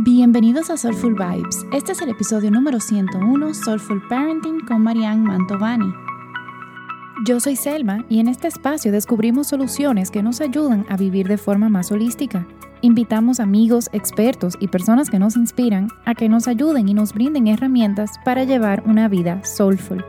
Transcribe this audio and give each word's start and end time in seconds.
Bienvenidos 0.00 0.70
a 0.70 0.76
Soulful 0.76 1.14
Vibes. 1.14 1.66
Este 1.72 1.90
es 1.90 2.00
el 2.00 2.10
episodio 2.10 2.52
número 2.52 2.78
101, 2.78 3.52
Soulful 3.52 4.00
Parenting 4.06 4.64
con 4.64 4.80
Marianne 4.80 5.24
Mantovani. 5.24 5.92
Yo 7.26 7.40
soy 7.40 7.56
Selma 7.56 8.04
y 8.08 8.20
en 8.20 8.28
este 8.28 8.46
espacio 8.46 8.92
descubrimos 8.92 9.48
soluciones 9.48 10.12
que 10.12 10.22
nos 10.22 10.40
ayudan 10.40 10.86
a 10.88 10.96
vivir 10.96 11.26
de 11.26 11.36
forma 11.36 11.68
más 11.68 11.90
holística. 11.90 12.46
Invitamos 12.80 13.40
amigos, 13.40 13.90
expertos 13.92 14.56
y 14.60 14.68
personas 14.68 15.10
que 15.10 15.18
nos 15.18 15.34
inspiran 15.34 15.88
a 16.04 16.14
que 16.14 16.28
nos 16.28 16.46
ayuden 16.46 16.88
y 16.88 16.94
nos 16.94 17.12
brinden 17.12 17.48
herramientas 17.48 18.20
para 18.24 18.44
llevar 18.44 18.84
una 18.86 19.08
vida 19.08 19.44
soulful. 19.44 20.04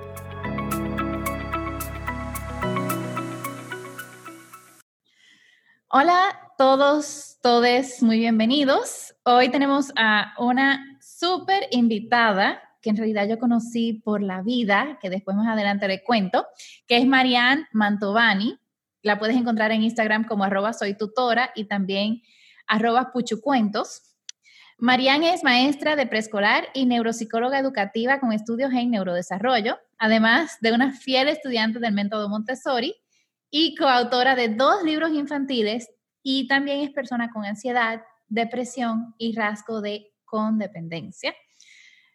Hola 5.90 6.39
todos, 6.60 7.38
todes, 7.42 8.04
muy 8.04 8.20
bienvenidos. 8.20 9.16
Hoy 9.24 9.48
tenemos 9.48 9.94
a 9.96 10.34
una 10.40 11.00
súper 11.00 11.70
invitada 11.72 12.62
que 12.82 12.90
en 12.90 12.98
realidad 12.98 13.30
yo 13.30 13.40
conocí 13.40 13.94
por 13.94 14.22
la 14.22 14.42
vida, 14.42 15.00
que 15.02 15.10
después 15.10 15.38
más 15.38 15.48
adelante 15.48 15.88
le 15.88 16.04
cuento, 16.04 16.46
que 16.86 16.98
es 16.98 17.08
Marianne 17.08 17.66
Mantovani. 17.72 18.60
La 19.04 19.18
puedes 19.20 19.38
encontrar 19.38 19.72
en 19.72 19.84
Instagram 19.84 20.26
como 20.26 20.44
arroba 20.44 20.74
soy 20.74 20.98
tutora 20.98 21.52
y 21.56 21.64
también 21.64 22.24
arroba 22.68 23.14
puchucuentos. 23.14 24.02
Marianne 24.78 25.34
es 25.34 25.46
maestra 25.46 25.96
de 25.96 26.08
preescolar 26.08 26.68
y 26.74 26.86
neuropsicóloga 26.86 27.58
educativa 27.58 28.20
con 28.20 28.34
estudios 28.34 28.74
en 28.74 28.92
neurodesarrollo, 28.92 29.80
además 29.98 30.58
de 30.60 30.74
una 30.74 30.92
fiel 30.92 31.30
estudiante 31.30 31.80
del 31.80 31.94
método 31.94 32.28
Montessori 32.28 32.98
y 33.50 33.76
coautora 33.76 34.36
de 34.36 34.50
dos 34.50 34.84
libros 34.84 35.12
infantiles 35.14 35.88
y 36.24 36.48
también 36.48 36.82
es 36.82 36.92
persona 36.92 37.32
con 37.32 37.46
ansiedad, 37.46 38.02
depresión 38.28 39.16
y 39.18 39.36
rasgo 39.36 39.82
de 39.82 40.14
condependencia. 40.26 41.34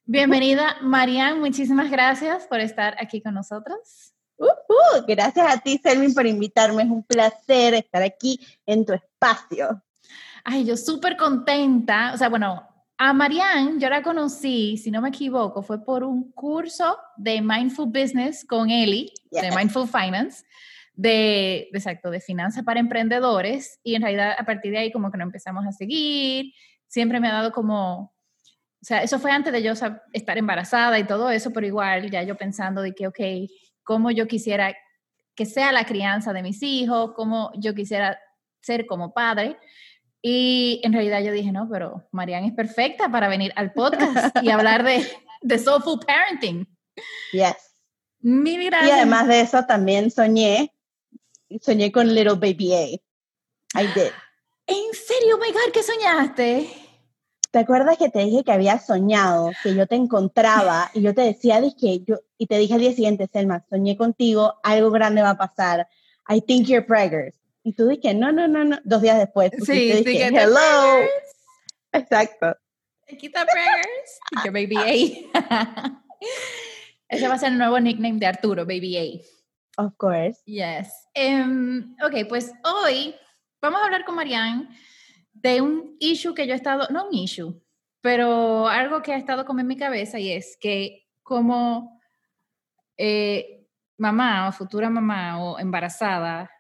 Bienvenida, 0.05 0.77
Marian. 0.83 1.41
Muchísimas 1.41 1.91
gracias 1.91 2.47
por 2.47 2.61
estar 2.61 2.95
aquí 3.01 3.23
con 3.23 3.35
nosotros. 3.35 4.13
Uh, 4.37 4.47
uh, 4.47 5.07
gracias 5.07 5.47
a 5.49 5.59
ti, 5.59 5.81
Selmin, 5.83 6.13
por 6.13 6.27
invitarme. 6.27 6.83
Es 6.83 6.91
un 6.91 7.03
placer 7.03 7.75
estar 7.75 8.03
aquí 8.03 8.39
en 8.67 8.85
tu 8.85 8.93
espacio. 8.93 9.83
Ay, 10.45 10.65
yo 10.67 10.77
súper 10.77 11.17
contenta. 11.17 12.13
O 12.15 12.19
sea, 12.19 12.29
bueno, 12.29 12.69
a 12.99 13.13
Marianne 13.13 13.81
yo 13.81 13.89
la 13.89 14.03
conocí, 14.03 14.77
si 14.77 14.91
no 14.91 15.01
me 15.01 15.09
equivoco, 15.09 15.63
fue 15.63 15.83
por 15.85 16.05
un 16.05 16.31
curso 16.33 16.99
de 17.17 17.41
Mindful 17.41 17.87
Business 17.87 18.45
con 18.45 18.71
Eli, 18.71 19.13
de 19.31 19.51
Mindful 19.51 19.89
Finance 19.89 20.45
de, 20.95 21.69
exacto, 21.73 22.11
de 22.11 22.21
finanzas 22.21 22.65
para 22.65 22.81
emprendedores 22.81 23.81
y 23.83 23.95
en 23.97 24.03
realidad 24.03 24.35
a 24.39 24.45
partir 24.45 24.73
de 24.73 24.79
ahí 24.79 24.93
como 24.93 25.11
que 25.11 25.19
nos 25.19 25.27
empezamos 25.27 25.67
a 25.67 25.73
seguir, 25.73 26.53
siempre 26.87 27.21
me 27.21 27.29
ha 27.29 27.33
dado 27.33 27.53
como, 27.53 28.01
o 28.05 28.85
sea, 28.87 29.03
eso 29.03 29.19
fue 29.19 29.33
antes 29.33 29.53
de 29.53 29.63
yo 29.63 29.73
estar 30.13 30.39
embarazada 30.39 30.99
y 30.99 31.05
todo 31.05 31.31
eso, 31.31 31.53
pero 31.53 31.67
igual 31.67 32.11
ya 32.11 32.23
yo 32.23 32.37
pensando 32.37 32.81
de 32.83 32.95
que, 32.95 33.09
ok, 33.09 33.21
cómo 33.83 34.11
yo 34.11 34.27
quisiera 34.27 34.75
que 35.35 35.47
sea 35.47 35.73
la 35.73 35.85
crianza 35.85 36.33
de 36.33 36.43
mis 36.43 36.63
hijos, 36.63 37.13
cómo 37.17 37.51
yo 37.59 37.75
quisiera 37.75 38.19
ser 38.61 38.87
como 38.87 39.13
padre. 39.13 39.59
Y 40.23 40.81
en 40.85 40.93
realidad 40.93 41.21
yo 41.23 41.33
dije, 41.33 41.51
no, 41.51 41.69
pero 41.71 42.09
Marianne 42.13 42.49
es 42.49 42.55
perfecta 42.55 43.11
para 43.11 43.29
venir 43.29 43.53
al 43.57 43.73
podcast 43.73 44.37
y 44.43 44.51
hablar 44.51 44.85
de, 44.85 45.05
de 45.43 45.59
soulful 45.59 45.99
parenting. 46.07 46.67
Yes. 47.33 47.57
y 48.23 48.91
además 48.91 49.27
de 49.27 49.41
eso 49.41 49.65
también 49.67 50.11
soñé 50.11 50.74
soñé 51.61 51.93
con 51.93 52.15
Little 52.15 52.35
Baby 52.35 52.73
A. 52.75 53.81
I 53.81 53.87
did. 53.95 54.13
¿En 54.67 54.95
serio? 54.95 55.37
Oh 55.37 55.39
my 55.39 55.53
God, 55.53 55.73
¿qué 55.73 55.83
soñaste? 55.83 56.69
¿Te 57.51 57.59
acuerdas 57.59 57.99
que 57.99 58.09
te 58.09 58.21
dije 58.21 58.43
que 58.43 58.53
había 58.53 58.79
soñado, 58.81 59.53
que 59.63 59.75
yo 59.75 59.87
te 59.87 59.95
encontraba 59.95 60.91
y 60.93 61.03
yo 61.03 61.15
te 61.15 61.23
decía, 61.23 61.61
dije, 61.61 62.03
yo, 62.05 62.17
y 62.37 62.47
te 62.47 62.59
dije 62.59 62.75
al 62.75 62.81
día 62.81 62.93
siguiente, 62.93 63.29
Selma, 63.33 63.65
soñé 63.71 63.97
contigo, 63.97 64.55
algo 64.63 64.91
grande 64.91 65.23
va 65.23 65.31
a 65.31 65.39
pasar. 65.39 65.87
I 66.29 66.41
think 66.41 66.67
you're 66.67 66.85
preggers. 66.85 67.37
Y 67.63 67.75
tú 67.75 67.87
dije, 67.87 68.13
no, 68.13 68.33
no, 68.33 68.49
no, 68.49 68.65
no. 68.65 68.79
Dos 68.85 69.03
días 69.03 69.19
después. 69.19 69.53
Sí, 69.65 69.93
sí, 69.93 70.05
dije, 70.05 70.27
hello. 70.29 71.07
Exacto. 71.93 72.57
Quita 73.19 73.47
preggers. 73.47 74.53
Baby 74.53 75.23
A. 75.33 76.03
Ese 77.09 77.29
va 77.29 77.35
a 77.35 77.39
ser 77.39 77.53
el 77.53 77.59
nuevo 77.59 77.79
nickname 77.79 78.19
de 78.19 78.27
Arturo, 78.27 78.65
Baby 78.65 78.97
A. 79.77 79.85
Of 79.85 79.95
course. 79.97 80.43
Yes. 80.47 81.04
Um, 81.17 81.95
ok, 82.05 82.29
pues 82.29 82.53
hoy 82.65 83.15
vamos 83.63 83.81
a 83.81 83.85
hablar 83.85 84.05
con 84.05 84.17
Marianne 84.17 84.69
de 85.33 85.61
un 85.61 85.97
issue 86.01 86.35
que 86.35 86.47
yo 86.47 86.55
he 86.55 86.57
estado, 86.57 86.89
no 86.91 87.09
un 87.09 87.15
issue, 87.15 87.61
pero 88.01 88.69
algo 88.69 89.03
que 89.03 89.13
ha 89.13 89.17
estado 89.17 89.45
como 89.45 89.61
en 89.61 89.67
mi 89.67 89.77
cabeza 89.77 90.19
y 90.19 90.33
es 90.33 90.57
que 90.61 91.07
como 91.23 92.01
eh, 92.97 93.67
mamá 93.97 94.49
o 94.49 94.53
futura 94.53 94.91
mamá 94.91 95.43
o 95.43 95.59
embarazada, 95.59 96.51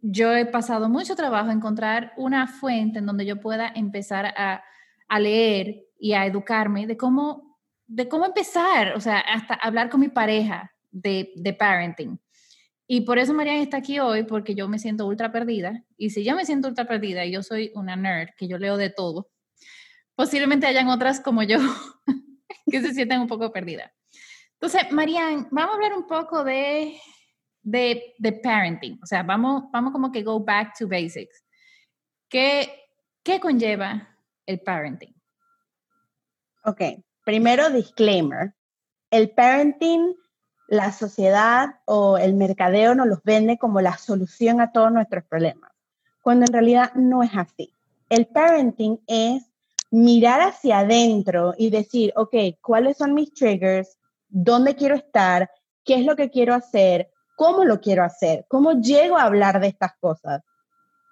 yo 0.00 0.34
he 0.34 0.46
pasado 0.46 0.88
mucho 0.88 1.16
trabajo 1.16 1.50
en 1.50 1.58
encontrar 1.58 2.12
una 2.16 2.46
fuente 2.46 2.98
en 2.98 3.06
donde 3.06 3.26
yo 3.26 3.40
pueda 3.40 3.72
empezar 3.74 4.26
a, 4.36 4.62
a 5.08 5.20
leer 5.20 5.86
y 5.98 6.12
a 6.12 6.26
educarme 6.26 6.86
de 6.86 6.96
cómo, 6.96 7.58
de 7.86 8.08
cómo 8.08 8.26
empezar, 8.26 8.94
o 8.96 9.00
sea, 9.00 9.20
hasta 9.20 9.54
hablar 9.54 9.88
con 9.88 10.00
mi 10.00 10.08
pareja, 10.08 10.72
de, 10.90 11.56
parenting. 11.58 12.18
Y 12.88 13.00
por 13.00 13.18
eso 13.18 13.34
Mariana 13.34 13.62
está 13.62 13.78
aquí 13.78 13.98
hoy, 13.98 14.22
porque 14.22 14.54
yo 14.54 14.68
me 14.68 14.78
siento 14.78 15.06
ultra 15.06 15.32
perdida. 15.32 15.84
Y 15.96 16.10
si 16.10 16.24
yo 16.24 16.36
me 16.36 16.44
siento 16.44 16.68
ultra 16.68 16.86
perdida 16.86 17.24
y 17.24 17.32
yo 17.32 17.42
soy 17.42 17.72
una 17.74 17.96
nerd, 17.96 18.28
que 18.36 18.46
yo 18.46 18.58
leo 18.58 18.76
de 18.76 18.90
todo, 18.90 19.28
posiblemente 20.14 20.66
hayan 20.66 20.88
otras 20.88 21.20
como 21.20 21.42
yo 21.42 21.58
que 22.70 22.80
se 22.80 22.94
sienten 22.94 23.20
un 23.20 23.28
poco 23.28 23.52
perdidas. 23.52 23.92
Entonces, 24.54 24.90
Marianne, 24.92 25.48
vamos 25.50 25.72
a 25.72 25.74
hablar 25.74 25.94
un 25.94 26.06
poco 26.06 26.44
de, 26.44 26.98
de, 27.62 28.14
de, 28.18 28.32
parenting. 28.32 28.98
O 29.02 29.06
sea, 29.06 29.22
vamos, 29.22 29.64
vamos 29.72 29.92
como 29.92 30.10
que 30.12 30.22
go 30.22 30.40
back 30.40 30.74
to 30.78 30.88
basics. 30.88 31.44
¿Qué, 32.28 32.72
¿Qué 33.22 33.38
conlleva 33.40 34.16
el 34.46 34.60
parenting? 34.60 35.14
Ok, 36.64 36.80
primero 37.24 37.68
disclaimer. 37.70 38.54
El 39.10 39.30
parenting 39.30 40.14
la 40.68 40.92
sociedad 40.92 41.76
o 41.84 42.18
el 42.18 42.34
mercadeo 42.34 42.94
nos 42.94 43.06
los 43.06 43.22
vende 43.22 43.58
como 43.58 43.80
la 43.80 43.96
solución 43.98 44.60
a 44.60 44.72
todos 44.72 44.92
nuestros 44.92 45.24
problemas, 45.24 45.70
cuando 46.22 46.46
en 46.46 46.52
realidad 46.52 46.92
no 46.94 47.22
es 47.22 47.30
así. 47.34 47.72
El 48.08 48.26
parenting 48.26 49.00
es 49.06 49.44
mirar 49.90 50.40
hacia 50.40 50.80
adentro 50.80 51.54
y 51.56 51.70
decir, 51.70 52.12
ok, 52.16 52.34
¿cuáles 52.60 52.96
son 52.96 53.14
mis 53.14 53.32
triggers? 53.32 53.96
¿Dónde 54.28 54.74
quiero 54.74 54.96
estar? 54.96 55.50
¿Qué 55.84 55.94
es 55.94 56.04
lo 56.04 56.16
que 56.16 56.30
quiero 56.30 56.54
hacer? 56.54 57.10
¿Cómo 57.36 57.64
lo 57.64 57.80
quiero 57.80 58.02
hacer? 58.02 58.44
¿Cómo 58.48 58.72
llego 58.80 59.16
a 59.16 59.24
hablar 59.24 59.60
de 59.60 59.68
estas 59.68 59.92
cosas? 60.00 60.42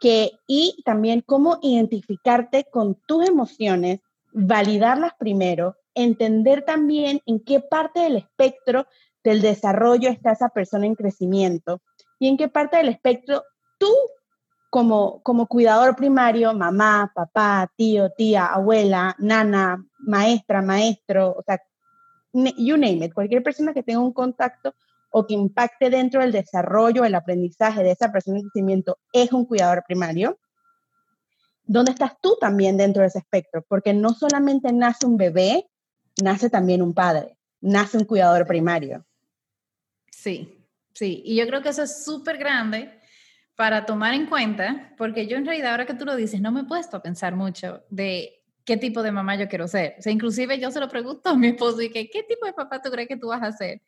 Que, 0.00 0.32
y 0.46 0.82
también 0.84 1.20
cómo 1.20 1.58
identificarte 1.62 2.66
con 2.70 2.96
tus 3.06 3.28
emociones, 3.28 4.00
validarlas 4.32 5.12
primero, 5.18 5.76
entender 5.94 6.64
también 6.64 7.20
en 7.26 7.40
qué 7.40 7.60
parte 7.60 8.00
del 8.00 8.16
espectro 8.16 8.86
del 9.24 9.40
desarrollo 9.40 10.10
está 10.10 10.32
esa 10.32 10.50
persona 10.50 10.86
en 10.86 10.94
crecimiento 10.94 11.80
y 12.18 12.28
en 12.28 12.36
qué 12.36 12.48
parte 12.48 12.76
del 12.76 12.88
espectro 12.88 13.42
tú 13.78 13.90
como, 14.70 15.22
como 15.22 15.46
cuidador 15.46 15.96
primario, 15.96 16.52
mamá, 16.52 17.12
papá, 17.14 17.70
tío, 17.76 18.10
tía, 18.10 18.46
abuela, 18.46 19.14
nana, 19.18 19.84
maestra, 20.00 20.62
maestro, 20.62 21.36
o 21.38 21.42
sea, 21.46 21.60
you 22.32 22.76
name 22.76 23.04
it, 23.04 23.14
cualquier 23.14 23.42
persona 23.42 23.72
que 23.72 23.84
tenga 23.84 24.00
un 24.00 24.12
contacto 24.12 24.74
o 25.12 25.26
que 25.26 25.34
impacte 25.34 25.90
dentro 25.90 26.20
del 26.20 26.32
desarrollo, 26.32 27.04
el 27.04 27.14
aprendizaje 27.14 27.84
de 27.84 27.92
esa 27.92 28.10
persona 28.10 28.38
en 28.38 28.48
crecimiento 28.48 28.98
es 29.12 29.32
un 29.32 29.46
cuidador 29.46 29.84
primario. 29.86 30.38
¿Dónde 31.66 31.92
estás 31.92 32.14
tú 32.20 32.36
también 32.40 32.76
dentro 32.76 33.02
de 33.02 33.08
ese 33.08 33.20
espectro? 33.20 33.64
Porque 33.68 33.94
no 33.94 34.12
solamente 34.12 34.72
nace 34.72 35.06
un 35.06 35.16
bebé, 35.16 35.70
nace 36.20 36.50
también 36.50 36.82
un 36.82 36.94
padre, 36.94 37.38
nace 37.60 37.96
un 37.96 38.04
cuidador 38.04 38.44
primario. 38.44 39.06
Sí, 40.14 40.64
sí. 40.94 41.22
Y 41.24 41.36
yo 41.36 41.46
creo 41.46 41.60
que 41.60 41.70
eso 41.70 41.82
es 41.82 42.04
súper 42.04 42.38
grande 42.38 42.98
para 43.56 43.84
tomar 43.84 44.14
en 44.14 44.26
cuenta, 44.26 44.94
porque 44.96 45.26
yo 45.26 45.36
en 45.36 45.44
realidad, 45.44 45.72
ahora 45.72 45.86
que 45.86 45.94
tú 45.94 46.04
lo 46.04 46.16
dices, 46.16 46.40
no 46.40 46.52
me 46.52 46.60
he 46.60 46.64
puesto 46.64 46.96
a 46.96 47.02
pensar 47.02 47.34
mucho 47.34 47.84
de 47.90 48.42
qué 48.64 48.76
tipo 48.76 49.02
de 49.02 49.12
mamá 49.12 49.36
yo 49.36 49.48
quiero 49.48 49.68
ser. 49.68 49.96
O 49.98 50.02
sea, 50.02 50.12
inclusive 50.12 50.58
yo 50.58 50.70
se 50.70 50.80
lo 50.80 50.88
pregunto 50.88 51.30
a 51.30 51.36
mi 51.36 51.48
esposo 51.48 51.82
y 51.82 51.90
que, 51.90 52.08
¿qué 52.08 52.22
tipo 52.22 52.46
de 52.46 52.52
papá 52.52 52.80
tú 52.80 52.90
crees 52.90 53.08
que 53.08 53.16
tú 53.16 53.28
vas 53.28 53.42
a 53.42 53.52
ser? 53.52 53.82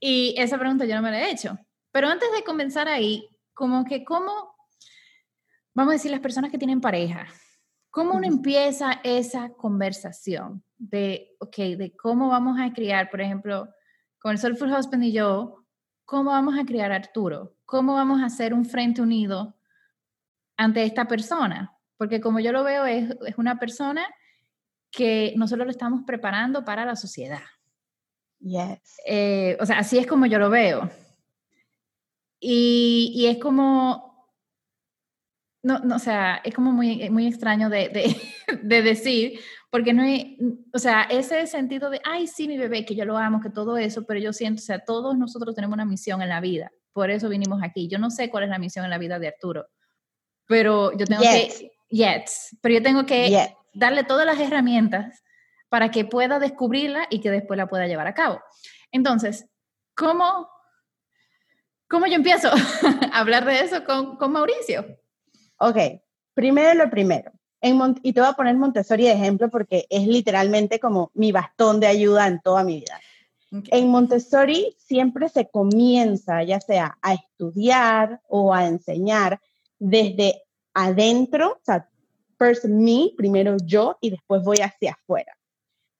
Y 0.00 0.34
esa 0.38 0.58
pregunta 0.58 0.86
yo 0.86 0.96
no 0.96 1.02
me 1.02 1.10
la 1.10 1.20
he 1.20 1.30
hecho. 1.30 1.58
Pero 1.92 2.08
antes 2.08 2.28
de 2.32 2.42
comenzar 2.42 2.88
ahí, 2.88 3.28
como 3.54 3.84
que 3.84 4.04
cómo, 4.04 4.56
vamos 5.74 5.92
a 5.92 5.96
decir, 5.96 6.10
las 6.10 6.20
personas 6.20 6.50
que 6.50 6.58
tienen 6.58 6.80
pareja, 6.80 7.26
¿cómo 7.90 8.14
uno 8.14 8.26
empieza 8.26 9.00
esa 9.04 9.50
conversación 9.50 10.64
de, 10.76 11.36
ok, 11.38 11.56
de 11.56 11.96
cómo 11.96 12.28
vamos 12.28 12.58
a 12.58 12.72
criar, 12.72 13.10
por 13.10 13.20
ejemplo, 13.20 13.68
con 14.18 14.32
el 14.32 14.38
Soulful 14.38 14.72
Husband 14.72 15.04
y 15.04 15.12
yo, 15.12 15.64
¿cómo 16.04 16.30
vamos 16.30 16.58
a 16.58 16.64
criar 16.64 16.92
a 16.92 16.96
Arturo? 16.96 17.54
¿Cómo 17.64 17.94
vamos 17.94 18.20
a 18.20 18.26
hacer 18.26 18.54
un 18.54 18.64
frente 18.64 19.02
unido 19.02 19.56
ante 20.56 20.84
esta 20.84 21.06
persona? 21.06 21.78
porque 21.98 22.20
como 22.20 22.40
yo 22.40 22.52
lo 22.52 22.64
veo, 22.64 22.86
es, 22.86 23.10
es 23.26 23.36
una 23.36 23.58
persona 23.58 24.06
que 24.90 25.34
nosotros 25.36 25.66
lo 25.66 25.70
estamos 25.70 26.04
preparando 26.06 26.64
para 26.64 26.86
la 26.86 26.96
sociedad. 26.96 27.42
Yes. 28.38 29.00
Eh, 29.04 29.58
o 29.60 29.66
sea, 29.66 29.80
así 29.80 29.98
es 29.98 30.06
como 30.06 30.24
yo 30.24 30.38
lo 30.38 30.48
veo. 30.48 30.88
Y, 32.40 33.12
y 33.14 33.26
es 33.26 33.38
como, 33.38 34.07
no, 35.62 35.80
no, 35.80 35.96
o 35.96 35.98
sea, 35.98 36.40
es 36.44 36.54
como 36.54 36.72
muy, 36.72 37.10
muy 37.10 37.26
extraño 37.26 37.68
de, 37.68 37.88
de, 37.88 38.16
de, 38.62 38.82
decir, 38.82 39.40
porque 39.70 39.92
no 39.92 40.02
hay, 40.02 40.38
o 40.72 40.78
sea, 40.78 41.02
ese 41.02 41.46
sentido 41.46 41.90
de, 41.90 42.00
ay, 42.04 42.26
sí, 42.26 42.46
mi 42.46 42.56
bebé, 42.56 42.84
que 42.84 42.94
yo 42.94 43.04
lo 43.04 43.18
amo, 43.18 43.40
que 43.40 43.50
todo 43.50 43.76
eso, 43.76 44.04
pero 44.06 44.20
yo 44.20 44.32
siento, 44.32 44.60
o 44.60 44.64
sea, 44.64 44.84
todos 44.84 45.18
nosotros 45.18 45.54
tenemos 45.54 45.74
una 45.74 45.84
misión 45.84 46.22
en 46.22 46.28
la 46.28 46.40
vida, 46.40 46.70
por 46.92 47.10
eso 47.10 47.28
vinimos 47.28 47.60
aquí. 47.62 47.88
Yo 47.88 47.98
no 47.98 48.10
sé 48.10 48.30
cuál 48.30 48.44
es 48.44 48.50
la 48.50 48.58
misión 48.58 48.84
en 48.84 48.90
la 48.90 48.98
vida 48.98 49.18
de 49.18 49.28
Arturo, 49.28 49.66
pero 50.46 50.96
yo 50.96 51.06
tengo 51.06 51.22
que, 51.22 51.72
yes, 51.88 52.56
pero 52.62 52.76
yo 52.76 52.82
tengo 52.82 53.04
que 53.04 53.54
darle 53.74 54.04
todas 54.04 54.26
las 54.26 54.38
herramientas 54.38 55.22
para 55.68 55.90
que 55.90 56.04
pueda 56.04 56.38
descubrirla 56.38 57.06
y 57.10 57.20
que 57.20 57.30
después 57.30 57.58
la 57.58 57.68
pueda 57.68 57.86
llevar 57.86 58.06
a 58.06 58.14
cabo. 58.14 58.40
Entonces, 58.90 59.50
¿cómo, 59.94 60.48
cómo 61.88 62.06
yo 62.06 62.14
empiezo 62.14 62.48
a 63.12 63.18
hablar 63.18 63.44
de 63.44 63.60
eso 63.60 63.84
con, 63.84 64.16
con 64.16 64.32
Mauricio? 64.32 64.86
Ok, 65.58 65.76
primero 66.34 66.74
lo 66.74 66.90
primero. 66.90 67.32
En 67.60 67.78
y 68.02 68.12
te 68.12 68.20
voy 68.20 68.30
a 68.30 68.34
poner 68.34 68.56
Montessori 68.56 69.04
de 69.04 69.12
ejemplo 69.12 69.50
porque 69.50 69.86
es 69.90 70.06
literalmente 70.06 70.78
como 70.78 71.10
mi 71.14 71.32
bastón 71.32 71.80
de 71.80 71.88
ayuda 71.88 72.28
en 72.28 72.40
toda 72.40 72.62
mi 72.62 72.80
vida. 72.80 73.00
Okay. 73.50 73.80
En 73.80 73.88
Montessori 73.88 74.76
siempre 74.78 75.28
se 75.28 75.48
comienza, 75.48 76.42
ya 76.44 76.60
sea 76.60 76.98
a 77.02 77.14
estudiar 77.14 78.20
o 78.28 78.54
a 78.54 78.66
enseñar 78.66 79.40
desde 79.78 80.42
adentro, 80.74 81.52
o 81.52 81.64
sea, 81.64 81.88
first 82.38 82.66
me, 82.66 83.10
primero 83.16 83.56
yo 83.64 83.96
y 84.00 84.10
después 84.10 84.44
voy 84.44 84.58
hacia 84.58 84.92
afuera. 84.92 85.36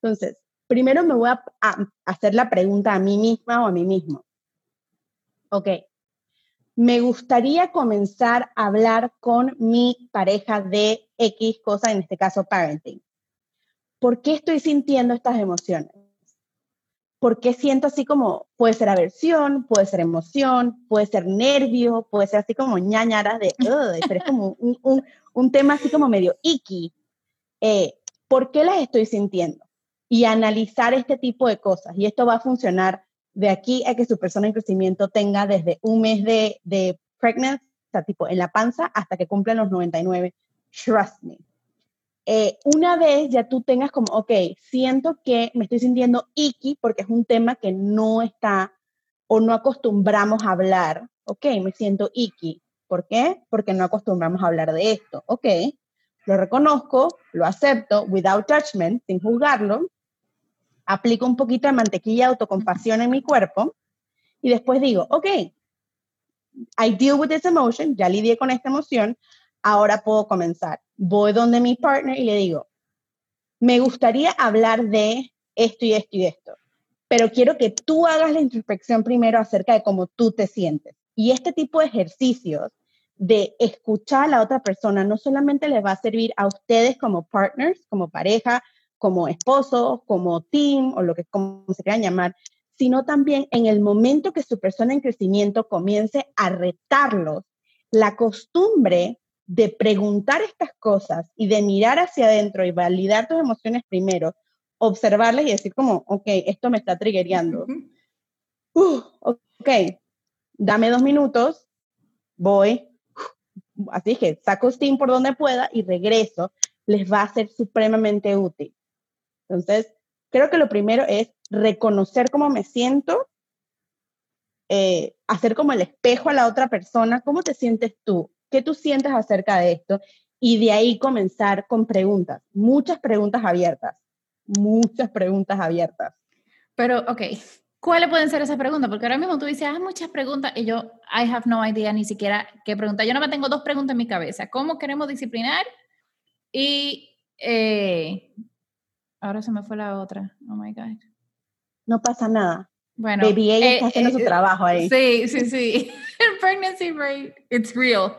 Entonces, 0.00 0.36
primero 0.68 1.02
me 1.02 1.14
voy 1.14 1.30
a, 1.30 1.42
a, 1.60 1.86
hacer 2.04 2.34
la 2.34 2.48
pregunta 2.48 2.94
a 2.94 2.98
mí 3.00 3.18
misma 3.18 3.64
o 3.64 3.66
a 3.66 3.72
mí 3.72 3.84
mismo. 3.84 4.24
Ok, 5.50 5.68
me 6.78 7.00
gustaría 7.00 7.72
comenzar 7.72 8.52
a 8.54 8.66
hablar 8.66 9.12
con 9.18 9.56
mi 9.58 10.08
pareja 10.12 10.60
de 10.60 11.08
X 11.18 11.58
cosa, 11.64 11.90
en 11.90 12.02
este 12.02 12.16
caso 12.16 12.44
parenting. 12.44 13.02
¿Por 13.98 14.22
qué 14.22 14.34
estoy 14.34 14.60
sintiendo 14.60 15.12
estas 15.12 15.40
emociones? 15.40 15.90
¿Por 17.18 17.40
qué 17.40 17.52
siento 17.52 17.88
así 17.88 18.04
como, 18.04 18.46
puede 18.54 18.74
ser 18.74 18.88
aversión, 18.90 19.66
puede 19.66 19.86
ser 19.86 19.98
emoción, 19.98 20.86
puede 20.86 21.06
ser 21.06 21.26
nervio, 21.26 22.06
puede 22.08 22.28
ser 22.28 22.40
así 22.40 22.54
como 22.54 22.78
ñañaras 22.78 23.40
de, 23.40 23.52
pero 24.08 24.20
es 24.20 24.24
como 24.24 24.54
un, 24.60 24.78
un, 24.82 25.04
un, 25.32 25.50
tema 25.50 25.74
así 25.74 25.90
como 25.90 26.08
medio 26.08 26.36
icky. 26.42 26.94
Eh, 27.60 27.98
¿Por 28.28 28.52
qué 28.52 28.62
las 28.62 28.78
estoy 28.78 29.04
sintiendo? 29.04 29.64
y 30.08 30.24
analizar 30.24 30.94
este 30.94 31.18
tipo 31.18 31.48
de 31.48 31.58
cosas. 31.58 31.94
Y 31.96 32.06
esto 32.06 32.24
va 32.24 32.36
a 32.36 32.40
funcionar 32.40 33.04
de 33.38 33.50
aquí 33.50 33.84
a 33.86 33.94
que 33.94 34.04
su 34.04 34.18
persona 34.18 34.48
en 34.48 34.52
crecimiento 34.52 35.06
tenga 35.06 35.46
desde 35.46 35.78
un 35.82 36.00
mes 36.00 36.24
de, 36.24 36.60
de 36.64 36.98
pregnancy, 37.20 37.64
o 37.64 37.90
sea, 37.92 38.02
tipo 38.02 38.26
en 38.26 38.36
la 38.36 38.48
panza, 38.48 38.86
hasta 38.86 39.16
que 39.16 39.28
cumplan 39.28 39.58
los 39.58 39.70
99. 39.70 40.34
Trust 40.84 41.22
me. 41.22 41.38
Eh, 42.26 42.58
una 42.64 42.96
vez 42.96 43.30
ya 43.30 43.48
tú 43.48 43.62
tengas 43.62 43.92
como, 43.92 44.12
ok, 44.12 44.32
siento 44.60 45.20
que 45.24 45.52
me 45.54 45.64
estoy 45.64 45.78
sintiendo 45.78 46.26
icky 46.34 46.78
porque 46.80 47.02
es 47.02 47.08
un 47.08 47.24
tema 47.24 47.54
que 47.54 47.70
no 47.70 48.22
está 48.22 48.72
o 49.28 49.38
no 49.38 49.52
acostumbramos 49.52 50.42
a 50.42 50.50
hablar. 50.50 51.08
Ok, 51.22 51.46
me 51.62 51.70
siento 51.70 52.10
icky. 52.12 52.60
¿Por 52.88 53.06
qué? 53.06 53.44
Porque 53.50 53.72
no 53.72 53.84
acostumbramos 53.84 54.42
a 54.42 54.48
hablar 54.48 54.72
de 54.72 54.90
esto. 54.90 55.22
Ok, 55.26 55.46
lo 56.26 56.36
reconozco, 56.36 57.16
lo 57.32 57.46
acepto, 57.46 58.02
without 58.02 58.44
judgment, 58.50 59.00
sin 59.06 59.20
juzgarlo, 59.20 59.86
aplico 60.88 61.26
un 61.26 61.36
poquito 61.36 61.68
de 61.68 61.74
mantequilla 61.74 62.24
de 62.24 62.30
autocompasión 62.30 63.02
en 63.02 63.10
mi 63.10 63.22
cuerpo 63.22 63.76
y 64.40 64.48
después 64.48 64.80
digo, 64.80 65.06
ok, 65.10 65.26
I 66.78 66.90
deal 66.98 67.20
with 67.20 67.28
this 67.28 67.44
emotion, 67.44 67.94
ya 67.94 68.08
lidié 68.08 68.38
con 68.38 68.50
esta 68.50 68.70
emoción, 68.70 69.16
ahora 69.62 70.02
puedo 70.02 70.26
comenzar. 70.26 70.80
Voy 70.96 71.34
donde 71.34 71.60
mi 71.60 71.76
partner 71.76 72.18
y 72.18 72.24
le 72.24 72.36
digo, 72.36 72.68
me 73.60 73.80
gustaría 73.80 74.30
hablar 74.30 74.84
de 74.84 75.30
esto 75.54 75.84
y 75.84 75.92
esto 75.92 76.08
y 76.12 76.24
esto, 76.24 76.56
pero 77.06 77.30
quiero 77.30 77.58
que 77.58 77.68
tú 77.68 78.06
hagas 78.06 78.32
la 78.32 78.40
introspección 78.40 79.04
primero 79.04 79.38
acerca 79.38 79.74
de 79.74 79.82
cómo 79.82 80.06
tú 80.06 80.32
te 80.32 80.46
sientes. 80.46 80.96
Y 81.14 81.32
este 81.32 81.52
tipo 81.52 81.80
de 81.80 81.86
ejercicios 81.86 82.72
de 83.16 83.54
escuchar 83.58 84.24
a 84.24 84.28
la 84.28 84.42
otra 84.42 84.62
persona 84.62 85.04
no 85.04 85.18
solamente 85.18 85.68
les 85.68 85.84
va 85.84 85.90
a 85.90 86.00
servir 86.00 86.32
a 86.36 86.46
ustedes 86.46 86.96
como 86.96 87.26
partners, 87.26 87.84
como 87.90 88.08
pareja, 88.08 88.62
como 88.98 89.28
esposo, 89.28 90.02
como 90.06 90.42
team 90.42 90.94
o 90.94 91.02
lo 91.02 91.14
que 91.14 91.24
como 91.24 91.64
se 91.74 91.82
quieran 91.82 92.02
llamar, 92.02 92.36
sino 92.76 93.04
también 93.04 93.48
en 93.50 93.66
el 93.66 93.80
momento 93.80 94.32
que 94.32 94.42
su 94.42 94.58
persona 94.60 94.92
en 94.92 95.00
crecimiento 95.00 95.68
comience 95.68 96.26
a 96.36 96.50
retarlos, 96.50 97.44
la 97.90 98.16
costumbre 98.16 99.18
de 99.46 99.70
preguntar 99.70 100.42
estas 100.42 100.70
cosas 100.78 101.32
y 101.34 101.48
de 101.48 101.62
mirar 101.62 101.98
hacia 101.98 102.26
adentro 102.26 102.64
y 102.64 102.70
validar 102.70 103.26
tus 103.26 103.40
emociones 103.40 103.82
primero, 103.88 104.34
observarlas 104.76 105.46
y 105.46 105.50
decir 105.50 105.74
como, 105.74 106.04
ok, 106.06 106.24
esto 106.26 106.70
me 106.70 106.78
está 106.78 106.98
triggereando. 106.98 107.66
Uh, 108.74 109.00
ok, 109.20 109.68
dame 110.52 110.90
dos 110.90 111.02
minutos, 111.02 111.66
voy, 112.36 112.88
así 113.90 114.16
que 114.16 114.40
saco 114.44 114.70
Steam 114.70 114.98
por 114.98 115.08
donde 115.08 115.32
pueda 115.34 115.70
y 115.72 115.82
regreso, 115.82 116.52
les 116.86 117.10
va 117.10 117.22
a 117.22 117.32
ser 117.32 117.48
supremamente 117.48 118.36
útil. 118.36 118.74
Entonces, 119.48 119.94
creo 120.30 120.50
que 120.50 120.58
lo 120.58 120.68
primero 120.68 121.04
es 121.08 121.30
reconocer 121.50 122.30
cómo 122.30 122.50
me 122.50 122.64
siento, 122.64 123.28
eh, 124.68 125.16
hacer 125.26 125.54
como 125.54 125.72
el 125.72 125.80
espejo 125.80 126.28
a 126.28 126.34
la 126.34 126.46
otra 126.46 126.68
persona, 126.68 127.20
cómo 127.22 127.42
te 127.42 127.54
sientes 127.54 127.94
tú, 128.04 128.30
qué 128.50 128.62
tú 128.62 128.74
sientes 128.74 129.12
acerca 129.12 129.58
de 129.58 129.72
esto, 129.72 130.00
y 130.40 130.58
de 130.64 130.72
ahí 130.72 130.98
comenzar 130.98 131.66
con 131.66 131.86
preguntas, 131.86 132.42
muchas 132.52 133.00
preguntas 133.00 133.42
abiertas, 133.44 133.96
muchas 134.46 135.10
preguntas 135.10 135.58
abiertas. 135.58 136.14
Pero, 136.74 137.00
ok, 137.08 137.22
¿cuáles 137.80 138.08
pueden 138.08 138.30
ser 138.30 138.42
esas 138.42 138.56
preguntas? 138.56 138.88
Porque 138.88 139.06
ahora 139.06 139.18
mismo 139.18 139.38
tú 139.38 139.46
dices, 139.46 139.66
hay 139.66 139.80
muchas 139.80 140.10
preguntas 140.10 140.52
y 140.54 140.64
yo, 140.64 140.92
I 141.12 141.28
have 141.30 141.42
no 141.46 141.66
idea 141.66 141.92
ni 141.92 142.04
siquiera 142.04 142.46
qué 142.64 142.76
pregunta. 142.76 143.04
Yo 143.04 143.14
no 143.14 143.20
me 143.20 143.28
tengo 143.28 143.48
dos 143.48 143.62
preguntas 143.62 143.94
en 143.94 143.98
mi 143.98 144.06
cabeza. 144.06 144.48
¿Cómo 144.48 144.78
queremos 144.78 145.08
disciplinar? 145.08 145.66
Y 146.52 147.10
eh, 147.38 148.32
Ahora 149.20 149.42
se 149.42 149.50
me 149.50 149.62
fue 149.62 149.76
la 149.76 149.98
otra. 149.98 150.36
Oh 150.48 150.54
my 150.54 150.72
God. 150.72 150.98
No 151.86 152.00
pasa 152.00 152.28
nada. 152.28 152.70
Bueno, 152.96 153.24
Baby 153.28 153.52
ella 153.52 153.74
está 153.74 153.86
eh, 153.86 153.88
haciendo 153.88 154.10
su 154.10 154.18
eh, 154.18 154.24
trabajo 154.24 154.64
ahí. 154.64 154.88
Sí, 154.88 155.28
sí, 155.28 155.48
sí. 155.48 155.92
El 156.18 156.38
pregnancy 156.40 156.90
rate, 156.90 157.46
it's 157.50 157.74
real. 157.74 158.16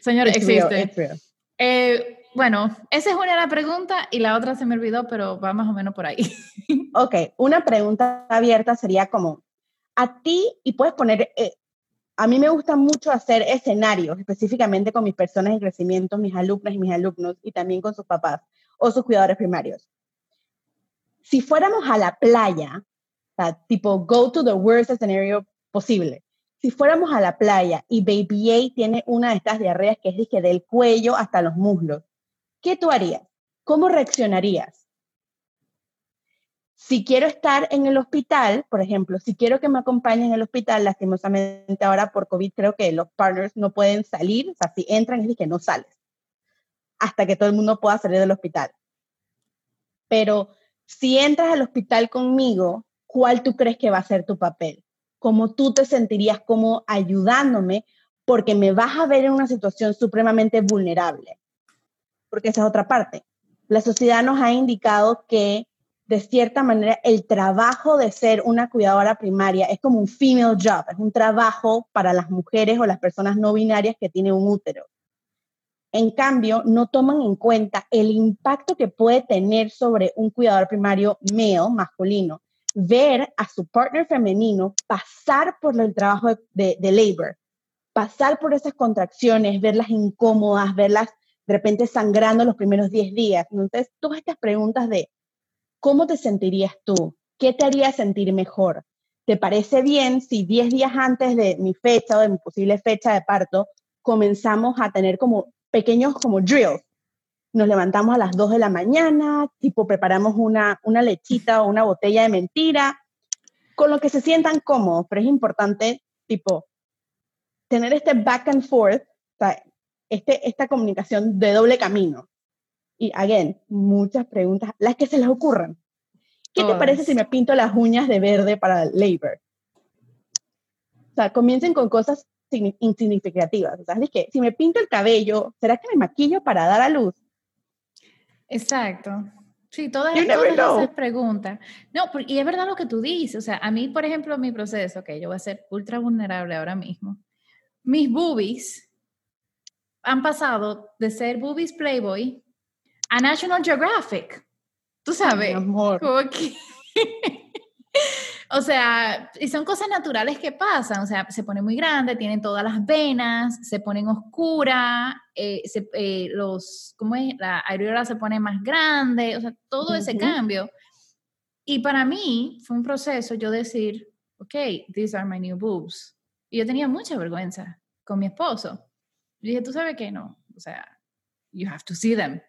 Señor, 0.00 0.28
existe. 0.28 0.86
Real, 0.94 1.20
eh, 1.58 2.18
bueno, 2.34 2.76
esa 2.90 3.10
es 3.10 3.16
una 3.16 3.32
de 3.32 3.36
las 3.36 3.48
preguntas 3.48 4.08
y 4.10 4.18
la 4.18 4.36
otra 4.36 4.56
se 4.56 4.66
me 4.66 4.74
olvidó, 4.74 5.06
pero 5.06 5.38
va 5.38 5.52
más 5.52 5.68
o 5.68 5.72
menos 5.72 5.94
por 5.94 6.06
ahí. 6.06 6.16
ok, 6.94 7.14
una 7.36 7.64
pregunta 7.64 8.26
abierta 8.28 8.74
sería 8.74 9.06
como, 9.06 9.44
a 9.94 10.20
ti, 10.22 10.52
y 10.64 10.72
puedes 10.72 10.94
poner, 10.94 11.30
a 12.16 12.26
mí 12.26 12.38
me 12.38 12.48
gusta 12.48 12.74
mucho 12.74 13.12
hacer 13.12 13.42
escenarios, 13.42 14.18
específicamente 14.18 14.92
con 14.92 15.04
mis 15.04 15.14
personas 15.14 15.52
en 15.52 15.60
crecimiento, 15.60 16.18
mis 16.18 16.34
alumnas 16.34 16.74
y 16.74 16.78
mis 16.78 16.92
alumnos, 16.92 17.36
y 17.42 17.52
también 17.52 17.80
con 17.80 17.94
sus 17.94 18.06
papás 18.06 18.40
o 18.78 18.90
sus 18.90 19.04
cuidadores 19.04 19.36
primarios 19.36 19.88
si 21.22 21.40
fuéramos 21.40 21.88
a 21.88 21.98
la 21.98 22.18
playa, 22.18 22.84
tipo 23.68 23.98
go 24.00 24.30
to 24.30 24.44
the 24.44 24.52
worst 24.52 24.90
scenario 24.90 25.46
posible, 25.70 26.22
si 26.60 26.70
fuéramos 26.70 27.12
a 27.12 27.20
la 27.20 27.38
playa 27.38 27.84
y 27.88 28.02
Baby 28.02 28.50
A 28.52 28.74
tiene 28.74 29.02
una 29.06 29.30
de 29.30 29.36
estas 29.36 29.58
diarreas 29.58 29.96
que 30.00 30.10
es 30.10 30.28
que 30.28 30.40
del 30.40 30.64
cuello 30.64 31.16
hasta 31.16 31.42
los 31.42 31.56
muslos, 31.56 32.04
¿qué 32.60 32.76
tú 32.76 32.90
harías? 32.90 33.22
¿Cómo 33.64 33.88
reaccionarías? 33.88 34.86
Si 36.74 37.04
quiero 37.04 37.26
estar 37.26 37.68
en 37.70 37.86
el 37.86 37.96
hospital, 37.96 38.64
por 38.68 38.80
ejemplo, 38.80 39.18
si 39.18 39.36
quiero 39.36 39.60
que 39.60 39.68
me 39.68 39.78
acompañen 39.78 40.26
en 40.26 40.32
el 40.34 40.42
hospital, 40.42 40.84
lastimosamente 40.84 41.84
ahora 41.84 42.12
por 42.12 42.26
COVID 42.28 42.52
creo 42.54 42.74
que 42.74 42.90
los 42.92 43.08
partners 43.14 43.56
no 43.56 43.72
pueden 43.72 44.04
salir, 44.04 44.50
o 44.50 44.54
sea, 44.54 44.72
si 44.74 44.84
entran 44.88 45.28
es 45.28 45.36
que 45.36 45.46
no 45.46 45.58
sales, 45.58 45.86
hasta 46.98 47.26
que 47.26 47.36
todo 47.36 47.48
el 47.48 47.54
mundo 47.54 47.80
pueda 47.80 47.98
salir 47.98 48.18
del 48.18 48.30
hospital. 48.30 48.70
Pero 50.08 50.54
si 50.98 51.18
entras 51.18 51.52
al 51.52 51.62
hospital 51.62 52.10
conmigo, 52.10 52.84
¿cuál 53.06 53.42
tú 53.42 53.56
crees 53.56 53.78
que 53.78 53.90
va 53.90 53.98
a 53.98 54.04
ser 54.04 54.24
tu 54.24 54.38
papel? 54.38 54.84
¿Cómo 55.18 55.54
tú 55.54 55.72
te 55.72 55.84
sentirías 55.84 56.40
como 56.40 56.84
ayudándome? 56.86 57.84
Porque 58.24 58.54
me 58.54 58.72
vas 58.72 58.98
a 58.98 59.06
ver 59.06 59.24
en 59.24 59.32
una 59.32 59.46
situación 59.46 59.94
supremamente 59.94 60.60
vulnerable. 60.60 61.38
Porque 62.28 62.48
esa 62.48 62.62
es 62.62 62.68
otra 62.68 62.86
parte. 62.86 63.24
La 63.68 63.80
sociedad 63.80 64.22
nos 64.22 64.40
ha 64.40 64.52
indicado 64.52 65.24
que, 65.28 65.66
de 66.06 66.20
cierta 66.20 66.62
manera, 66.62 66.98
el 67.04 67.26
trabajo 67.26 67.96
de 67.96 68.12
ser 68.12 68.42
una 68.44 68.68
cuidadora 68.68 69.14
primaria 69.14 69.66
es 69.66 69.80
como 69.80 69.98
un 69.98 70.08
female 70.08 70.56
job, 70.62 70.84
es 70.88 70.98
un 70.98 71.10
trabajo 71.10 71.88
para 71.92 72.12
las 72.12 72.30
mujeres 72.30 72.78
o 72.78 72.86
las 72.86 72.98
personas 72.98 73.36
no 73.36 73.52
binarias 73.52 73.96
que 73.98 74.08
tienen 74.08 74.34
un 74.34 74.46
útero. 74.46 74.86
En 75.92 76.10
cambio, 76.10 76.62
no 76.64 76.86
toman 76.86 77.20
en 77.20 77.36
cuenta 77.36 77.86
el 77.90 78.10
impacto 78.10 78.76
que 78.76 78.88
puede 78.88 79.22
tener 79.22 79.70
sobre 79.70 80.12
un 80.16 80.30
cuidador 80.30 80.66
primario 80.66 81.18
male, 81.30 81.58
masculino, 81.70 82.40
ver 82.74 83.32
a 83.36 83.46
su 83.46 83.66
partner 83.66 84.06
femenino 84.06 84.74
pasar 84.86 85.56
por 85.60 85.78
el 85.78 85.94
trabajo 85.94 86.28
de, 86.54 86.78
de 86.80 86.92
labor, 86.92 87.36
pasar 87.92 88.38
por 88.38 88.54
esas 88.54 88.72
contracciones, 88.72 89.60
verlas 89.60 89.90
incómodas, 89.90 90.74
verlas 90.74 91.10
de 91.46 91.54
repente 91.54 91.86
sangrando 91.86 92.44
los 92.46 92.56
primeros 92.56 92.90
10 92.90 93.14
días. 93.14 93.46
Entonces, 93.50 93.90
todas 94.00 94.18
estas 94.18 94.38
preguntas 94.38 94.88
de 94.88 95.10
¿cómo 95.78 96.06
te 96.06 96.16
sentirías 96.16 96.72
tú? 96.84 97.16
¿Qué 97.38 97.52
te 97.52 97.66
haría 97.66 97.92
sentir 97.92 98.32
mejor? 98.32 98.84
¿Te 99.26 99.36
parece 99.36 99.82
bien 99.82 100.22
si 100.22 100.44
10 100.44 100.70
días 100.70 100.92
antes 100.94 101.36
de 101.36 101.56
mi 101.58 101.74
fecha 101.74 102.16
o 102.16 102.20
de 102.20 102.30
mi 102.30 102.38
posible 102.38 102.78
fecha 102.78 103.12
de 103.12 103.20
parto 103.22 103.68
comenzamos 104.00 104.76
a 104.80 104.90
tener 104.90 105.18
como 105.18 105.52
pequeños 105.72 106.14
como 106.14 106.40
drills? 106.40 106.84
Nos 107.52 107.66
levantamos 107.66 108.14
a 108.14 108.18
las 108.18 108.30
2 108.32 108.50
de 108.50 108.58
la 108.58 108.70
mañana, 108.70 109.48
tipo 109.58 109.86
preparamos 109.86 110.34
una, 110.36 110.80
una 110.84 111.02
lechita 111.02 111.62
o 111.62 111.68
una 111.68 111.82
botella 111.82 112.22
de 112.22 112.28
mentira, 112.28 113.00
con 113.74 113.90
lo 113.90 113.98
que 113.98 114.08
se 114.08 114.20
sientan 114.20 114.60
cómodos, 114.60 115.06
pero 115.10 115.20
es 115.20 115.26
importante, 115.26 116.02
tipo, 116.26 116.66
tener 117.68 117.92
este 117.92 118.14
back 118.14 118.48
and 118.48 118.62
forth, 118.62 119.02
este, 120.08 120.46
esta 120.48 120.68
comunicación 120.68 121.38
de 121.38 121.52
doble 121.52 121.78
camino. 121.78 122.28
Y, 122.98 123.10
again, 123.14 123.60
muchas 123.68 124.26
preguntas, 124.26 124.70
las 124.78 124.96
que 124.96 125.06
se 125.06 125.18
les 125.18 125.26
ocurran. 125.26 125.76
¿Qué 126.54 126.64
te 126.64 126.74
parece 126.74 127.04
si 127.04 127.14
me 127.14 127.24
pinto 127.24 127.54
las 127.54 127.74
uñas 127.74 128.08
de 128.08 128.20
verde 128.20 128.56
para 128.58 128.84
labor? 128.84 129.40
O 131.12 131.14
sea, 131.14 131.32
comiencen 131.32 131.72
con 131.72 131.88
cosas 131.88 132.26
insignificativas. 132.80 133.80
O 133.80 133.84
sea, 133.84 133.96
es 134.00 134.10
que 134.10 134.28
si 134.32 134.40
me 134.40 134.52
pinto 134.52 134.80
el 134.80 134.88
cabello, 134.88 135.54
¿será 135.60 135.76
que 135.76 135.88
me 135.92 135.98
maquillo 135.98 136.42
para 136.42 136.66
dar 136.66 136.80
a 136.80 136.88
luz? 136.88 137.14
Exacto. 138.48 139.24
Sí, 139.70 139.88
todas, 139.88 140.14
esas 140.14 140.90
preguntas. 140.90 141.58
No, 141.94 142.10
y 142.26 142.38
es 142.38 142.44
verdad 142.44 142.66
lo 142.66 142.76
que 142.76 142.84
tú 142.84 143.00
dices. 143.00 143.36
O 143.36 143.40
sea, 143.40 143.56
a 143.56 143.70
mí, 143.70 143.88
por 143.88 144.04
ejemplo, 144.04 144.36
mi 144.36 144.52
proceso, 144.52 145.02
que 145.02 145.18
yo 145.18 145.28
voy 145.28 145.36
a 145.36 145.38
ser 145.38 145.64
ultra 145.70 145.98
vulnerable 145.98 146.54
ahora 146.54 146.74
mismo, 146.74 147.16
mis 147.82 148.10
boobies 148.10 148.90
han 150.02 150.22
pasado 150.22 150.90
de 150.98 151.10
ser 151.10 151.38
boobies 151.38 151.72
Playboy 151.72 152.44
a 153.08 153.20
National 153.20 153.64
Geographic. 153.64 154.46
Tú 155.02 155.14
sabes. 155.14 155.54
amor. 155.54 155.98
o 158.54 158.60
sea, 158.60 159.30
y 159.40 159.48
son 159.48 159.64
cosas 159.64 159.88
naturales 159.88 160.38
que 160.38 160.52
pasan. 160.52 161.02
O 161.02 161.06
sea, 161.06 161.26
se 161.30 161.42
pone 161.42 161.62
muy 161.62 161.74
grande, 161.74 162.16
tienen 162.16 162.42
todas 162.42 162.62
las 162.62 162.84
venas, 162.84 163.66
se 163.66 163.80
ponen 163.80 164.08
oscuras, 164.08 165.14
eh, 165.34 165.62
eh, 165.94 166.28
los, 166.32 166.94
¿cómo 166.96 167.16
es? 167.16 167.34
La 167.38 167.60
areola 167.60 168.04
se 168.04 168.16
pone 168.16 168.38
más 168.38 168.62
grande, 168.62 169.36
o 169.36 169.40
sea, 169.40 169.54
todo 169.70 169.94
ese 169.94 170.18
cambio. 170.18 170.70
Y 171.64 171.78
para 171.78 172.04
mí 172.04 172.60
fue 172.66 172.76
un 172.76 172.82
proceso 172.82 173.34
yo 173.34 173.50
decir, 173.50 174.08
ok, 174.36 174.54
these 174.92 175.16
are 175.16 175.24
my 175.24 175.40
new 175.40 175.56
boobs. 175.56 176.14
Y 176.50 176.58
yo 176.58 176.66
tenía 176.66 176.88
mucha 176.88 177.16
vergüenza 177.16 177.80
con 178.04 178.18
mi 178.18 178.26
esposo. 178.26 178.84
Y 179.40 179.48
dije, 179.48 179.62
tú 179.62 179.72
sabes 179.72 179.96
qué, 179.96 180.12
no, 180.12 180.38
o 180.54 180.60
sea, 180.60 180.86
you 181.52 181.66
have 181.68 181.84
to 181.86 181.94
see 181.94 182.14
them. 182.14 182.40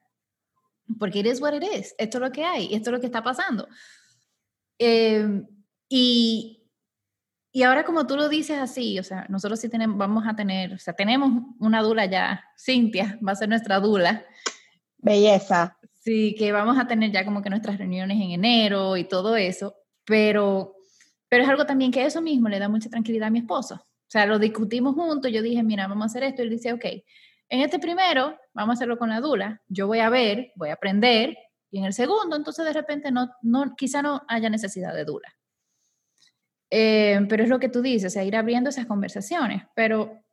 Porque 1.00 1.20
it 1.20 1.28
is 1.28 1.40
what 1.40 1.54
it 1.54 1.64
is. 1.64 1.96
Esto 1.98 2.18
es 2.18 2.22
lo 2.22 2.32
que 2.32 2.44
hay, 2.44 2.74
esto 2.74 2.90
es 2.90 2.94
lo 2.94 3.00
que 3.00 3.06
está 3.06 3.24
pasando. 3.24 3.70
Em, 4.78 5.48
y, 5.96 6.72
y 7.52 7.62
ahora 7.62 7.84
como 7.84 8.08
tú 8.08 8.16
lo 8.16 8.28
dices 8.28 8.58
así, 8.58 8.98
o 8.98 9.04
sea, 9.04 9.28
nosotros 9.30 9.60
sí 9.60 9.70
tenemos, 9.70 9.96
vamos 9.96 10.24
a 10.26 10.36
tener, 10.36 10.74
o 10.74 10.80
sea, 10.80 10.96
tenemos 10.96 11.44
una 11.60 11.84
dula 11.84 12.08
ya, 12.08 12.44
Cintia 12.58 13.20
va 13.26 13.34
a 13.34 13.36
ser 13.36 13.48
nuestra 13.48 13.80
dula. 13.80 14.26
Belleza. 14.98 15.78
Sí, 15.94 16.34
que 16.36 16.52
vamos 16.52 16.80
a 16.80 16.88
tener 16.88 17.12
ya 17.12 17.24
como 17.24 17.44
que 17.44 17.52
nuestras 17.52 17.78
reuniones 17.78 18.20
en 18.20 18.32
enero 18.32 18.98
y 18.98 19.04
todo 19.04 19.36
eso, 19.36 19.76
pero, 20.04 20.78
pero 21.30 21.44
es 21.44 21.50
algo 21.50 21.68
también 21.68 21.92
que 21.92 22.04
eso 22.04 22.24
mismo 22.24 22.50
le 22.50 22.58
da 22.58 22.70
mucha 22.70 22.90
tranquilidad 22.90 23.28
a 23.28 23.30
mi 23.30 23.40
esposo. 23.40 23.76
O 23.76 24.10
sea, 24.10 24.26
lo 24.26 24.40
discutimos 24.40 24.96
juntos, 24.96 25.32
yo 25.32 25.44
dije, 25.44 25.62
mira, 25.62 25.88
vamos 25.88 26.06
a 26.06 26.08
hacer 26.08 26.24
esto, 26.24 26.42
y 26.42 26.46
él 26.46 26.50
dice, 26.50 26.74
ok, 26.74 26.86
en 27.50 27.62
este 27.62 27.78
primero, 27.78 28.36
vamos 28.52 28.74
a 28.74 28.78
hacerlo 28.78 28.98
con 28.98 29.10
la 29.10 29.22
dula, 29.22 29.62
yo 29.68 29.86
voy 29.86 30.00
a 30.00 30.10
ver, 30.10 30.54
voy 30.56 30.70
a 30.70 30.74
aprender, 30.74 31.38
y 31.70 31.78
en 31.78 31.86
el 31.86 31.94
segundo, 31.94 32.36
entonces 32.36 32.66
de 32.66 32.74
repente 32.74 33.12
no, 33.12 33.30
no 33.44 33.76
quizá 33.76 34.02
no 34.02 34.24
haya 34.28 34.50
necesidad 34.50 34.96
de 34.96 35.06
dula. 35.06 35.38
Eh, 36.76 37.28
pero 37.30 37.44
es 37.44 37.50
lo 37.50 37.60
que 37.60 37.70
tú 37.70 37.84
dices, 37.84 38.18
o 38.18 38.22
ir 38.24 38.36
abriendo 38.36 38.72
esas 38.72 38.88
conversaciones. 38.88 39.64
Pero 39.76 40.24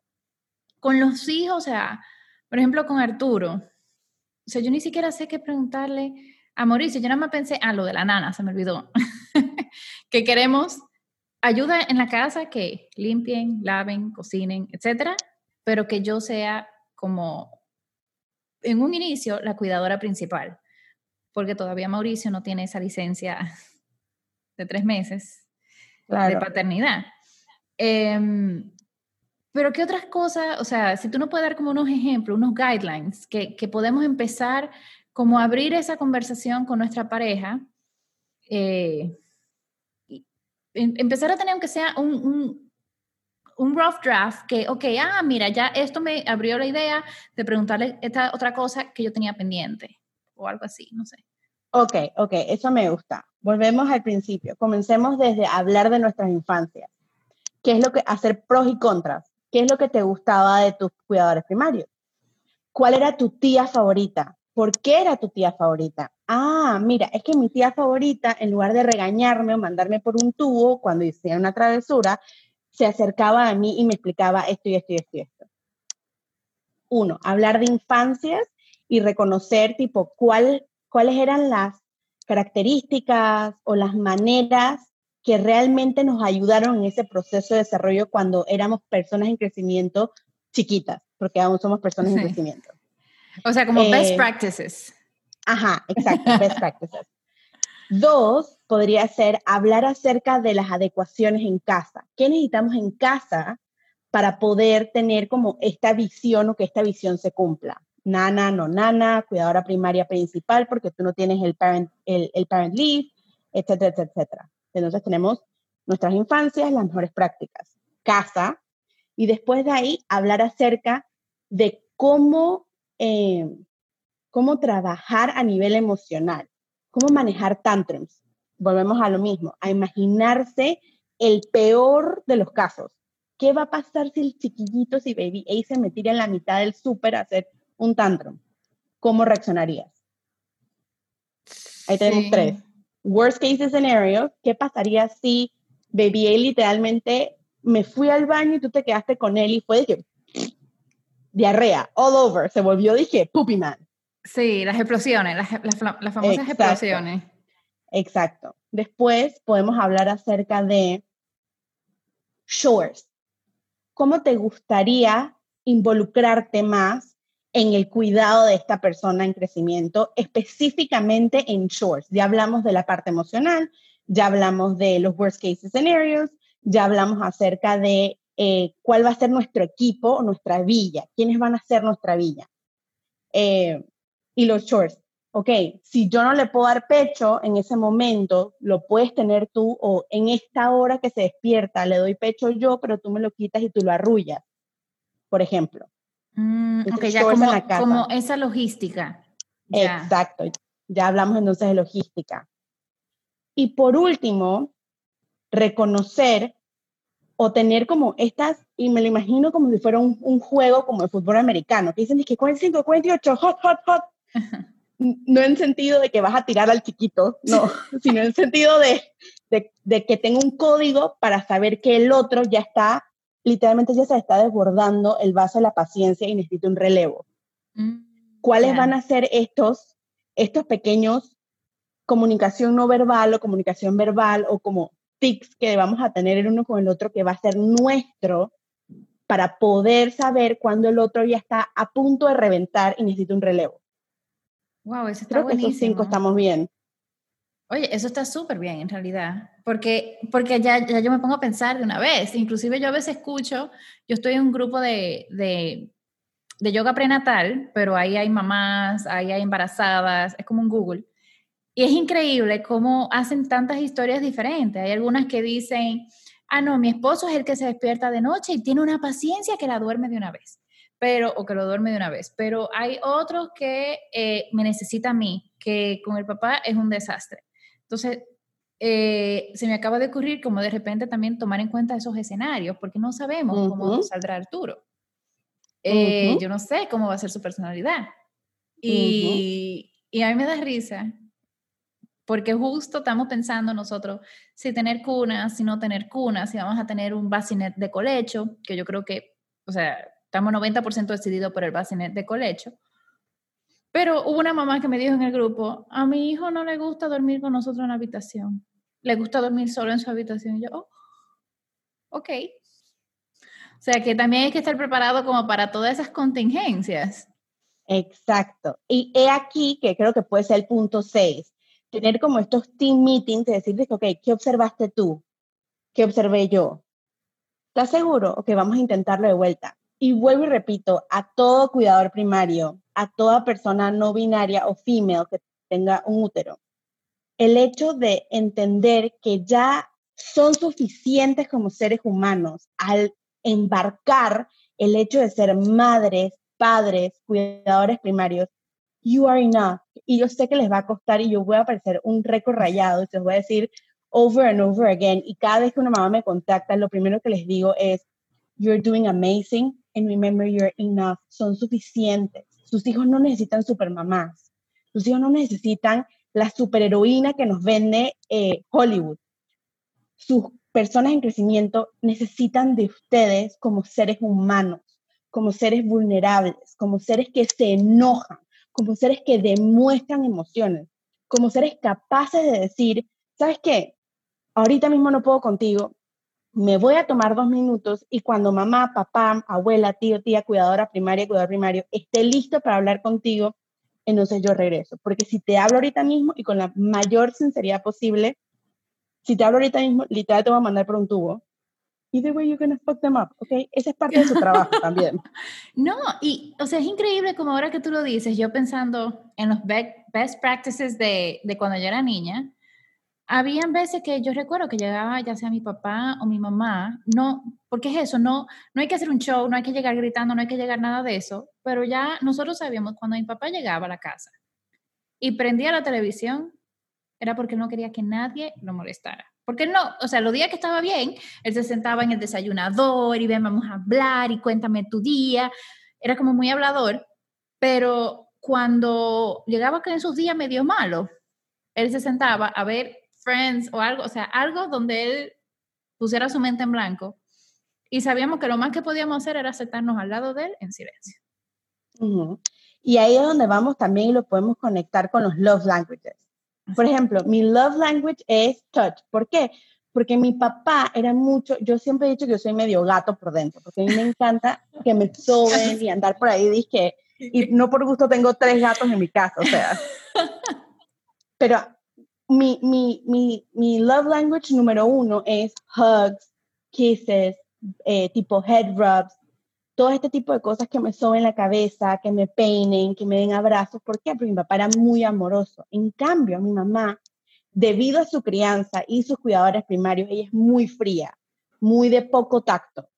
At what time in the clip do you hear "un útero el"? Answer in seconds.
336.04-337.56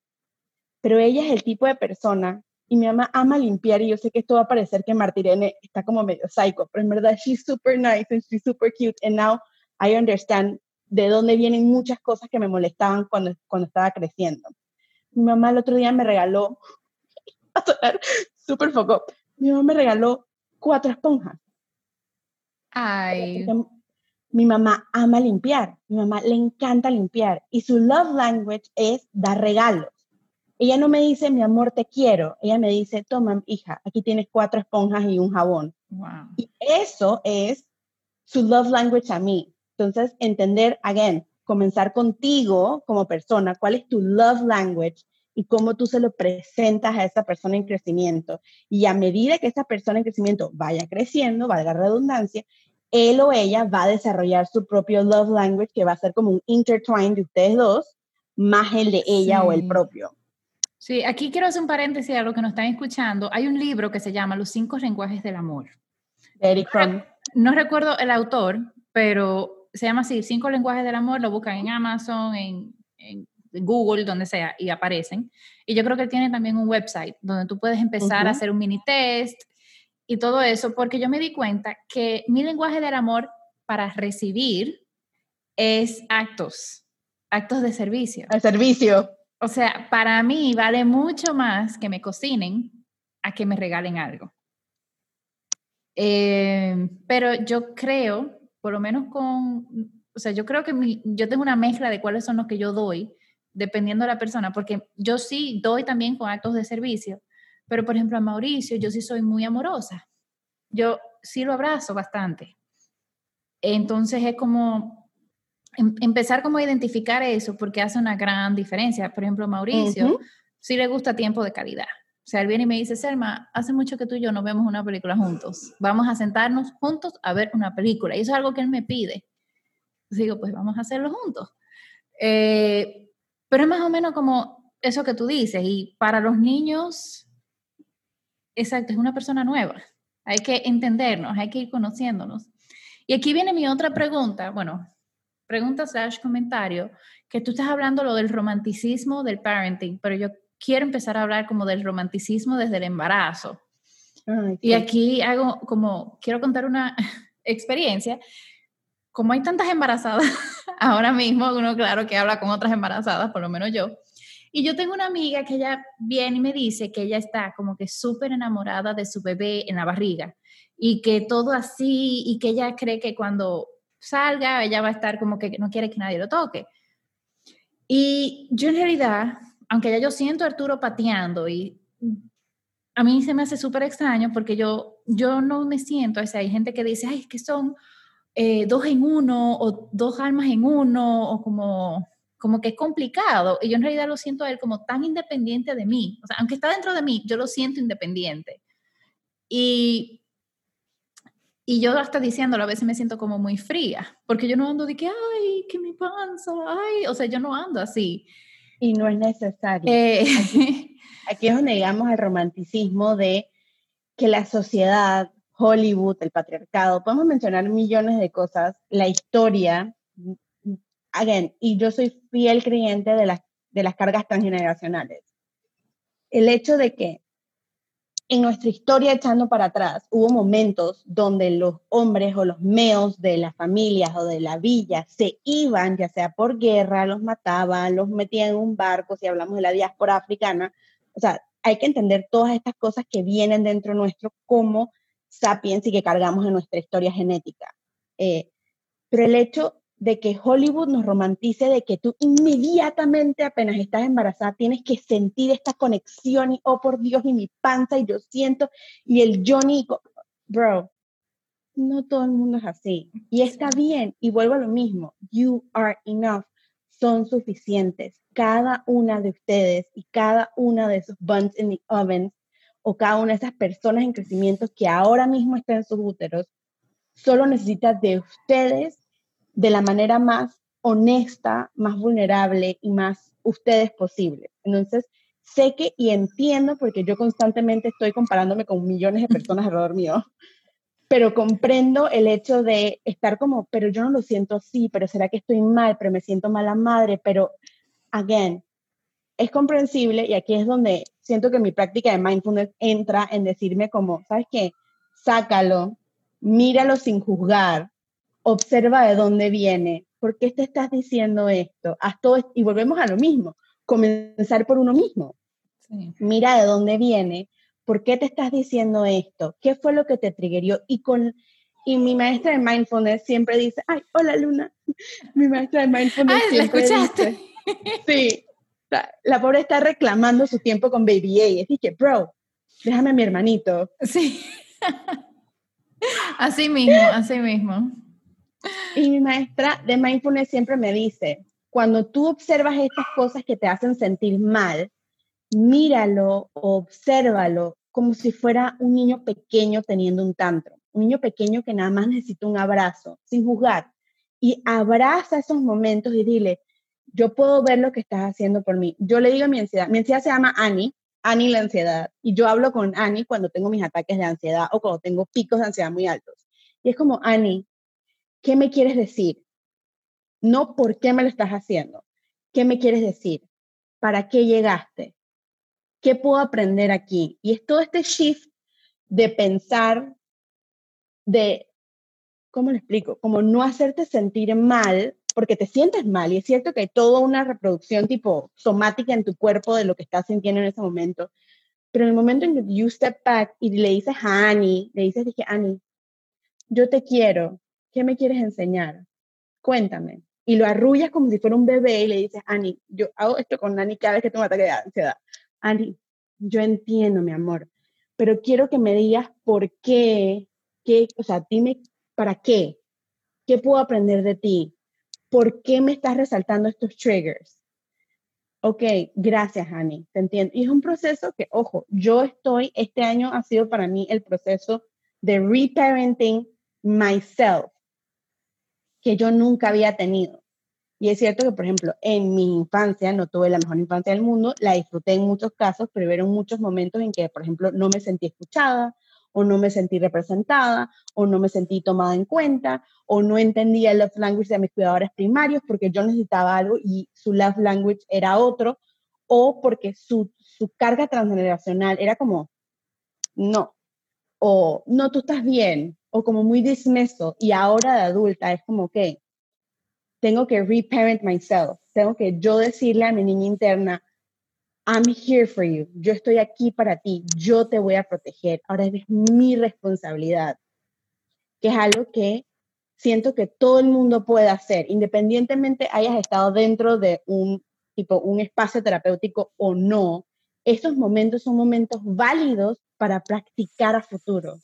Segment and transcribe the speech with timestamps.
[0.82, 2.42] Pero ella es el tipo de persona,
[2.72, 5.56] y mi mamá ama limpiar, y yo sé que esto va a parecer que Martirene
[5.60, 9.14] está como medio psycho, pero en verdad, she's super nice and she's super cute, and
[9.14, 9.38] now
[9.78, 14.48] I understand de dónde vienen muchas cosas que me molestaban cuando, cuando estaba creciendo.
[15.10, 16.58] Mi mamá el otro día me regaló,
[17.54, 18.00] a sonar
[18.38, 19.02] súper foco,
[19.36, 20.26] mi mamá me regaló
[20.58, 21.38] cuatro esponjas.
[22.70, 23.44] Ay.
[24.30, 29.42] mi mamá ama limpiar, mi mamá le encanta limpiar y su love language es dar
[29.42, 29.91] regalos.
[30.58, 32.36] Ella no me dice, mi amor, te quiero.
[32.42, 35.74] Ella me dice, toma, hija, aquí tienes cuatro esponjas y un jabón.
[35.88, 36.28] Wow.
[36.36, 37.66] Y eso es
[38.24, 39.54] su love language a mí.
[39.76, 45.86] Entonces, entender, again, comenzar contigo como persona, cuál es tu love language y cómo tú
[45.86, 48.40] se lo presentas a esa persona en crecimiento.
[48.68, 52.44] Y a medida que esa persona en crecimiento vaya creciendo, valga redundancia,
[52.90, 56.30] él o ella va a desarrollar su propio love language, que va a ser como
[56.30, 57.96] un intertwine de ustedes dos,
[58.36, 60.14] más el de ella o el propio.
[60.82, 63.30] Sí, aquí quiero hacer un paréntesis a lo que nos están escuchando.
[63.32, 65.70] Hay un libro que se llama Los cinco lenguajes del amor.
[66.40, 67.00] Eric Fromm.
[67.34, 68.58] No recuerdo el autor,
[68.90, 72.74] pero se llama así, Cinco lenguajes del amor, lo buscan en Amazon, en,
[73.52, 75.30] Google, donde sea, y aparecen.
[75.66, 78.58] Y yo creo que tiene también un website donde tú puedes empezar a hacer un
[78.58, 79.40] mini test
[80.08, 83.30] y todo eso, porque yo me di cuenta que mi lenguaje del amor
[83.66, 84.80] para recibir
[85.56, 86.84] es actos,
[87.30, 88.26] actos de servicio.
[88.32, 89.08] El servicio.
[89.42, 92.70] O sea, para mí vale mucho más que me cocinen
[93.22, 94.32] a que me regalen algo.
[95.96, 99.66] Eh, pero yo creo por lo menos con,
[100.14, 102.56] o sea, yo creo que mi, yo tengo una mezcla de cuáles son los que
[102.56, 103.12] yo doy,
[103.52, 107.20] dependiendo de la persona, porque yo sí doy también con actos de servicio,
[107.66, 110.08] pero por ejemplo a Mauricio yo sí soy muy amorosa,
[110.70, 112.56] yo sí lo abrazo bastante.
[113.60, 115.01] Entonces es como
[115.76, 119.14] em, empezar como a identificar eso porque hace una gran diferencia.
[119.14, 120.20] Por ejemplo, Mauricio
[120.60, 121.86] sí le gusta tiempo de calidad.
[122.24, 124.44] O sea, él viene y me dice, Selma, hace mucho que tú y yo no
[124.44, 125.74] vemos una película juntos.
[125.80, 128.16] Vamos a sentarnos juntos a ver una película.
[128.16, 129.26] Y eso es algo que él me pide.
[130.08, 131.50] digo, pues vamos a hacerlo juntos.
[132.20, 133.10] Eh,
[133.48, 135.62] pero es más o menos como eso que tú dices.
[135.64, 137.26] Y para los niños,
[138.54, 139.82] exacto, es una persona nueva.
[140.24, 142.46] Hay que entendernos, hay que ir conociéndonos.
[143.06, 144.50] Y aquí viene mi otra pregunta.
[144.50, 144.91] Bueno,
[145.52, 146.90] pregunta slash comentario,
[147.28, 151.46] que tú estás hablando lo del romanticismo del parenting, pero yo quiero empezar a hablar
[151.46, 153.60] como del romanticismo desde el embarazo.
[154.62, 156.96] Y aquí hago como, quiero contar una
[157.44, 158.18] experiencia.
[159.10, 160.24] Como hay tantas embarazadas
[160.80, 163.90] ahora mismo, uno claro que habla con otras embarazadas, por lo menos yo.
[164.52, 167.76] Y yo tengo una amiga que ella viene y me dice que ella está como
[167.76, 170.34] que súper enamorada de su bebé en la barriga
[170.78, 173.68] y que todo así y que ella cree que cuando
[174.02, 176.66] salga ella va a estar como que no quiere que nadie lo toque.
[177.86, 179.38] Y yo en realidad
[179.72, 181.80] aunque ya yo siento a Arturo pateando y
[182.94, 186.42] a mí se me hace súper extraño porque yo, yo no me siento, o sea,
[186.42, 187.74] hay gente que dice, ay, es que son
[188.34, 193.58] eh, dos en uno o dos almas en uno o como, como que es complicado.
[193.62, 196.20] Y yo en realidad lo siento a él como tan independiente de mí.
[196.22, 198.60] O sea, aunque está dentro de mí, yo lo siento independiente.
[199.48, 200.21] Y,
[201.72, 204.84] y yo hasta diciéndolo, a veces me siento como muy fría, porque yo no ando
[204.84, 208.26] de que, ay, que mi panza, ay, o sea, yo no ando así.
[208.78, 209.90] Y no es necesario.
[209.90, 210.22] Eh,
[211.30, 213.48] aquí, es donde digamos el romanticismo de
[214.18, 219.96] que la sociedad, Hollywood, el patriarcado, podemos mencionar millones de cosas, la historia,
[221.10, 225.24] again, y yo soy fiel creyente de las, de las cargas transgeneracionales.
[226.28, 227.21] El hecho de que
[228.28, 233.36] en nuestra historia echando para atrás, hubo momentos donde los hombres o los meos de
[233.36, 238.08] las familias o de la villa se iban, ya sea por guerra, los mataban, los
[238.08, 240.72] metían en un barco, si hablamos de la diáspora africana.
[241.12, 244.92] O sea, hay que entender todas estas cosas que vienen dentro nuestro como
[245.28, 247.74] sapiens y que cargamos en nuestra historia genética.
[248.18, 248.50] Eh,
[249.08, 254.52] pero el hecho de que Hollywood nos romantice de que tú inmediatamente apenas estás embarazada
[254.52, 258.68] tienes que sentir esta conexión y, oh por Dios, y mi panza y yo siento,
[259.04, 259.86] y el Johnny,
[260.48, 260.90] bro,
[261.76, 263.12] no todo el mundo es así.
[263.30, 266.42] Y está bien, y vuelvo a lo mismo, you are enough,
[266.88, 268.20] son suficientes.
[268.32, 272.32] Cada una de ustedes y cada una de esos buns in the oven
[272.82, 276.48] o cada una de esas personas en crecimiento que ahora mismo están en sus úteros,
[277.14, 278.98] solo necesita de ustedes
[279.52, 284.50] de la manera más honesta, más vulnerable y más ustedes posible.
[284.64, 285.08] Entonces,
[285.42, 290.24] sé que y entiendo, porque yo constantemente estoy comparándome con millones de personas alrededor mío,
[291.08, 295.28] pero comprendo el hecho de estar como, pero yo no lo siento así, pero será
[295.28, 297.52] que estoy mal, pero me siento mala madre, pero,
[298.10, 298.64] again,
[299.36, 303.90] es comprensible y aquí es donde siento que mi práctica de mindfulness entra en decirme
[303.90, 304.72] como, ¿sabes qué?
[305.14, 305.98] Sácalo,
[306.40, 307.90] míralo sin juzgar,
[308.42, 311.96] observa de dónde viene, ¿por qué te estás diciendo esto?
[312.00, 315.36] Haz todo y volvemos a lo mismo, comenzar por uno mismo.
[316.18, 317.48] Mira de dónde viene,
[317.84, 319.56] ¿por qué te estás diciendo esto?
[319.60, 320.80] ¿Qué fue lo que te triggerió?
[320.86, 321.34] Y con
[321.84, 324.72] y mi maestra de mindfulness siempre dice, ay, hola Luna.
[325.34, 327.38] Mi maestra de mindfulness ay, ¿la escuchaste?
[328.06, 328.44] sí,
[329.24, 331.48] la, pobre está reclamando su tiempo con Baby A.
[331.48, 332.34] Y dije, bro,
[332.84, 333.90] déjame a mi hermanito.
[334.00, 334.44] Sí.
[336.38, 337.90] así mismo, así mismo.
[338.94, 343.66] Y mi maestra de mindfulness siempre me dice, cuando tú observas estas cosas que te
[343.66, 344.90] hacen sentir mal,
[345.54, 351.74] míralo, obsérvalo como si fuera un niño pequeño teniendo un tantro, un niño pequeño que
[351.74, 353.90] nada más necesita un abrazo, sin juzgar.
[354.40, 356.60] Y abraza esos momentos y dile,
[357.06, 358.96] yo puedo ver lo que estás haciendo por mí.
[358.98, 362.34] Yo le digo a mi ansiedad, mi ansiedad se llama Annie, Annie la ansiedad, y
[362.34, 365.66] yo hablo con Annie cuando tengo mis ataques de ansiedad o cuando tengo picos de
[365.66, 366.34] ansiedad muy altos.
[366.82, 367.66] Y es como, Annie,
[368.42, 369.44] ¿qué me quieres decir?
[370.40, 372.04] No por qué me lo estás haciendo.
[372.52, 373.48] ¿Qué me quieres decir?
[374.00, 375.14] ¿Para qué llegaste?
[376.00, 377.38] ¿Qué puedo aprender aquí?
[377.40, 378.52] Y es todo este shift
[379.06, 380.16] de pensar,
[381.24, 381.68] de,
[382.50, 383.18] ¿cómo lo explico?
[383.20, 387.20] Como no hacerte sentir mal porque te sientes mal y es cierto que hay toda
[387.20, 391.30] una reproducción tipo somática en tu cuerpo de lo que estás sintiendo en ese momento,
[391.90, 395.02] pero en el momento en que you step back y le dices a Annie, le
[395.02, 395.80] dices, dije, Annie,
[396.68, 397.60] yo te quiero,
[397.92, 399.06] ¿qué me quieres enseñar?
[399.60, 400.22] Cuéntame.
[400.44, 403.58] Y lo arrullas como si fuera un bebé y le dices, Annie, yo hago esto
[403.58, 405.14] con Annie cada vez que tengo ataque de ansiedad.
[405.60, 405.96] Annie,
[406.38, 407.68] yo entiendo, mi amor,
[408.16, 410.48] pero quiero que me digas por qué,
[410.84, 411.80] qué, o sea, dime
[412.16, 412.78] para qué,
[413.46, 414.74] qué puedo aprender de ti,
[415.28, 417.60] ¿por qué me estás resaltando estos triggers?
[418.60, 418.82] Ok,
[419.14, 420.52] gracias, Hani, te entiendo.
[420.54, 424.22] Y es un proceso que, ojo, yo estoy, este año ha sido para mí el
[424.22, 424.84] proceso
[425.20, 426.48] de reparenting
[426.82, 427.72] myself,
[429.02, 430.42] que yo nunca había tenido.
[430.98, 434.22] Y es cierto que, por ejemplo, en mi infancia no tuve la mejor infancia del
[434.22, 437.88] mundo, la disfruté en muchos casos, pero hubo muchos momentos en que, por ejemplo, no
[437.88, 438.94] me sentí escuchada,
[439.32, 443.90] o no me sentí representada, o no me sentí tomada en cuenta, o no entendía
[443.90, 448.00] el love language de mis cuidadores primarios porque yo necesitaba algo y su love language
[448.08, 448.78] era otro,
[449.26, 452.50] o porque su, su carga transgeneracional era como,
[453.34, 453.74] no,
[454.44, 458.88] o no, tú estás bien, o como muy dismeso, y ahora de adulta es como,
[458.88, 459.22] que
[460.20, 464.02] tengo que reparent myself, tengo que yo decirle a mi niña interna,
[464.84, 468.86] I'm here for you, yo estoy aquí para ti, yo te voy a proteger, ahora
[468.86, 470.56] es mi responsabilidad,
[471.60, 472.44] que es algo que
[472.96, 477.62] siento que todo el mundo puede hacer, independientemente hayas estado dentro de un
[477.94, 480.26] tipo, un espacio terapéutico o no,
[480.64, 484.60] estos momentos son momentos válidos para practicar a futuro.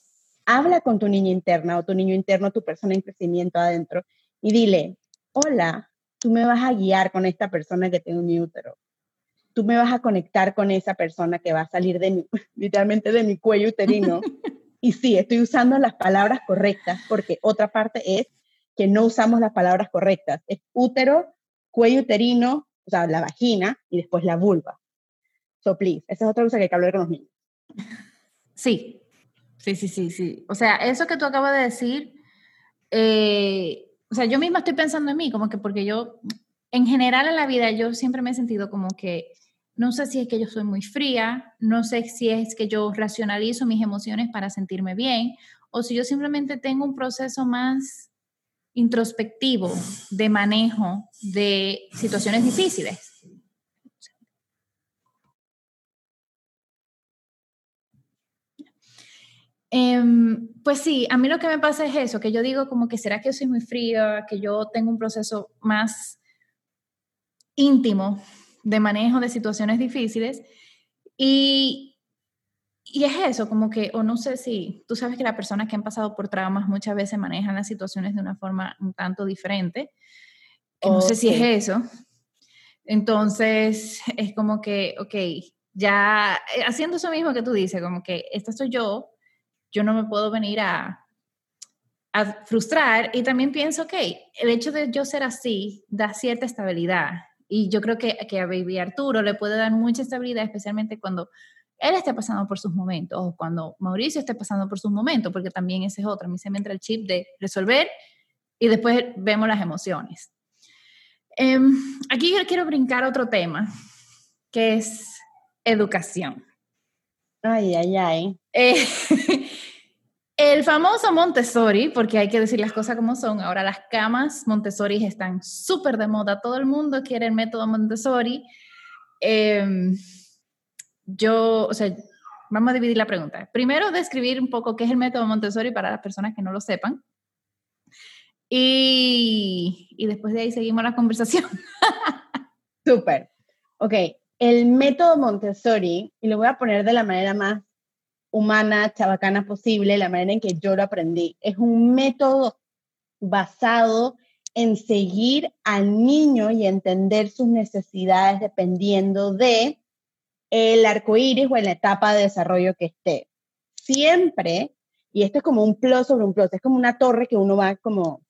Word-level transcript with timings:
Habla 0.46 0.80
con 0.80 1.00
tu 1.00 1.08
niña 1.08 1.32
interna 1.32 1.76
o 1.76 1.84
tu 1.84 1.92
niño 1.92 2.14
interno, 2.14 2.52
tu 2.52 2.62
persona 2.62 2.94
en 2.94 3.00
crecimiento 3.00 3.58
adentro 3.58 4.04
y 4.40 4.52
dile, 4.52 4.96
hola, 5.32 5.90
tú 6.20 6.30
me 6.30 6.44
vas 6.44 6.62
a 6.62 6.72
guiar 6.72 7.10
con 7.10 7.26
esta 7.26 7.50
persona 7.50 7.90
que 7.90 7.98
tengo 7.98 8.20
en 8.20 8.26
mi 8.26 8.38
útero 8.38 8.78
tú 9.58 9.64
me 9.64 9.76
vas 9.76 9.92
a 9.92 9.98
conectar 9.98 10.54
con 10.54 10.70
esa 10.70 10.94
persona 10.94 11.40
que 11.40 11.52
va 11.52 11.62
a 11.62 11.68
salir 11.68 11.98
de 11.98 12.12
mi, 12.12 12.28
literalmente 12.54 13.10
de 13.10 13.24
mi 13.24 13.38
cuello 13.38 13.70
uterino. 13.70 14.20
y 14.80 14.92
sí, 14.92 15.18
estoy 15.18 15.40
usando 15.40 15.76
las 15.78 15.96
palabras 15.96 16.38
correctas, 16.46 17.00
porque 17.08 17.40
otra 17.42 17.66
parte 17.66 18.20
es 18.20 18.28
que 18.76 18.86
no 18.86 19.04
usamos 19.04 19.40
las 19.40 19.52
palabras 19.52 19.88
correctas. 19.90 20.42
Es 20.46 20.60
útero, 20.72 21.34
cuello 21.72 22.02
uterino, 22.02 22.68
o 22.86 22.90
sea, 22.90 23.08
la 23.08 23.20
vagina 23.20 23.80
y 23.90 23.96
después 23.96 24.22
la 24.22 24.36
vulva. 24.36 24.78
So, 25.58 25.76
please, 25.76 26.04
esa 26.06 26.26
es 26.26 26.30
otra 26.30 26.44
cosa 26.44 26.58
que 26.58 26.62
hay 26.62 26.68
que 26.68 26.76
hablar 26.76 26.92
con 26.92 27.00
los 27.00 27.10
niños. 27.10 27.37
Sí, 28.58 29.00
sí, 29.58 29.76
sí, 29.76 29.86
sí, 29.86 30.10
sí. 30.10 30.44
O 30.48 30.54
sea, 30.56 30.76
eso 30.76 31.06
que 31.06 31.16
tú 31.16 31.24
acabas 31.24 31.52
de 31.52 31.62
decir, 31.62 32.12
eh, 32.90 33.86
o 34.10 34.14
sea, 34.16 34.24
yo 34.24 34.40
misma 34.40 34.58
estoy 34.58 34.74
pensando 34.74 35.12
en 35.12 35.16
mí, 35.16 35.30
como 35.30 35.48
que 35.48 35.58
porque 35.58 35.84
yo, 35.84 36.20
en 36.72 36.84
general 36.84 37.28
en 37.28 37.36
la 37.36 37.46
vida, 37.46 37.70
yo 37.70 37.94
siempre 37.94 38.20
me 38.20 38.30
he 38.30 38.34
sentido 38.34 38.68
como 38.68 38.88
que 38.88 39.28
no 39.76 39.92
sé 39.92 40.06
si 40.06 40.18
es 40.18 40.26
que 40.26 40.40
yo 40.40 40.48
soy 40.48 40.64
muy 40.64 40.82
fría, 40.82 41.54
no 41.60 41.84
sé 41.84 42.02
si 42.02 42.30
es 42.30 42.56
que 42.56 42.66
yo 42.66 42.92
racionalizo 42.92 43.64
mis 43.64 43.80
emociones 43.80 44.28
para 44.32 44.50
sentirme 44.50 44.96
bien 44.96 45.36
o 45.70 45.84
si 45.84 45.94
yo 45.94 46.02
simplemente 46.02 46.56
tengo 46.56 46.84
un 46.84 46.96
proceso 46.96 47.46
más 47.46 48.10
introspectivo 48.74 49.72
de 50.10 50.28
manejo 50.28 51.08
de 51.22 51.78
situaciones 51.92 52.42
difíciles. 52.42 53.07
Em, 59.70 60.48
pues 60.64 60.80
sí, 60.80 61.06
a 61.10 61.18
mí 61.18 61.28
lo 61.28 61.38
que 61.38 61.46
me 61.46 61.58
pasa 61.58 61.84
es 61.84 61.94
eso, 61.94 62.20
que 62.20 62.32
yo 62.32 62.42
digo 62.42 62.68
como 62.68 62.88
que 62.88 62.96
será 62.96 63.20
que 63.20 63.28
yo 63.28 63.32
soy 63.32 63.46
muy 63.46 63.60
fría, 63.60 64.24
que 64.28 64.40
yo 64.40 64.66
tengo 64.72 64.90
un 64.90 64.98
proceso 64.98 65.50
más 65.60 66.18
íntimo 67.54 68.22
de 68.62 68.80
manejo 68.80 69.20
de 69.20 69.28
situaciones 69.28 69.78
difíciles. 69.78 70.42
Y, 71.16 71.98
y 72.84 73.04
es 73.04 73.14
eso, 73.16 73.48
como 73.48 73.68
que, 73.68 73.90
o 73.92 74.02
no 74.02 74.16
sé 74.16 74.36
si, 74.36 74.84
tú 74.88 74.96
sabes 74.96 75.18
que 75.18 75.24
las 75.24 75.34
personas 75.34 75.68
que 75.68 75.76
han 75.76 75.82
pasado 75.82 76.14
por 76.14 76.28
traumas 76.28 76.68
muchas 76.68 76.94
veces 76.94 77.18
manejan 77.18 77.54
las 77.54 77.66
situaciones 77.66 78.14
de 78.14 78.20
una 78.20 78.36
forma 78.36 78.76
un 78.80 78.94
tanto 78.94 79.24
diferente, 79.24 79.90
que 80.80 80.88
no 80.88 81.00
sé 81.00 81.14
si 81.14 81.28
es 81.28 81.66
eso. 81.66 81.82
Entonces, 82.84 84.00
es 84.16 84.34
como 84.34 84.62
que, 84.62 84.94
ok, 84.98 85.14
ya 85.74 86.40
eh, 86.56 86.62
haciendo 86.66 86.96
eso 86.96 87.10
mismo 87.10 87.34
que 87.34 87.42
tú 87.42 87.52
dices, 87.52 87.82
como 87.82 88.02
que 88.02 88.24
esta 88.32 88.52
soy 88.52 88.70
yo, 88.70 89.10
yo 89.72 89.82
no 89.82 89.94
me 89.94 90.04
puedo 90.04 90.30
venir 90.30 90.60
a, 90.60 91.06
a 92.12 92.44
frustrar 92.46 93.10
y 93.12 93.22
también 93.22 93.52
pienso, 93.52 93.82
ok, 93.82 93.94
el 94.40 94.48
hecho 94.48 94.72
de 94.72 94.90
yo 94.90 95.04
ser 95.04 95.22
así 95.22 95.84
da 95.88 96.14
cierta 96.14 96.46
estabilidad 96.46 97.12
y 97.48 97.70
yo 97.70 97.80
creo 97.80 97.96
que, 97.96 98.16
que 98.28 98.40
a 98.40 98.46
Baby 98.46 98.78
Arturo 98.78 99.22
le 99.22 99.34
puede 99.34 99.56
dar 99.56 99.72
mucha 99.72 100.02
estabilidad, 100.02 100.44
especialmente 100.44 101.00
cuando 101.00 101.28
él 101.78 101.94
esté 101.94 102.12
pasando 102.12 102.46
por 102.46 102.58
sus 102.58 102.72
momentos 102.74 103.18
o 103.20 103.36
cuando 103.36 103.76
Mauricio 103.78 104.20
esté 104.20 104.34
pasando 104.34 104.68
por 104.68 104.78
sus 104.78 104.90
momentos, 104.90 105.32
porque 105.32 105.50
también 105.50 105.84
ese 105.84 106.02
es 106.02 106.06
otro, 106.06 106.26
a 106.26 106.30
mí 106.30 106.38
se 106.38 106.50
me 106.50 106.58
entra 106.58 106.72
el 106.72 106.80
chip 106.80 107.06
de 107.06 107.26
resolver 107.40 107.88
y 108.58 108.68
después 108.68 109.04
vemos 109.16 109.48
las 109.48 109.60
emociones. 109.60 110.32
Em, 111.36 111.72
aquí 112.10 112.32
yo 112.32 112.44
quiero 112.46 112.66
brincar 112.66 113.04
otro 113.04 113.28
tema, 113.28 113.68
que 114.50 114.74
es 114.74 115.18
educación. 115.64 116.44
Ay, 117.42 117.76
ay, 117.76 117.96
ay. 117.96 118.40
Eh, 118.52 118.74
el 120.38 120.62
famoso 120.62 121.12
Montessori, 121.12 121.88
porque 121.88 122.16
hay 122.16 122.28
que 122.28 122.38
decir 122.38 122.60
las 122.60 122.72
cosas 122.72 122.94
como 122.94 123.16
son, 123.16 123.40
ahora 123.40 123.64
las 123.64 123.80
camas 123.90 124.46
Montessori 124.46 125.04
están 125.04 125.42
súper 125.42 125.98
de 125.98 126.06
moda, 126.06 126.40
todo 126.40 126.56
el 126.56 126.64
mundo 126.64 127.02
quiere 127.02 127.26
el 127.26 127.32
método 127.32 127.66
Montessori. 127.66 128.46
Em, 129.20 129.96
yo, 131.04 131.66
o 131.66 131.74
sea, 131.74 131.92
vamos 132.50 132.70
a 132.70 132.74
dividir 132.74 132.96
la 132.96 133.06
pregunta. 133.06 133.50
Primero, 133.52 133.90
describir 133.90 134.40
un 134.40 134.48
poco 134.48 134.76
qué 134.76 134.84
es 134.84 134.90
el 134.92 134.96
método 134.96 135.26
Montessori 135.26 135.72
para 135.72 135.90
las 135.90 136.00
personas 136.00 136.34
que 136.36 136.42
no 136.42 136.52
lo 136.52 136.60
sepan. 136.60 137.02
Y, 138.48 139.88
y 139.90 140.06
después 140.06 140.34
de 140.34 140.42
ahí 140.42 140.52
seguimos 140.52 140.84
la 140.84 140.94
conversación. 140.94 141.44
Súper. 142.86 143.32
Ok, 143.78 143.94
el 144.38 144.66
método 144.66 145.16
Montessori, 145.16 146.14
y 146.20 146.28
lo 146.28 146.36
voy 146.36 146.46
a 146.46 146.58
poner 146.58 146.84
de 146.84 146.92
la 146.92 147.02
manera 147.02 147.34
más 147.34 147.60
humana, 148.30 148.92
chabacana 148.94 149.46
posible, 149.46 149.98
la 149.98 150.08
manera 150.08 150.32
en 150.32 150.40
que 150.40 150.54
yo 150.54 150.76
lo 150.76 150.82
aprendí, 150.82 151.36
es 151.40 151.56
un 151.58 151.94
método 151.94 152.58
basado 153.20 154.16
en 154.54 154.76
seguir 154.76 155.52
al 155.64 156.04
niño 156.04 156.50
y 156.50 156.66
entender 156.66 157.30
sus 157.30 157.46
necesidades 157.46 158.40
dependiendo 158.40 159.32
de 159.32 159.78
el 160.50 160.86
arco 160.86 161.16
iris 161.16 161.48
o 161.50 161.56
en 161.56 161.64
la 161.64 161.72
etapa 161.72 162.14
de 162.14 162.22
desarrollo 162.22 162.74
que 162.74 162.86
esté. 162.86 163.28
Siempre, 163.76 164.74
y 165.12 165.22
esto 165.22 165.38
es 165.38 165.44
como 165.44 165.62
un 165.62 165.76
plus 165.76 166.06
sobre 166.06 166.24
un 166.24 166.34
plus, 166.34 166.52
es 166.52 166.60
como 166.60 166.76
una 166.76 166.98
torre 166.98 167.26
que 167.26 167.36
uno 167.36 167.56
va 167.56 167.76
como 167.76 168.22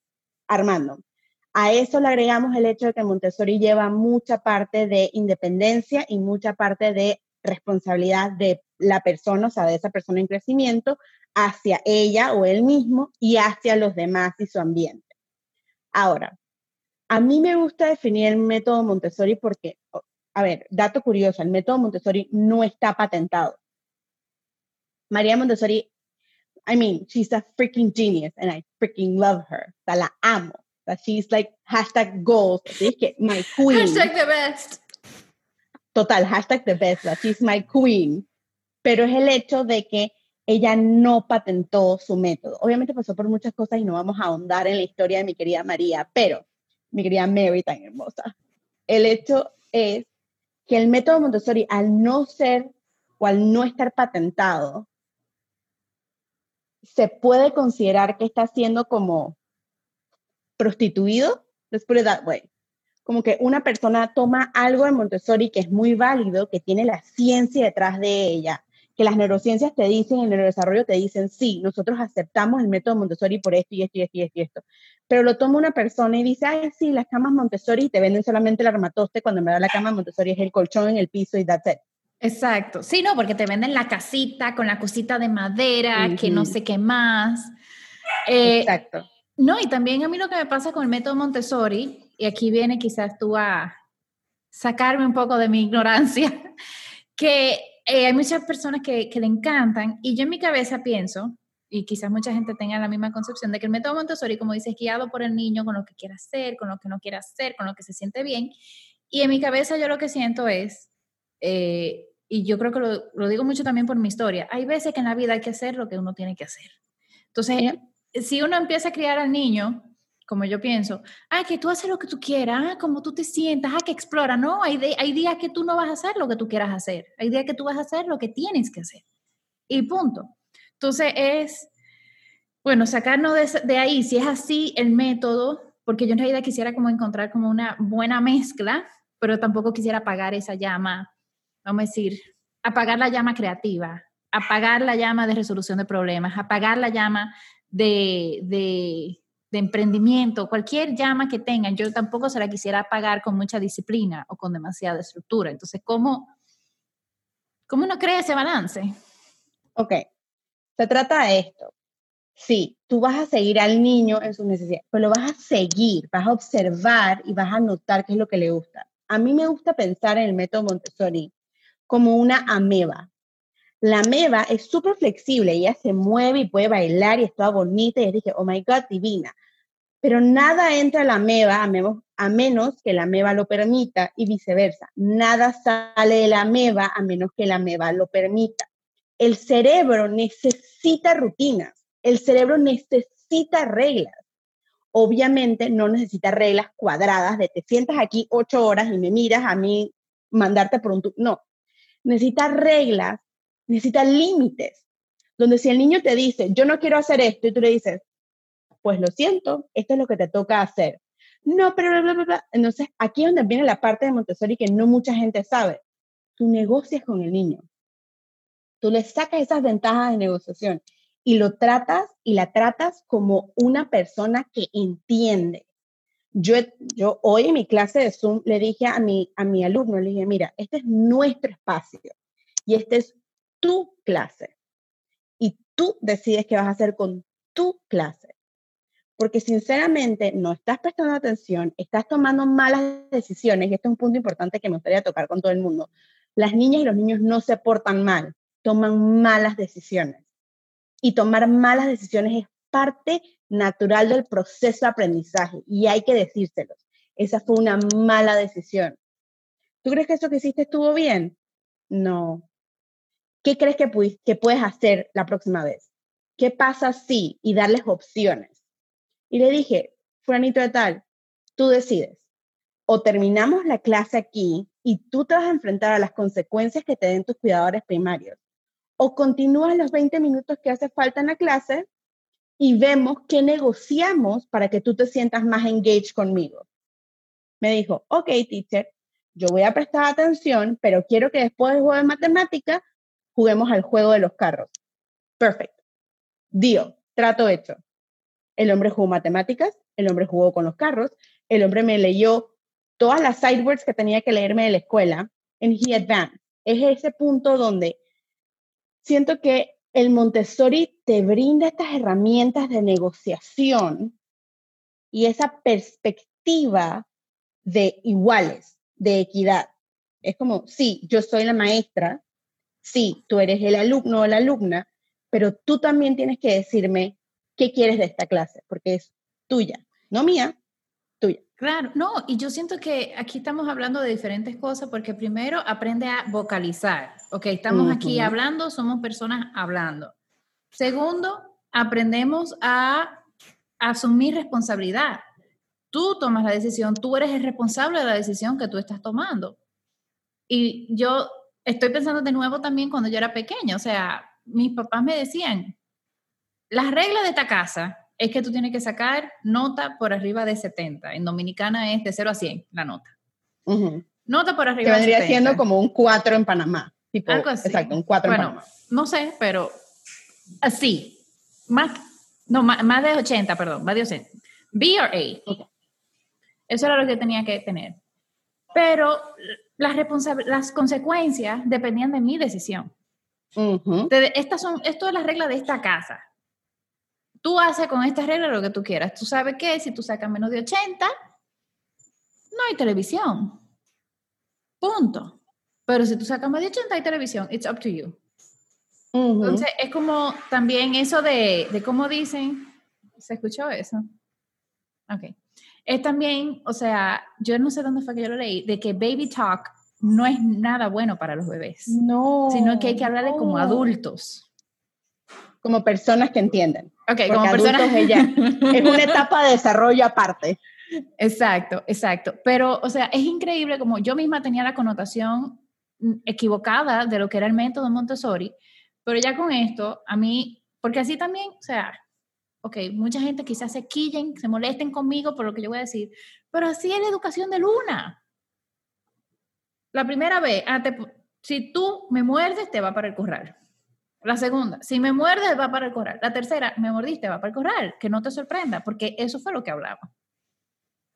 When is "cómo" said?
155.84-156.28, 157.66-157.84, 401.82-402.08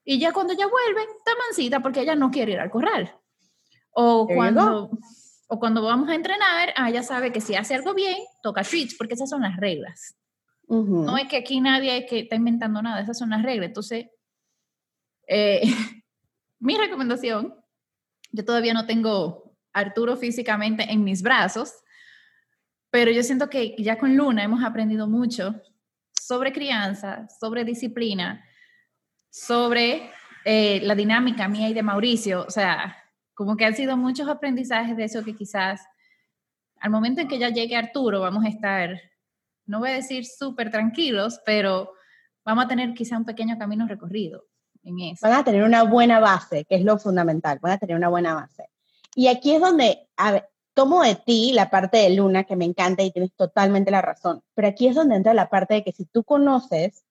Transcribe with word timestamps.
Y 0.05 0.19
ya 0.19 0.33
cuando 0.33 0.55
ella 0.55 0.67
vuelve, 0.67 1.03
está 1.03 1.33
mansita 1.47 1.81
porque 1.81 2.01
ella 2.01 2.15
no 2.15 2.31
quiere 2.31 2.53
ir 2.53 2.61
al 2.61 2.71
corral. 2.71 3.15
O 3.91 4.27
cuando, 4.27 4.91
o 5.49 5.59
cuando 5.59 5.83
vamos 5.83 6.09
a 6.09 6.15
entrenar, 6.15 6.73
ah, 6.77 6.89
ella 6.89 7.03
sabe 7.03 7.31
que 7.31 7.41
si 7.41 7.55
hace 7.55 7.75
algo 7.75 7.93
bien, 7.93 8.19
toca 8.43 8.63
treats, 8.63 8.97
porque 8.97 9.15
esas 9.15 9.29
son 9.29 9.43
las 9.43 9.57
reglas. 9.59 10.17
No 10.81 11.19
es 11.19 11.29
que 11.29 11.37
aquí 11.37 11.61
nadie 11.61 12.07
que 12.07 12.21
está 12.21 12.37
inventando 12.37 12.81
nada, 12.81 13.03
esas 13.03 13.19
son 13.19 13.31
las 13.31 13.43
reglas. 13.43 13.69
Entonces, 13.69 14.07
eh, 15.29 15.63
mi 16.61 16.79
recomendación, 16.79 17.55
yo 18.31 18.45
todavía 18.45 18.73
no 18.73 18.87
tengo 18.87 19.55
Arturo 19.75 20.17
físicamente 20.17 20.91
en 20.91 21.05
mis 21.05 21.23
brazos, 21.23 21.75
pero 22.91 23.11
yo 23.11 23.23
siento 23.23 23.51
que 23.51 23.75
ya 23.79 23.99
con 23.99 24.17
Luna 24.17 24.45
hemos 24.45 24.65
aprendido 24.65 25.07
mucho 25.07 25.55
sobre 26.19 26.53
crianza, 26.53 27.29
sobre 27.41 27.65
disciplina, 27.65 28.43
sobre 29.31 30.11
eh, 30.47 30.81
la 30.83 30.95
dinámica 30.95 31.49
mía 31.49 31.69
y 31.69 31.75
de 31.75 31.83
Mauricio. 31.83 32.47
O 32.47 32.51
sea, 32.51 32.97
como 33.35 33.59
que 33.59 33.67
han 33.67 33.75
sido 33.75 33.99
muchos 33.99 34.27
aprendizajes 34.29 34.97
de 34.97 35.05
eso 35.05 35.23
que 35.23 35.37
quizás 35.37 35.83
al 36.81 36.91
momento 36.91 37.21
en 37.21 37.29
que 37.29 37.39
ya 37.39 37.51
llegue 37.51 37.77
Arturo 37.77 38.21
vamos 38.21 38.45
a 38.45 38.49
estar 38.49 39.12
no 39.67 39.81
voy 39.81 39.91
a 39.91 39.95
decir 39.95 40.27
súper 40.27 40.71
tranquilos, 40.71 41.41
pero 41.45 41.93
vamos 42.45 42.65
a 42.65 42.69
tener 42.69 42.95
quizá 42.95 43.17
un 43.17 43.25
pequeño 43.25 43.59
camino 43.59 43.87
recorrido 43.87 44.45
en 44.83 45.01
eso. 45.01 45.27
Van 45.27 45.41
a 45.41 45.45
tener 45.45 45.63
una 45.63 45.85
buena 45.85 46.21
base, 46.21 46.65
que 46.65 46.77
es 46.77 46.85
lo 46.85 46.99
fundamental, 46.99 47.59
van 47.61 47.73
a 47.73 47.79
tener 47.79 47.97
una 47.97 48.09
buena 48.09 48.35
base. 48.35 48.69
Y 49.15 49.29
aquí 49.29 49.55
es 49.55 49.61
donde, 49.61 50.09
a 50.17 50.33
ver, 50.33 50.49
tomo 50.75 51.03
de 51.03 51.15
ti 51.15 51.53
la 51.53 51.71
parte 51.71 51.99
de 51.99 52.11
Luna, 52.11 52.45
que 52.45 52.57
me 52.57 52.65
encanta 52.65 53.03
y 53.03 53.11
tienes 53.11 53.33
totalmente 53.35 53.91
la 53.91 54.03
razón, 54.03 54.43
pero 54.55 54.69
aquí 54.69 54.87
es 54.87 54.95
donde 54.95 55.17
entra 55.17 55.35
la 55.35 55.51
parte 55.51 55.75
de 55.75 55.85
que 55.85 55.93
si 55.93 56.07
tú 56.07 56.25
conoces 56.25 57.05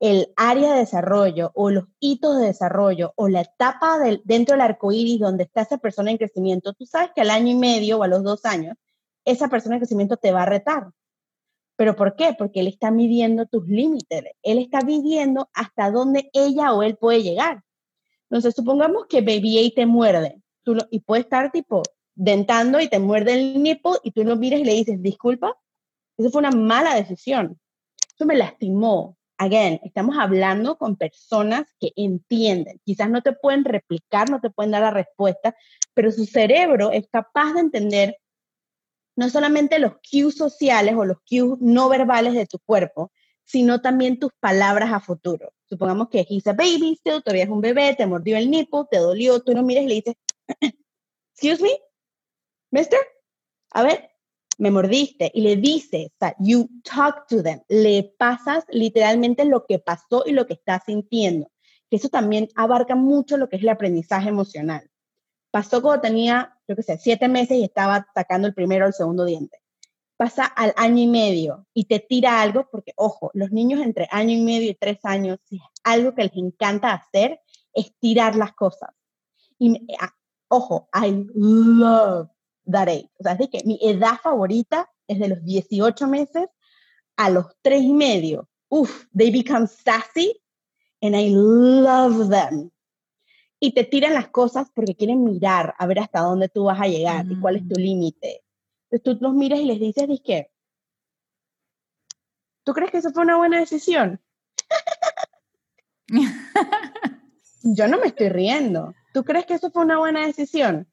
el 0.00 0.32
área 0.36 0.72
de 0.72 0.80
desarrollo 0.80 1.52
o 1.54 1.70
los 1.70 1.84
hitos 2.00 2.38
de 2.38 2.46
desarrollo 2.46 3.14
o 3.16 3.28
la 3.28 3.40
etapa 3.42 3.98
dentro 4.24 4.54
del 4.54 4.60
arco 4.60 4.92
iris 4.92 5.20
donde 5.20 5.44
está 5.44 5.62
esa 5.62 5.78
persona 5.78 6.10
en 6.10 6.18
crecimiento, 6.18 6.74
tú 6.74 6.84
sabes 6.84 7.10
que 7.14 7.22
al 7.22 7.30
año 7.30 7.52
y 7.52 7.54
medio 7.54 7.98
o 7.98 8.02
a 8.02 8.08
los 8.08 8.22
dos 8.22 8.44
años, 8.44 8.76
esa 9.24 9.48
persona 9.48 9.76
en 9.76 9.80
crecimiento 9.80 10.16
te 10.16 10.32
va 10.32 10.42
a 10.42 10.46
retar. 10.46 10.90
¿Pero 11.76 11.94
por 11.94 12.16
qué? 12.16 12.34
Porque 12.36 12.60
él 12.60 12.68
está 12.68 12.90
midiendo 12.90 13.46
tus 13.46 13.66
límites, 13.68 14.24
él 14.42 14.58
está 14.58 14.80
midiendo 14.80 15.50
hasta 15.52 15.90
dónde 15.90 16.30
ella 16.32 16.72
o 16.72 16.82
él 16.82 16.96
puede 16.96 17.22
llegar. 17.22 17.62
Entonces, 18.30 18.54
supongamos 18.54 19.06
que 19.06 19.20
Baby 19.20 19.66
A 19.66 19.74
te 19.74 19.86
muerde 19.86 20.40
y 20.90 21.00
puede 21.00 21.22
estar 21.22 21.52
tipo 21.52 21.82
dentando 22.14 22.80
y 22.80 22.88
te 22.88 22.98
muerde 22.98 23.34
el 23.34 23.62
nipo 23.62 23.98
y 24.02 24.10
tú 24.10 24.24
lo 24.24 24.36
miras 24.36 24.60
y 24.60 24.64
le 24.64 24.72
dices, 24.72 25.00
disculpa, 25.02 25.56
eso 26.16 26.30
fue 26.30 26.40
una 26.40 26.50
mala 26.50 26.94
decisión. 26.94 27.60
Eso 28.14 28.24
me 28.24 28.36
lastimó. 28.36 29.16
Again, 29.38 29.80
estamos 29.84 30.16
hablando 30.18 30.78
con 30.78 30.96
personas 30.96 31.66
que 31.78 31.92
entienden. 31.94 32.80
Quizás 32.84 33.10
no 33.10 33.20
te 33.20 33.32
pueden 33.32 33.66
replicar, 33.66 34.30
no 34.30 34.40
te 34.40 34.48
pueden 34.48 34.72
dar 34.72 34.80
la 34.80 34.90
respuesta, 34.90 35.54
pero 35.92 36.10
su 36.10 36.24
cerebro 36.24 36.90
es 36.90 37.06
capaz 37.08 37.52
de 37.52 37.60
entender 37.60 38.16
no 39.16 39.30
solamente 39.30 39.78
los 39.78 39.94
cues 39.94 40.36
sociales 40.36 40.94
o 40.96 41.04
los 41.04 41.18
cues 41.28 41.58
no 41.60 41.88
verbales 41.88 42.34
de 42.34 42.46
tu 42.46 42.58
cuerpo, 42.60 43.10
sino 43.44 43.80
también 43.80 44.18
tus 44.18 44.32
palabras 44.38 44.92
a 44.92 45.00
futuro. 45.00 45.52
Supongamos 45.68 46.08
que 46.08 46.26
he's 46.28 46.46
a 46.46 46.52
baby 46.52 46.96
still, 46.98 47.22
todavía 47.22 47.44
es 47.44 47.50
un 47.50 47.60
bebé, 47.60 47.94
te 47.94 48.06
mordió 48.06 48.36
el 48.36 48.50
nipo, 48.50 48.86
te 48.86 48.98
dolió, 48.98 49.40
tú 49.40 49.54
no 49.54 49.62
mires 49.62 49.84
y 49.84 49.88
le 49.88 49.94
dices, 49.94 50.14
excuse 51.34 51.62
me, 51.62 51.70
mister, 52.70 53.00
a 53.70 53.82
ver, 53.82 54.10
me 54.58 54.70
mordiste 54.70 55.30
y 55.34 55.42
le 55.42 55.56
dices, 55.56 56.08
you 56.38 56.68
talk 56.82 57.26
to 57.28 57.42
them, 57.42 57.60
le 57.68 58.14
pasas 58.18 58.64
literalmente 58.68 59.44
lo 59.44 59.64
que 59.66 59.78
pasó 59.78 60.24
y 60.26 60.32
lo 60.32 60.46
que 60.46 60.54
estás 60.54 60.82
sintiendo. 60.86 61.50
Que 61.88 61.96
eso 61.96 62.08
también 62.08 62.48
abarca 62.56 62.96
mucho 62.96 63.36
lo 63.36 63.48
que 63.48 63.56
es 63.56 63.62
el 63.62 63.68
aprendizaje 63.68 64.28
emocional. 64.28 64.90
Pasó 65.50 65.82
cuando 65.82 66.02
tenía, 66.02 66.56
yo 66.68 66.76
qué 66.76 66.82
sé, 66.82 66.98
siete 66.98 67.28
meses 67.28 67.56
y 67.58 67.64
estaba 67.64 68.06
sacando 68.14 68.48
el 68.48 68.54
primero 68.54 68.84
o 68.84 68.88
el 68.88 68.94
segundo 68.94 69.24
diente. 69.24 69.60
Pasa 70.16 70.44
al 70.44 70.72
año 70.76 71.02
y 71.02 71.06
medio 71.06 71.66
y 71.74 71.84
te 71.84 72.00
tira 72.00 72.40
algo, 72.40 72.68
porque 72.70 72.92
ojo, 72.96 73.30
los 73.34 73.52
niños 73.52 73.80
entre 73.80 74.08
año 74.10 74.34
y 74.34 74.42
medio 74.42 74.70
y 74.70 74.74
tres 74.74 74.98
años, 75.04 75.38
si 75.44 75.56
es 75.56 75.62
algo 75.84 76.14
que 76.14 76.24
les 76.24 76.36
encanta 76.36 76.92
hacer, 76.92 77.40
es 77.72 77.94
tirar 77.98 78.34
las 78.36 78.54
cosas. 78.54 78.90
Y 79.58 79.86
ah, 80.00 80.12
ojo, 80.48 80.88
I 80.94 81.26
love 81.34 82.28
that 82.70 82.88
age. 82.88 83.10
O 83.18 83.22
sea, 83.22 83.32
es 83.32 83.48
que 83.48 83.62
mi 83.64 83.78
edad 83.82 84.18
favorita 84.22 84.90
es 85.06 85.18
de 85.18 85.28
los 85.28 85.44
18 85.44 86.06
meses 86.06 86.48
a 87.16 87.30
los 87.30 87.46
tres 87.62 87.82
y 87.82 87.92
medio. 87.92 88.48
Uf, 88.68 89.06
they 89.16 89.30
become 89.30 89.66
sassy 89.66 90.42
and 91.02 91.14
I 91.14 91.30
love 91.30 92.30
them 92.30 92.70
y 93.58 93.72
te 93.72 93.84
tiran 93.84 94.14
las 94.14 94.28
cosas 94.28 94.70
porque 94.74 94.94
quieren 94.94 95.24
mirar 95.24 95.74
a 95.78 95.86
ver 95.86 96.00
hasta 96.00 96.20
dónde 96.20 96.48
tú 96.48 96.64
vas 96.64 96.80
a 96.80 96.88
llegar 96.88 97.26
y 97.30 97.38
cuál 97.40 97.56
es 97.56 97.68
tu 97.68 97.78
mm. 97.78 97.82
límite. 97.82 98.42
Entonces 98.90 99.02
tú 99.02 99.24
los 99.24 99.34
miras 99.34 99.60
y 99.60 99.64
les 99.64 99.80
dices, 99.80 100.06
qué? 100.24 100.50
¿Tú 102.64 102.72
crees 102.72 102.90
que 102.90 102.98
eso 102.98 103.12
fue 103.12 103.22
una 103.22 103.36
buena 103.36 103.58
decisión? 103.60 104.20
Yo 107.62 107.88
no 107.88 107.98
me 107.98 108.08
estoy 108.08 108.28
riendo. 108.28 108.94
¿Tú 109.12 109.24
crees 109.24 109.46
que 109.46 109.54
eso 109.54 109.70
fue 109.70 109.84
una 109.84 109.98
buena 109.98 110.26
decisión? 110.26 110.88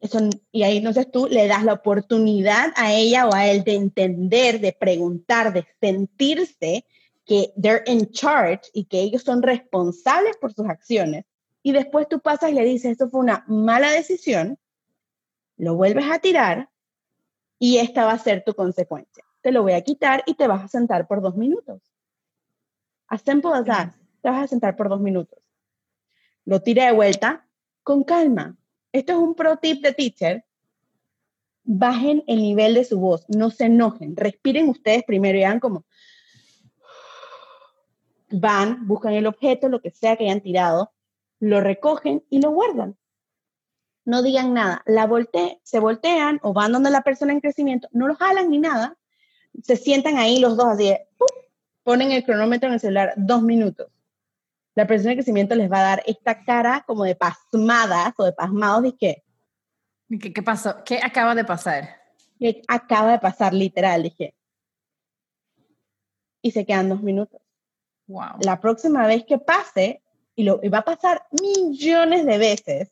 Eso, 0.00 0.20
y 0.52 0.62
ahí 0.62 0.76
entonces 0.76 1.10
tú 1.10 1.26
le 1.26 1.48
das 1.48 1.64
la 1.64 1.72
oportunidad 1.72 2.72
a 2.76 2.92
ella 2.92 3.26
o 3.26 3.34
a 3.34 3.48
él 3.48 3.64
de 3.64 3.74
entender, 3.74 4.60
de 4.60 4.72
preguntar, 4.72 5.52
de 5.52 5.66
sentirse 5.80 6.84
que 7.26 7.52
they're 7.60 7.82
in 7.86 8.10
charge 8.12 8.70
y 8.72 8.84
que 8.84 9.00
ellos 9.00 9.22
son 9.22 9.42
responsables 9.42 10.36
por 10.38 10.54
sus 10.54 10.66
acciones, 10.66 11.24
y 11.62 11.72
después 11.72 12.08
tú 12.08 12.20
pasas 12.20 12.50
y 12.50 12.54
le 12.54 12.64
dices, 12.64 12.92
esto 12.92 13.08
fue 13.10 13.20
una 13.20 13.44
mala 13.48 13.90
decisión, 13.90 14.56
lo 15.56 15.74
vuelves 15.74 16.08
a 16.08 16.20
tirar 16.20 16.70
y 17.58 17.78
esta 17.78 18.04
va 18.04 18.12
a 18.12 18.18
ser 18.18 18.44
tu 18.44 18.54
consecuencia. 18.54 19.24
Te 19.40 19.50
lo 19.50 19.62
voy 19.62 19.72
a 19.72 19.82
quitar 19.82 20.22
y 20.26 20.34
te 20.34 20.46
vas 20.46 20.64
a 20.64 20.68
sentar 20.68 21.08
por 21.08 21.20
dos 21.20 21.36
minutos. 21.36 21.82
As 23.08 23.22
simple 23.22 23.52
as 23.52 23.64
that. 23.64 23.94
Te 24.22 24.30
vas 24.30 24.44
a 24.44 24.46
sentar 24.46 24.76
por 24.76 24.88
dos 24.88 25.00
minutos. 25.00 25.42
Lo 26.44 26.60
tira 26.60 26.86
de 26.86 26.92
vuelta 26.92 27.48
con 27.82 28.04
calma. 28.04 28.56
Esto 28.92 29.12
es 29.12 29.18
un 29.18 29.34
pro 29.34 29.56
tip 29.56 29.82
de 29.82 29.92
teacher. 29.92 30.44
Bajen 31.64 32.22
el 32.28 32.42
nivel 32.42 32.74
de 32.74 32.84
su 32.84 33.00
voz, 33.00 33.24
no 33.28 33.50
se 33.50 33.64
enojen, 33.64 34.14
respiren 34.14 34.68
ustedes 34.68 35.02
primero 35.02 35.36
y 35.36 35.42
hagan 35.42 35.58
como, 35.58 35.84
van, 38.30 38.86
buscan 38.86 39.12
el 39.12 39.26
objeto, 39.26 39.68
lo 39.68 39.80
que 39.80 39.90
sea 39.90 40.16
que 40.16 40.24
hayan 40.24 40.40
tirado, 40.40 40.92
lo 41.40 41.60
recogen 41.60 42.24
y 42.30 42.40
lo 42.40 42.50
guardan. 42.50 42.96
No 44.04 44.22
digan 44.22 44.54
nada, 44.54 44.82
la 44.86 45.06
volte 45.06 45.60
se 45.64 45.80
voltean 45.80 46.38
o 46.42 46.52
van 46.52 46.72
donde 46.72 46.90
la 46.90 47.02
persona 47.02 47.32
en 47.32 47.40
crecimiento, 47.40 47.88
no 47.92 48.06
lo 48.06 48.14
jalan 48.14 48.50
ni 48.50 48.58
nada, 48.58 48.96
se 49.62 49.76
sientan 49.76 50.16
ahí 50.16 50.38
los 50.38 50.56
dos 50.56 50.66
así, 50.66 50.94
ponen 51.82 52.12
el 52.12 52.24
cronómetro 52.24 52.68
en 52.68 52.74
el 52.74 52.80
celular 52.80 53.14
dos 53.16 53.42
minutos. 53.42 53.88
La 54.74 54.86
persona 54.86 55.12
en 55.12 55.18
crecimiento 55.18 55.54
les 55.54 55.70
va 55.70 55.78
a 55.78 55.88
dar 55.90 56.02
esta 56.06 56.44
cara 56.44 56.84
como 56.86 57.04
de 57.04 57.16
pasmadas 57.16 58.12
o 58.18 58.24
de 58.24 58.32
pasmados 58.32 58.82
de 58.82 58.96
qué. 58.96 59.24
¿Qué, 60.20 60.32
qué 60.32 60.42
pasó? 60.42 60.84
¿Qué 60.84 61.00
acaba 61.02 61.34
de 61.34 61.44
pasar? 61.44 61.88
¿Qué 62.38 62.62
acaba 62.68 63.12
de 63.12 63.18
pasar 63.18 63.54
literal? 63.54 64.02
Dije. 64.02 64.34
Y 66.42 66.50
se 66.50 66.66
quedan 66.66 66.90
dos 66.90 67.02
minutos. 67.02 67.40
La 68.40 68.60
próxima 68.60 69.06
vez 69.06 69.24
que 69.24 69.38
pase, 69.38 70.02
y, 70.34 70.44
lo, 70.44 70.60
va 70.72 70.78
a 70.78 70.84
pasar 70.84 71.26
millones 71.42 72.24
de 72.24 72.38
veces, 72.38 72.90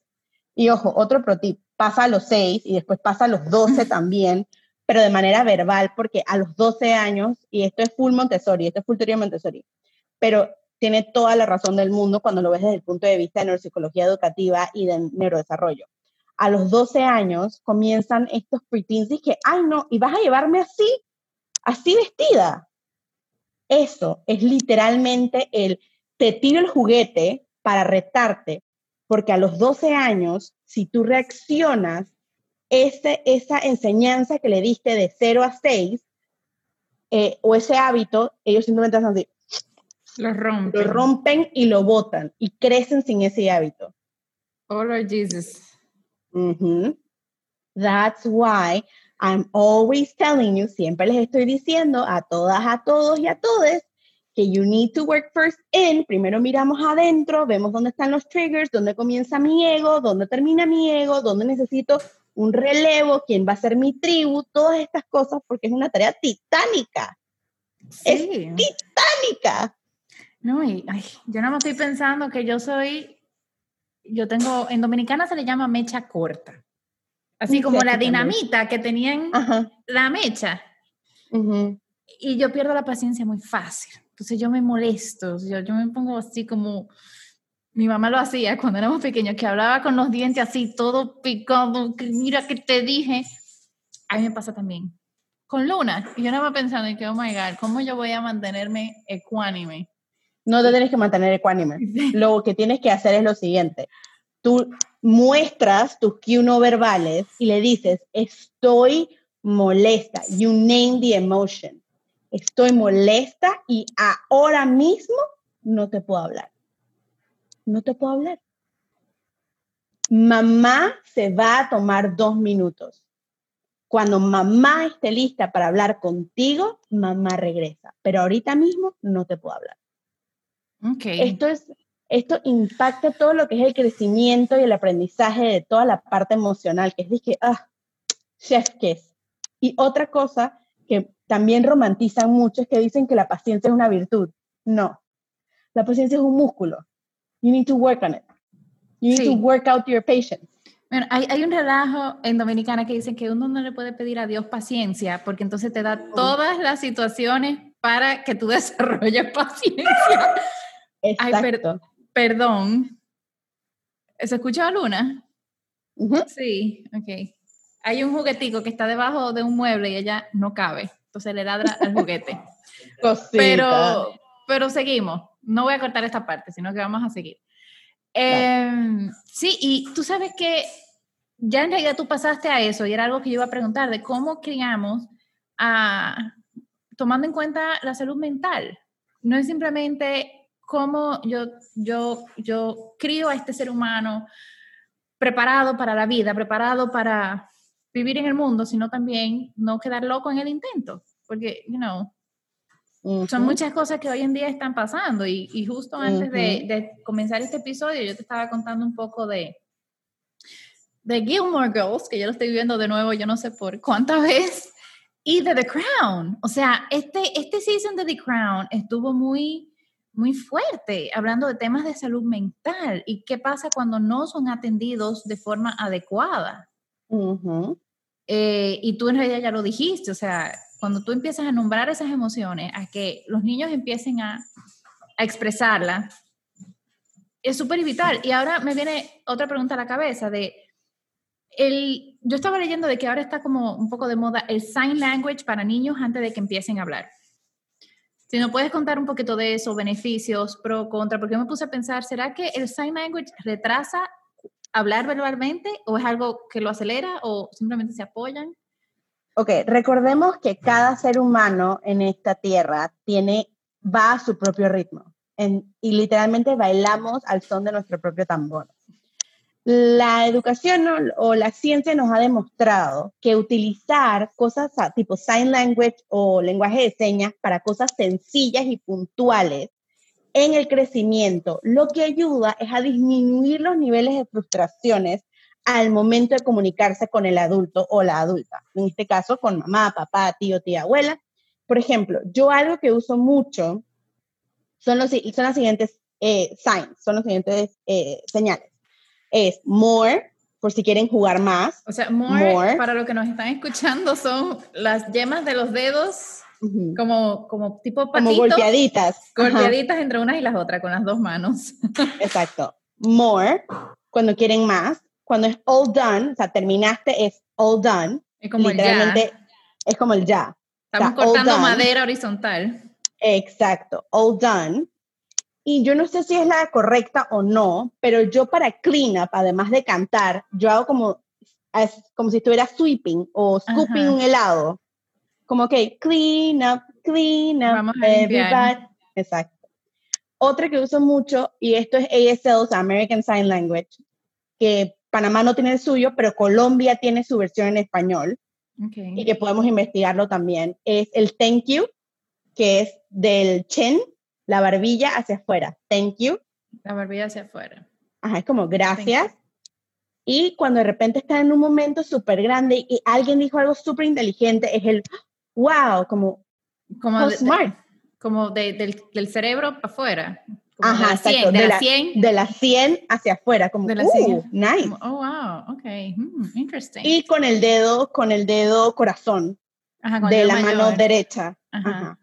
y 0.54 0.70
ojo, 0.70 0.92
otro 0.96 1.24
pro 1.24 1.38
tip, 1.38 1.60
pasa 1.76 2.04
a 2.04 2.08
los 2.08 2.24
6 2.28 2.62
y 2.64 2.74
después 2.74 2.98
pasa 3.00 3.26
a 3.26 3.28
los 3.28 3.48
12 3.50 3.86
también, 3.86 4.46
pero 4.86 5.00
de 5.00 5.10
manera 5.10 5.44
verbal, 5.44 5.92
porque 5.96 6.22
a 6.26 6.36
los 6.36 6.56
12 6.56 6.94
años, 6.94 7.38
y 7.50 7.64
esto 7.64 7.82
es 7.82 7.94
full 7.96 8.12
Montessori, 8.12 8.66
esto 8.66 8.80
es 8.80 8.86
full 8.86 8.96
teoría 8.96 9.16
Montessori, 9.16 9.64
pero 10.18 10.50
tiene 10.78 11.02
toda 11.02 11.36
la 11.36 11.46
razón 11.46 11.76
del 11.76 11.90
mundo 11.90 12.20
cuando 12.20 12.42
lo 12.42 12.50
ves 12.50 12.60
desde 12.60 12.74
el 12.74 12.82
punto 12.82 13.06
de 13.06 13.16
vista 13.16 13.40
de 13.40 13.46
neuropsicología 13.46 14.04
educativa 14.04 14.70
y 14.74 14.86
de 14.86 15.10
neurodesarrollo. 15.12 15.86
A 16.36 16.50
los 16.50 16.70
12 16.70 17.02
años 17.02 17.60
comienzan 17.62 18.28
estos 18.32 18.60
preteens 18.68 19.10
y 19.10 19.20
que, 19.20 19.38
ay 19.44 19.62
no, 19.66 19.86
y 19.90 19.98
vas 19.98 20.14
a 20.14 20.20
llevarme 20.20 20.60
así, 20.60 21.00
así 21.62 21.94
vestida. 21.94 22.68
Eso 23.68 24.22
es 24.26 24.42
literalmente 24.42 25.48
el 25.52 25.80
te 26.16 26.32
tiro 26.32 26.60
el 26.60 26.68
juguete 26.68 27.46
para 27.62 27.84
retarte, 27.84 28.62
porque 29.06 29.32
a 29.32 29.38
los 29.38 29.58
12 29.58 29.94
años, 29.94 30.54
si 30.64 30.86
tú 30.86 31.02
reaccionas 31.02 32.14
ese, 32.68 33.22
esa 33.26 33.58
enseñanza 33.58 34.38
que 34.38 34.48
le 34.48 34.60
diste 34.60 34.94
de 34.94 35.12
0 35.18 35.42
a 35.42 35.52
6, 35.52 36.04
eh, 37.10 37.38
o 37.42 37.54
ese 37.54 37.76
hábito, 37.76 38.32
ellos 38.44 38.64
simplemente 38.64 38.96
hacen 38.96 39.10
así. 39.10 39.28
Lo 40.16 40.32
rompen. 40.32 40.80
Lo 40.80 40.92
rompen 40.92 41.50
y 41.52 41.66
lo 41.66 41.84
botan 41.84 42.32
y 42.38 42.50
crecen 42.50 43.02
sin 43.02 43.22
ese 43.22 43.50
hábito. 43.50 43.94
Oh, 44.68 44.82
Lord 44.82 45.08
Jesus. 45.08 45.62
That's 47.76 48.24
why 48.24 48.84
I'm 49.20 49.48
always 49.52 50.14
telling 50.16 50.56
you, 50.56 50.68
siempre 50.68 51.06
les 51.06 51.16
estoy 51.16 51.44
diciendo 51.44 52.04
a 52.06 52.22
todas, 52.22 52.60
a 52.66 52.82
todos 52.84 53.18
y 53.18 53.26
a 53.26 53.38
todos 53.38 53.82
que 54.34 54.50
you 54.50 54.64
need 54.64 54.92
to 54.92 55.04
work 55.04 55.32
first 55.32 55.58
in. 55.70 56.04
Primero 56.04 56.40
miramos 56.40 56.80
adentro, 56.84 57.46
vemos 57.46 57.72
dónde 57.72 57.90
están 57.90 58.10
los 58.10 58.28
triggers, 58.28 58.70
dónde 58.70 58.94
comienza 58.94 59.38
mi 59.38 59.66
ego, 59.66 60.00
dónde 60.00 60.26
termina 60.26 60.66
mi 60.66 60.90
ego, 60.90 61.22
dónde 61.22 61.44
necesito 61.44 62.00
un 62.34 62.52
relevo, 62.52 63.22
quién 63.26 63.46
va 63.46 63.52
a 63.52 63.56
ser 63.56 63.76
mi 63.76 63.92
tribu, 63.92 64.42
todas 64.42 64.80
estas 64.80 65.04
cosas, 65.04 65.40
porque 65.46 65.68
es 65.68 65.72
una 65.72 65.88
tarea 65.88 66.12
titánica. 66.12 67.16
Es 68.04 68.28
titánica. 68.28 69.76
No, 70.40 70.64
y 70.64 70.84
yo 71.26 71.40
no 71.40 71.50
me 71.50 71.58
estoy 71.58 71.74
pensando 71.74 72.28
que 72.28 72.44
yo 72.44 72.58
soy, 72.58 73.16
yo 74.02 74.26
tengo, 74.26 74.66
en 74.68 74.80
Dominicana 74.80 75.26
se 75.26 75.36
le 75.36 75.44
llama 75.44 75.68
mecha 75.68 76.08
corta. 76.08 76.63
Así 77.38 77.60
como 77.60 77.80
la 77.80 77.96
dinamita 77.96 78.68
que 78.68 78.78
tenían 78.78 79.30
la 79.86 80.10
mecha. 80.10 80.62
Y 82.18 82.36
yo 82.36 82.52
pierdo 82.52 82.74
la 82.74 82.84
paciencia 82.84 83.24
muy 83.24 83.38
fácil. 83.38 83.94
Entonces 84.10 84.38
yo 84.38 84.48
me 84.48 84.62
molesto, 84.62 85.36
yo, 85.38 85.58
yo 85.60 85.74
me 85.74 85.88
pongo 85.88 86.16
así 86.16 86.46
como 86.46 86.88
mi 87.74 87.88
mamá 87.88 88.08
lo 88.08 88.18
hacía 88.18 88.56
cuando 88.56 88.78
éramos 88.78 89.02
pequeños, 89.02 89.34
que 89.34 89.46
hablaba 89.46 89.82
con 89.82 89.96
los 89.96 90.10
dientes 90.10 90.42
así, 90.42 90.74
todo 90.76 91.20
picado, 91.20 91.96
que 91.96 92.06
mira 92.06 92.46
que 92.46 92.54
te 92.54 92.82
dije. 92.82 93.24
A 94.08 94.16
mí 94.16 94.22
me 94.22 94.30
pasa 94.30 94.54
también. 94.54 94.96
Con 95.46 95.68
Luna, 95.68 96.08
y 96.16 96.22
yo 96.22 96.28
estaba 96.28 96.52
pensando 96.52 96.88
en 96.88 96.96
que, 96.96 97.06
oh 97.08 97.14
my 97.14 97.34
God, 97.34 97.58
¿cómo 97.58 97.80
yo 97.80 97.96
voy 97.96 98.12
a 98.12 98.20
mantenerme 98.20 99.02
ecuánime? 99.06 99.88
No 100.44 100.62
te 100.62 100.70
tienes 100.70 100.90
que 100.90 100.96
mantener 100.96 101.32
ecuánime. 101.32 101.78
Lo 102.14 102.42
que 102.42 102.54
tienes 102.54 102.80
que 102.80 102.90
hacer 102.90 103.14
es 103.14 103.22
lo 103.22 103.34
siguiente. 103.34 103.88
Tú 104.40 104.70
muestras 105.04 105.98
tus 105.98 106.14
cue 106.14 106.42
no 106.42 106.58
verbales 106.58 107.26
y 107.38 107.44
le 107.44 107.60
dices, 107.60 108.00
estoy 108.14 109.10
molesta. 109.42 110.22
You 110.30 110.50
name 110.50 110.98
the 111.00 111.14
emotion. 111.14 111.82
Estoy 112.30 112.72
molesta 112.72 113.62
y 113.68 113.84
ahora 114.30 114.64
mismo 114.64 115.16
no 115.60 115.90
te 115.90 116.00
puedo 116.00 116.22
hablar. 116.22 116.50
No 117.66 117.82
te 117.82 117.94
puedo 117.94 118.14
hablar. 118.14 118.40
Mamá 120.08 120.94
se 121.04 121.28
va 121.28 121.60
a 121.60 121.68
tomar 121.68 122.16
dos 122.16 122.36
minutos. 122.36 123.04
Cuando 123.88 124.18
mamá 124.18 124.86
esté 124.86 125.12
lista 125.12 125.52
para 125.52 125.66
hablar 125.66 126.00
contigo, 126.00 126.80
mamá 126.88 127.36
regresa. 127.36 127.94
Pero 128.00 128.22
ahorita 128.22 128.56
mismo 128.56 128.96
no 129.02 129.26
te 129.26 129.36
puedo 129.36 129.56
hablar. 129.56 129.76
Okay. 130.94 131.20
Esto, 131.20 131.46
es, 131.46 131.70
esto 132.14 132.40
impacta 132.44 133.10
todo 133.10 133.34
lo 133.34 133.48
que 133.48 133.60
es 133.60 133.66
el 133.66 133.74
crecimiento 133.74 134.56
y 134.56 134.62
el 134.62 134.70
aprendizaje 134.70 135.46
de 135.46 135.60
toda 135.62 135.84
la 135.84 136.00
parte 136.00 136.34
emocional, 136.34 136.94
que 136.94 137.02
es 137.02 137.10
dije, 137.10 137.36
ah, 137.40 137.68
chef 138.38 138.68
kiss. 138.78 139.16
Y 139.58 139.74
otra 139.78 140.06
cosa 140.06 140.60
que 140.86 141.10
también 141.26 141.64
romantizan 141.64 142.30
mucho 142.30 142.62
es 142.62 142.68
que 142.68 142.78
dicen 142.78 143.08
que 143.08 143.16
la 143.16 143.26
paciencia 143.26 143.66
es 143.66 143.74
una 143.74 143.88
virtud. 143.88 144.30
No, 144.64 145.02
la 145.72 145.84
paciencia 145.84 146.16
es 146.16 146.22
un 146.22 146.36
músculo. 146.36 146.86
You 147.42 147.50
need 147.50 147.66
to 147.66 147.74
work 147.74 148.02
on 148.04 148.14
it. 148.14 148.22
You 149.00 149.16
need 149.16 149.24
to 149.24 149.34
work 149.34 149.66
out 149.66 149.84
your 149.86 150.04
patience. 150.04 150.46
Bueno, 150.90 151.06
hay, 151.10 151.26
hay, 151.28 151.42
un 151.42 151.50
relajo 151.50 152.20
en 152.22 152.38
Dominicana 152.38 152.86
que 152.86 152.92
dicen 152.92 153.16
que 153.16 153.28
uno 153.28 153.48
no 153.48 153.60
le 153.60 153.72
puede 153.72 153.92
pedir 153.92 154.20
a 154.20 154.28
Dios 154.28 154.46
paciencia 154.46 155.24
porque 155.24 155.42
entonces 155.42 155.72
te 155.72 155.82
da 155.82 156.04
todas 156.14 156.58
las 156.60 156.78
situaciones 156.78 157.58
para 157.80 158.22
que 158.22 158.36
tú 158.36 158.46
desarrolles 158.48 159.32
paciencia. 159.32 159.88
Exacto. 161.02 161.40
perdón. 161.42 161.80
¿Se 164.18 164.36
escucha 164.36 164.70
Luna? 164.70 165.24
Sí, 166.26 166.84
ok. 166.96 167.34
Hay 167.82 168.02
un 168.02 168.12
juguetico 168.12 168.62
que 168.62 168.70
está 168.70 168.86
debajo 168.86 169.32
de 169.32 169.42
un 169.42 169.56
mueble 169.56 169.90
y 169.90 169.96
ella 169.96 170.28
no 170.32 170.54
cabe. 170.54 170.90
Entonces 171.06 171.34
le 171.34 171.44
ladra 171.44 171.76
al 171.80 171.92
juguete. 171.92 172.40
Pero, 173.32 174.18
pero 174.46 174.70
seguimos. 174.70 175.22
No 175.42 175.64
voy 175.64 175.74
a 175.74 175.78
cortar 175.78 176.04
esta 176.04 176.26
parte, 176.26 176.52
sino 176.52 176.72
que 176.72 176.78
vamos 176.78 177.02
a 177.04 177.10
seguir. 177.10 177.36
Em, 178.12 179.12
sí, 179.26 179.58
y 179.60 179.92
tú 179.94 180.02
sabes 180.02 180.32
que 180.36 180.64
ya 181.36 181.64
en 181.64 181.70
realidad 181.70 181.96
tú 181.96 182.06
pasaste 182.06 182.48
a 182.48 182.60
eso 182.60 182.86
y 182.86 182.92
era 182.92 183.04
algo 183.04 183.20
que 183.20 183.30
yo 183.30 183.34
iba 183.34 183.44
a 183.44 183.50
preguntar 183.50 183.90
de 183.90 184.02
cómo 184.02 184.40
criamos 184.40 185.06
a, 185.58 186.34
tomando 186.96 187.26
en 187.26 187.32
cuenta 187.32 187.78
la 187.82 187.94
salud 187.94 188.16
mental. 188.16 188.78
No 189.22 189.36
es 189.36 189.46
simplemente 189.46 190.43
cómo 190.66 191.20
yo, 191.22 191.46
yo, 191.74 192.24
yo 192.36 192.94
crío 192.98 193.28
a 193.28 193.34
este 193.34 193.52
ser 193.52 193.70
humano 193.70 194.26
preparado 195.18 195.76
para 195.76 195.94
la 195.94 196.06
vida, 196.06 196.34
preparado 196.34 196.90
para 196.90 197.50
vivir 197.92 198.18
en 198.18 198.26
el 198.26 198.34
mundo, 198.34 198.66
sino 198.66 198.90
también 198.90 199.52
no 199.56 199.78
quedar 199.78 200.04
loco 200.04 200.30
en 200.30 200.38
el 200.38 200.48
intento, 200.48 201.04
porque, 201.26 201.64
you 201.68 201.78
know, 201.78 202.12
son 203.28 203.42
muchas 203.42 203.72
cosas 203.72 204.00
que 204.00 204.08
hoy 204.08 204.22
en 204.22 204.32
día 204.32 204.48
están 204.48 204.74
pasando 204.74 205.26
y, 205.26 205.50
y 205.52 205.66
justo 205.66 205.96
antes 205.96 206.30
de, 206.32 206.64
de, 206.66 206.90
comenzar 207.04 207.42
este 207.42 207.58
episodio 207.58 208.00
yo 208.02 208.16
te 208.16 208.22
estaba 208.22 208.48
contando 208.48 208.84
un 208.84 208.94
poco 208.94 209.26
de, 209.26 209.58
de 211.02 211.20
Gilmore 211.22 211.70
Girls, 211.70 212.08
que 212.08 212.18
yo 212.18 212.24
lo 212.24 212.32
estoy 212.32 212.50
viendo 212.50 212.78
de 212.78 212.88
nuevo, 212.88 213.12
yo 213.12 213.26
no 213.26 213.36
sé 213.36 213.50
por 213.50 213.80
cuántas 213.80 214.22
veces, 214.22 214.72
y 215.22 215.42
de 215.42 215.54
The 215.54 215.66
Crown. 215.66 216.38
O 216.42 216.48
sea, 216.48 216.86
este, 216.90 217.38
este 217.38 217.60
season 217.60 217.94
de 217.94 218.04
The 218.04 218.16
Crown 218.16 218.68
estuvo 218.70 219.12
muy 219.12 219.73
muy 220.14 220.34
fuerte, 220.34 221.10
hablando 221.14 221.46
de 221.46 221.54
temas 221.54 221.84
de 221.84 221.94
salud 221.94 222.22
mental 222.22 223.02
y 223.06 223.24
qué 223.24 223.38
pasa 223.38 223.68
cuando 223.74 224.00
no 224.00 224.26
son 224.26 224.48
atendidos 224.48 225.24
de 225.24 225.36
forma 225.36 225.74
adecuada. 225.78 226.68
Eh, 228.26 228.80
y 228.82 228.96
tú 228.98 229.08
en 229.08 229.16
realidad 229.16 229.40
ya 229.40 229.50
lo 229.50 229.62
dijiste, 229.62 230.10
o 230.10 230.14
sea, 230.14 230.58
cuando 230.80 231.02
tú 231.02 231.12
empiezas 231.12 231.46
a 231.46 231.52
nombrar 231.52 231.88
esas 231.88 232.10
emociones, 232.10 232.72
a 232.74 232.86
que 232.86 233.24
los 233.28 233.44
niños 233.44 233.70
empiecen 233.70 234.20
a, 234.20 234.44
a 235.16 235.24
expresarlas, 235.24 236.22
es 237.42 237.56
súper 237.56 237.84
vital. 237.84 238.20
Y 238.22 238.32
ahora 238.32 238.60
me 238.60 238.74
viene 238.74 239.22
otra 239.26 239.46
pregunta 239.46 239.74
a 239.74 239.78
la 239.78 239.86
cabeza 239.86 240.30
de, 240.30 240.54
el, 241.56 242.18
yo 242.20 242.36
estaba 242.36 242.58
leyendo 242.58 242.88
de 242.88 242.98
que 242.98 243.06
ahora 243.06 243.20
está 243.20 243.40
como 243.40 243.76
un 243.76 243.88
poco 243.88 244.08
de 244.08 244.16
moda 244.16 244.40
el 244.48 244.60
sign 244.60 244.98
language 244.98 245.44
para 245.44 245.64
niños 245.64 245.96
antes 246.00 246.22
de 246.22 246.32
que 246.32 246.40
empiecen 246.40 246.78
a 246.78 246.82
hablar. 246.82 247.10
Si 248.26 248.38
no 248.38 248.50
puedes 248.50 248.70
contar 248.70 248.98
un 248.98 249.06
poquito 249.06 249.36
de 249.36 249.54
eso, 249.54 249.74
beneficios, 249.74 250.58
pro, 250.62 250.88
contra, 250.88 251.18
porque 251.18 251.36
me 251.36 251.46
puse 251.46 251.64
a 251.64 251.70
pensar, 251.70 252.04
¿será 252.04 252.34
que 252.34 252.48
el 252.48 252.68
sign 252.68 252.94
language 252.94 253.32
retrasa 253.44 254.08
hablar 254.72 255.06
verbalmente 255.06 255.70
o 255.86 255.98
es 255.98 256.04
algo 256.04 256.40
que 256.50 256.60
lo 256.60 256.70
acelera 256.70 257.20
o 257.22 257.48
simplemente 257.52 257.92
se 257.92 258.02
apoyan? 258.02 258.54
Ok, 259.36 259.50
recordemos 259.66 260.38
que 260.38 260.56
cada 260.58 260.96
ser 260.96 261.18
humano 261.18 261.80
en 261.82 262.02
esta 262.02 262.34
tierra 262.34 262.92
tiene, 263.04 263.48
va 263.84 264.12
a 264.12 264.18
su 264.18 264.38
propio 264.38 264.68
ritmo 264.68 265.14
y 265.80 265.92
literalmente 265.92 266.54
bailamos 266.54 267.24
al 267.26 267.42
son 267.42 267.64
de 267.64 267.72
nuestro 267.72 268.00
propio 268.00 268.24
tambor 268.24 268.68
la 269.64 270.26
educación 270.26 271.10
o 271.16 271.34
la 271.34 271.50
ciencia 271.50 271.94
nos 271.94 272.12
ha 272.12 272.20
demostrado 272.20 273.14
que 273.20 273.34
utilizar 273.34 274.30
cosas 274.36 274.72
tipo 274.94 275.16
sign 275.16 275.50
language 275.50 275.96
o 276.08 276.42
lenguaje 276.42 276.82
de 276.82 276.94
señas 276.96 277.32
para 277.40 277.60
cosas 277.60 277.90
sencillas 277.96 278.66
y 278.66 278.76
puntuales 278.76 279.70
en 280.34 280.52
el 280.52 280.68
crecimiento, 280.68 281.60
lo 281.62 281.88
que 281.88 282.02
ayuda 282.02 282.56
es 282.58 282.72
a 282.72 282.82
disminuir 282.82 283.60
los 283.60 283.76
niveles 283.76 284.14
de 284.16 284.26
frustraciones 284.26 285.22
al 285.64 285.90
momento 285.90 286.34
de 286.34 286.42
comunicarse 286.42 287.08
con 287.08 287.24
el 287.24 287.38
adulto 287.38 287.86
o 287.88 288.02
la 288.02 288.20
adulta, 288.20 288.64
en 288.74 288.88
este 288.88 289.06
caso 289.06 289.38
con 289.38 289.60
mamá, 289.60 289.94
papá, 289.96 290.36
tío, 290.38 290.60
tía, 290.60 290.82
abuela. 290.82 291.22
Por 291.66 291.78
ejemplo, 291.78 292.20
yo 292.24 292.50
algo 292.50 292.78
que 292.78 292.92
uso 292.92 293.16
mucho 293.16 293.82
son, 294.78 294.98
los, 294.98 295.10
son 295.10 295.44
las 295.44 295.54
siguientes 295.54 296.00
eh, 296.20 296.54
signs, 296.58 297.02
son 297.02 297.14
las 297.14 297.24
siguientes 297.24 297.78
eh, 297.86 298.20
señales 298.26 298.73
es 299.34 299.60
more, 299.64 300.32
por 300.60 300.70
si 300.70 300.84
quieren 300.84 301.08
jugar 301.08 301.40
más. 301.40 301.82
O 301.86 301.92
sea, 301.92 302.08
more, 302.08 302.76
para 302.76 302.94
los 302.94 303.04
que 303.04 303.12
nos 303.12 303.26
están 303.26 303.48
escuchando, 303.48 304.14
son 304.14 304.58
las 304.72 305.12
yemas 305.12 305.44
de 305.44 305.54
los 305.54 305.72
dedos, 305.72 306.42
como, 306.96 307.48
como 307.48 307.80
tipo 307.82 308.12
patitos. 308.12 308.36
Como 308.36 308.46
golpeaditas. 308.46 309.32
Golpeaditas 309.34 309.98
entre 309.98 310.20
unas 310.20 310.36
y 310.36 310.40
las 310.40 310.54
otras, 310.54 310.80
con 310.80 310.92
las 310.92 311.04
dos 311.04 311.18
manos. 311.18 311.74
Exacto. 312.20 312.76
More, 312.98 313.64
cuando 314.08 314.36
quieren 314.36 314.64
más. 314.64 315.02
Cuando 315.24 315.48
es 315.48 315.58
all 315.64 315.92
done, 315.92 316.32
o 316.32 316.34
sea, 316.36 316.52
terminaste, 316.52 317.24
es 317.24 317.42
all 317.56 317.80
done. 317.80 318.20
Es 318.38 318.50
como 318.50 318.68
Literalmente, 318.68 319.24
el 319.24 319.30
ya. 319.30 319.46
Es 319.86 319.96
como 319.96 320.14
el 320.14 320.24
ya. 320.24 320.56
Estamos 320.92 321.14
cortando 321.14 321.58
madera 321.58 322.02
horizontal. 322.02 322.94
Exacto, 323.18 324.06
all 324.10 324.38
done 324.38 324.86
y 325.64 325.82
yo 325.82 325.94
no 325.94 326.06
sé 326.06 326.22
si 326.22 326.36
es 326.36 326.46
la 326.46 326.70
correcta 326.70 327.26
o 327.30 327.42
no, 327.42 327.90
pero 328.00 328.20
yo 328.20 328.46
para 328.46 328.70
clean 328.70 329.16
up, 329.22 329.30
además 329.32 329.70
de 329.70 329.82
cantar, 329.82 330.44
yo 330.52 330.70
hago 330.70 330.86
como, 330.86 331.24
como 332.14 332.30
si 332.30 332.36
estuviera 332.36 332.66
sweeping 332.66 333.30
o 333.32 333.58
scooping 333.58 334.08
un 334.08 334.20
helado. 334.20 334.78
Como 335.46 335.66
que 335.68 335.98
clean 335.98 336.56
up, 336.56 336.82
clean 337.02 337.56
up, 337.56 337.76
Vamos 337.76 337.96
a 338.02 338.90
Exacto. 339.14 339.68
Otra 340.36 340.68
que 340.68 340.78
uso 340.78 341.00
mucho, 341.00 341.52
y 341.58 341.74
esto 341.74 341.96
es 341.96 342.08
ASL, 342.10 342.68
o 342.70 342.74
American 342.74 343.22
Sign 343.22 343.48
Language, 343.48 343.88
que 344.58 344.96
Panamá 345.08 345.42
no 345.42 345.54
tiene 345.54 345.72
el 345.72 345.78
suyo, 345.78 346.12
pero 346.14 346.34
Colombia 346.34 346.96
tiene 346.96 347.24
su 347.24 347.38
versión 347.38 347.68
en 347.68 347.78
español. 347.78 348.38
Y 348.76 349.24
que 349.24 349.36
podemos 349.36 349.64
investigarlo 349.66 350.26
también. 350.26 350.76
Es 350.84 351.08
el 351.14 351.36
thank 351.36 351.66
you, 351.66 351.86
que 352.56 352.80
es 352.80 352.98
del 353.08 353.64
chin 353.68 354.00
la 354.46 354.60
barbilla 354.60 355.10
hacia 355.16 355.36
afuera. 355.36 355.76
Thank 355.88 356.16
you. 356.18 356.38
La 356.82 356.94
barbilla 356.94 357.26
hacia 357.26 357.42
afuera. 357.42 357.88
Ajá, 358.20 358.38
es 358.38 358.44
como 358.44 358.68
gracias. 358.68 359.34
Y 360.24 360.56
cuando 360.56 360.78
de 360.78 360.84
repente 360.84 361.18
está 361.18 361.40
en 361.40 361.52
un 361.52 361.58
momento 361.58 362.02
súper 362.02 362.42
grande 362.42 362.86
y 362.88 363.00
alguien 363.04 363.38
dijo 363.38 363.58
algo 363.58 363.74
súper 363.74 364.06
inteligente, 364.06 364.74
es 364.74 364.84
el 364.84 365.02
wow, 365.54 366.06
como, 366.08 366.44
como 367.00 367.30
smart. 367.30 367.76
como 368.18 368.50
del, 368.50 368.78
del, 369.12 369.28
cerebro 369.28 369.80
para 369.80 369.92
afuera. 369.92 370.44
Ajá, 370.80 371.14
exacto. 371.14 371.52
De, 371.52 371.68
la 371.68 371.78
100. 371.78 372.20
De 372.20 372.32
la 372.32 372.46
100 372.46 373.00
hacia 373.08 373.34
afuera, 373.34 373.68
como, 373.68 373.86
de 373.86 373.96
la 373.96 374.04
100. 374.06 374.32
Uh, 374.32 374.44
nice. 374.50 374.90
oh, 375.02 375.10
wow, 375.10 375.74
ok, 375.74 376.16
hmm, 376.16 376.46
interesting. 376.54 377.02
Y 377.04 377.24
con 377.24 377.44
el 377.44 377.60
dedo, 377.60 378.10
con 378.10 378.32
el 378.32 378.46
dedo 378.46 378.94
corazón 378.94 379.58
Ajá, 380.02 380.26
de 380.28 380.44
la 380.46 380.60
mano 380.60 380.92
derecha. 380.92 381.56
Ajá. 381.70 382.18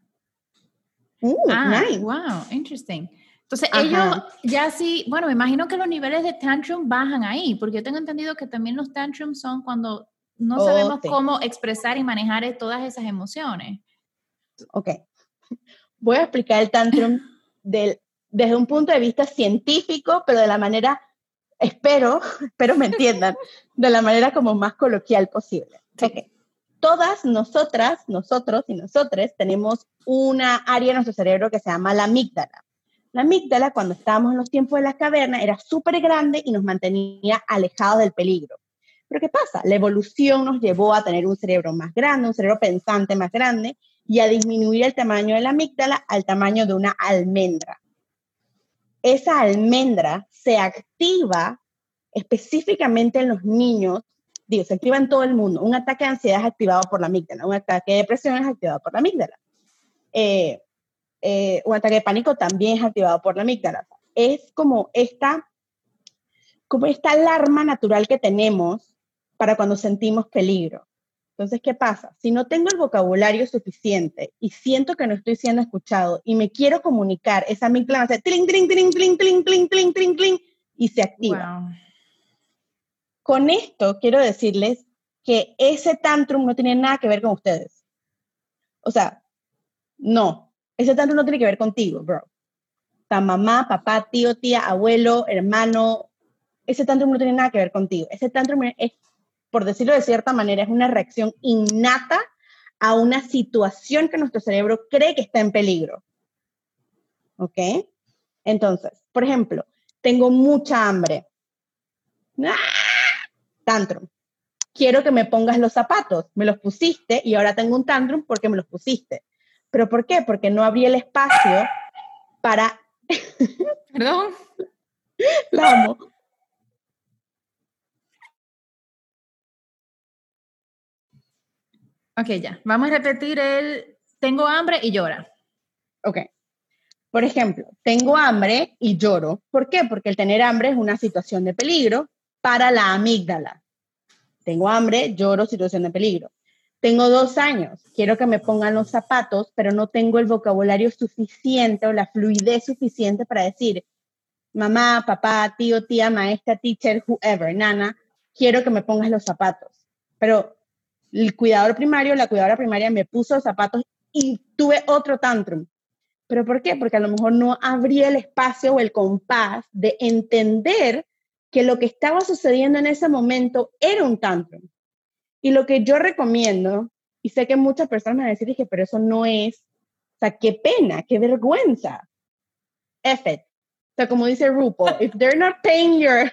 Uh, 1.22 1.36
ah, 1.52 1.86
wow, 2.00 2.44
interesting. 2.52 3.08
Entonces 3.44 3.70
ellos 3.74 4.24
ya 4.44 4.72
sí, 4.72 5.06
bueno, 5.10 5.28
me 5.28 5.34
imagino 5.34 5.68
que 5.68 5.78
los 5.78 5.88
niveles 5.88 6.24
de 6.24 6.34
tantrum 6.34 6.88
bajan 6.88 7.24
ahí, 7.24 7.56
porque 7.56 7.78
yo 7.78 7.84
tengo 7.84 7.98
entendido 7.98 8.36
que 8.36 8.48
también 8.48 8.76
los 8.78 8.94
tantrums 8.94 9.42
son 9.42 9.62
cuando 9.62 10.08
no 10.38 10.56
Oh, 10.58 10.66
sabemos 10.66 11.00
sí. 11.04 11.10
cómo 11.10 11.40
expresar 11.42 11.98
y 11.98 12.04
manejar 12.04 12.44
e- 12.44 12.54
todas 12.54 12.82
esas 12.82 13.04
emociones. 13.06 13.80
Ok. 14.72 14.90
Voy 16.00 16.18
a 16.18 16.22
explicar 16.24 16.62
el 16.62 16.72
tantrum 16.72 17.20
del, 17.62 18.00
desde 18.30 18.56
un 18.56 18.66
punto 18.66 18.92
de 18.92 19.00
vista 19.00 19.26
científico, 19.26 20.24
pero 20.26 20.40
de 20.40 20.48
la 20.48 20.58
manera, 20.58 21.02
espero, 21.60 22.22
espero 22.42 22.76
me 22.76 22.88
entiendan, 22.88 23.36
de 23.76 23.90
la 23.90 24.02
manera 24.02 24.32
como 24.34 24.56
más 24.56 24.74
coloquial 24.74 25.28
posible. 25.28 25.82
Sí. 25.98 26.06
Ok. 26.06 26.32
Todas 26.82 27.24
nosotras, 27.26 28.00
nosotros 28.08 28.66
y 28.68 28.74
nosotres 28.74 29.36
tenemos 29.38 29.88
una 30.06 30.56
área 30.56 30.90
en 30.90 30.96
nuestro 30.96 31.14
cerebro 31.14 31.52
que 31.52 31.60
se 31.60 31.70
llama 31.70 31.94
la 31.94 32.06
amígdala. 32.06 32.66
La 33.12 33.22
amígdala, 33.22 33.72
cuando 33.72 33.94
estábamos 33.94 34.32
en 34.32 34.40
los 34.40 34.50
tiempos 34.50 34.80
de 34.80 34.86
las 34.86 34.96
cavernas, 34.96 35.44
era 35.44 35.60
súper 35.60 36.02
grande 36.02 36.42
y 36.44 36.52
nos 36.52 36.64
mantenía 36.64 37.44
alejados 37.48 38.00
del 38.00 38.14
peligro. 38.14 38.56
Pero 39.08 39.22
¿qué 39.22 39.30
pasa? 39.30 39.62
La 39.64 39.76
evolución 39.76 40.44
nos 40.44 40.60
llevó 40.60 40.94
a 40.94 41.04
tener 41.04 41.28
un 41.28 41.36
cerebro 41.36 41.72
más 41.72 41.94
grande, 41.94 42.30
un 42.30 42.34
cerebro 42.34 42.58
pensante 42.60 43.16
más 43.16 43.32
grande 43.32 43.78
y 44.08 44.20
a 44.20 44.28
disminuir 44.28 44.84
el 44.84 44.96
tamaño 44.96 45.36
de 45.36 45.42
la 45.42 45.52
amígdala 45.52 46.04
al 46.08 46.26
tamaño 46.26 46.66
de 46.66 46.74
una 46.74 46.96
almendra. 46.98 47.80
Esa 49.04 49.40
almendra 49.40 50.28
se 50.32 50.58
activa 50.58 51.62
específicamente 52.12 53.20
en 53.20 53.30
los 53.30 53.44
niños, 53.44 54.02
digo, 54.52 54.66
se 54.66 54.74
activa 54.74 54.98
en 54.98 55.08
todo 55.08 55.24
el 55.24 55.34
mundo. 55.34 55.62
Un 55.62 55.74
ataque 55.74 56.04
de 56.04 56.10
ansiedad 56.10 56.42
es 56.42 56.46
activado 56.46 56.82
por 56.90 57.00
la 57.00 57.08
amígdala, 57.08 57.48
un 57.48 57.54
ataque 57.54 57.94
de 57.94 57.98
depresión 58.00 58.36
es 58.36 58.46
activado 58.46 58.82
por 58.82 58.92
la 58.92 59.00
amígdala. 59.00 59.40
Eh, 60.12 60.62
eh, 61.22 61.62
un 61.66 61.76
ataque 61.76 61.96
de 61.96 62.02
pánico 62.02 62.36
también 62.36 62.78
es 62.78 62.84
activado 62.84 63.22
por 63.22 63.38
la 63.38 63.44
amígdala. 63.44 63.88
Es 64.14 64.52
como 64.54 64.90
esta, 64.94 65.50
como 66.68 66.86
esta 66.86 67.12
alarma 67.12 67.64
natural 67.64 68.10
que 68.10 68.18
tenemos 68.18 68.94
para 69.38 69.56
cuando 69.56 69.78
sentimos 69.78 70.28
peligro. 70.28 70.86
Entonces, 71.38 71.62
¿qué 71.64 71.74
pasa? 71.74 72.14
Si 72.18 72.30
no 72.30 72.46
tengo 72.48 72.68
el 72.72 72.78
vocabulario 72.78 73.48
suficiente 73.48 74.34
y 74.42 74.50
siento 74.50 74.96
que 74.96 75.08
no 75.08 75.14
estoy 75.14 75.38
siendo 75.38 75.62
escuchado 75.62 76.22
y 76.26 76.36
me 76.36 76.52
quiero 76.52 76.82
comunicar, 76.82 77.46
esa 77.48 77.68
amígdala 77.68 78.04
hacer 78.04 78.22
tling, 78.22 78.46
tling, 78.46 78.68
tling, 78.68 78.92
tling, 78.92 79.18
tling, 79.18 79.44
tling, 79.46 79.70
tling, 79.70 79.94
tling, 79.94 80.16
tling, 80.18 80.40
y 80.76 80.90
se 80.90 81.02
activa. 81.02 81.62
Wow. 81.62 81.91
Con 83.24 83.50
esto 83.50 84.00
quiero 84.00 84.20
decirles 84.20 84.86
que 85.24 85.56
ese 85.58 85.96
tantrum 85.96 86.46
no 86.46 86.56
tiene 86.56 86.76
nada 86.76 86.98
que 86.98 87.08
ver 87.08 87.22
con 87.22 87.32
ustedes. 87.32 87.86
O 88.82 88.92
sea, 88.92 89.24
no, 89.98 90.54
ese 90.78 90.96
tantrum 90.96 91.16
no 91.16 91.24
tiene 91.24 91.40
que 91.40 91.46
ver 91.46 91.58
contigo, 91.58 92.02
bro. 92.02 92.24
Ta 93.08 93.22
mamá, 93.22 93.68
papá, 93.68 94.08
tío, 94.12 94.36
tía, 94.36 94.62
abuelo, 94.62 95.26
hermano, 95.28 96.10
ese 96.66 96.86
tantrum 96.86 97.12
no 97.12 97.18
tiene 97.18 97.34
nada 97.34 97.52
que 97.52 97.60
ver 97.60 97.72
contigo. 97.72 98.08
Ese 98.10 98.30
tantrum 98.30 98.64
es, 98.78 98.94
por 99.50 99.66
decirlo 99.66 99.94
de 99.94 100.02
cierta 100.02 100.34
manera, 100.34 100.64
es 100.64 100.70
una 100.70 100.88
reacción 100.88 101.34
innata 101.42 102.20
a 102.80 102.96
una 102.96 103.22
situación 103.22 104.10
que 104.10 104.18
nuestro 104.18 104.42
cerebro 104.42 104.88
cree 104.90 105.14
que 105.14 105.22
está 105.22 105.40
en 105.40 105.52
peligro. 105.52 106.04
¿Ok? 107.36 107.58
Entonces, 108.44 109.04
por 109.12 109.24
ejemplo, 109.24 109.66
tengo 110.02 110.32
mucha 110.32 110.88
hambre. 110.88 111.28
¡Ah! 112.44 112.81
Tantrum. 113.72 114.06
Quiero 114.74 115.02
que 115.02 115.12
me 115.12 115.24
pongas 115.24 115.58
los 115.58 115.72
zapatos. 115.72 116.26
Me 116.36 116.44
los 116.44 116.60
pusiste 116.60 117.22
y 117.24 117.36
ahora 117.36 117.56
tengo 117.56 117.76
un 117.76 117.86
tantrum 117.86 118.26
porque 118.26 118.50
me 118.50 118.58
los 118.58 118.66
pusiste. 118.66 119.24
¿Pero 119.70 119.88
por 119.88 120.06
qué? 120.06 120.24
Porque 120.28 120.50
no 120.50 120.64
abrí 120.64 120.86
el 120.86 120.96
espacio 120.96 121.66
para... 122.42 122.78
Perdón. 123.94 124.34
La 125.52 125.72
amo. 125.72 125.98
Ok, 132.18 132.28
ya. 132.42 132.60
Vamos 132.66 132.92
a 132.92 132.98
repetir 132.98 133.40
el 133.40 133.98
tengo 134.20 134.46
hambre 134.46 134.80
y 134.82 134.92
llora. 134.92 135.34
Ok. 136.04 136.18
Por 137.10 137.24
ejemplo, 137.24 137.66
tengo 137.84 138.18
hambre 138.18 138.76
y 138.80 138.98
lloro. 138.98 139.42
¿Por 139.50 139.70
qué? 139.70 139.84
Porque 139.90 140.10
el 140.10 140.18
tener 140.18 140.42
hambre 140.42 140.70
es 140.70 140.76
una 140.76 140.98
situación 140.98 141.46
de 141.46 141.54
peligro 141.54 142.10
para 142.42 142.72
la 142.72 142.94
amígdala. 142.94 143.61
Tengo 144.44 144.70
hambre, 144.70 145.14
lloro, 145.16 145.46
situación 145.46 145.84
de 145.84 145.92
peligro. 145.92 146.32
Tengo 146.80 147.10
dos 147.10 147.38
años, 147.38 147.80
quiero 147.94 148.18
que 148.18 148.26
me 148.26 148.40
pongan 148.40 148.74
los 148.74 148.90
zapatos, 148.90 149.52
pero 149.54 149.72
no 149.72 149.88
tengo 149.88 150.18
el 150.18 150.26
vocabulario 150.26 150.90
suficiente 150.90 151.86
o 151.86 151.94
la 151.94 152.08
fluidez 152.08 152.66
suficiente 152.66 153.26
para 153.26 153.44
decir, 153.44 153.86
mamá, 154.52 155.04
papá, 155.06 155.54
tío, 155.56 155.86
tía, 155.86 156.10
maestra, 156.10 156.58
teacher, 156.58 157.04
whoever, 157.06 157.56
nana, 157.56 157.96
quiero 158.34 158.64
que 158.64 158.72
me 158.72 158.82
pongas 158.82 159.12
los 159.12 159.24
zapatos. 159.24 159.70
Pero 160.18 160.58
el 161.12 161.36
cuidador 161.36 161.76
primario, 161.76 162.16
la 162.16 162.28
cuidadora 162.28 162.58
primaria 162.58 162.90
me 162.90 163.06
puso 163.06 163.36
los 163.36 163.44
zapatos 163.44 163.84
y 164.12 164.42
tuve 164.56 164.84
otro 164.88 165.20
tantrum. 165.20 165.68
¿Pero 166.26 166.46
por 166.46 166.62
qué? 166.62 166.76
Porque 166.78 166.98
a 166.98 167.02
lo 167.02 167.10
mejor 167.10 167.34
no 167.34 167.60
abrí 167.62 168.02
el 168.04 168.16
espacio 168.16 168.74
o 168.74 168.80
el 168.80 168.92
compás 168.92 169.66
de 169.72 169.98
entender 170.00 171.06
que 171.52 171.64
lo 171.64 171.78
que 171.78 171.86
estaba 171.86 172.22
sucediendo 172.22 172.80
en 172.80 172.88
ese 172.88 173.10
momento 173.10 173.72
era 173.80 174.04
un 174.06 174.18
tantrum. 174.18 174.64
Y 175.42 175.52
lo 175.52 175.66
que 175.66 175.84
yo 175.84 176.00
recomiendo, 176.00 176.90
y 177.22 177.30
sé 177.30 177.46
que 177.46 177.58
muchas 177.58 177.88
personas 177.90 178.18
me 178.18 178.24
van 178.24 178.28
a 178.30 178.32
decir, 178.32 178.48
dije, 178.48 178.66
pero 178.66 178.84
eso 178.84 179.00
no 179.00 179.26
es, 179.26 179.64
o 180.16 180.20
sea, 180.22 180.38
qué 180.38 180.54
pena, 180.54 181.04
qué 181.04 181.20
vergüenza. 181.20 182.08
F 183.04 183.32
it. 183.32 183.42
O 183.42 183.94
sea, 183.98 184.08
como 184.08 184.26
dice 184.28 184.50
RuPaul, 184.50 184.96
if 185.02 185.12
they're 185.18 185.38
not 185.38 185.58
paying 185.62 186.00
your, 186.00 186.32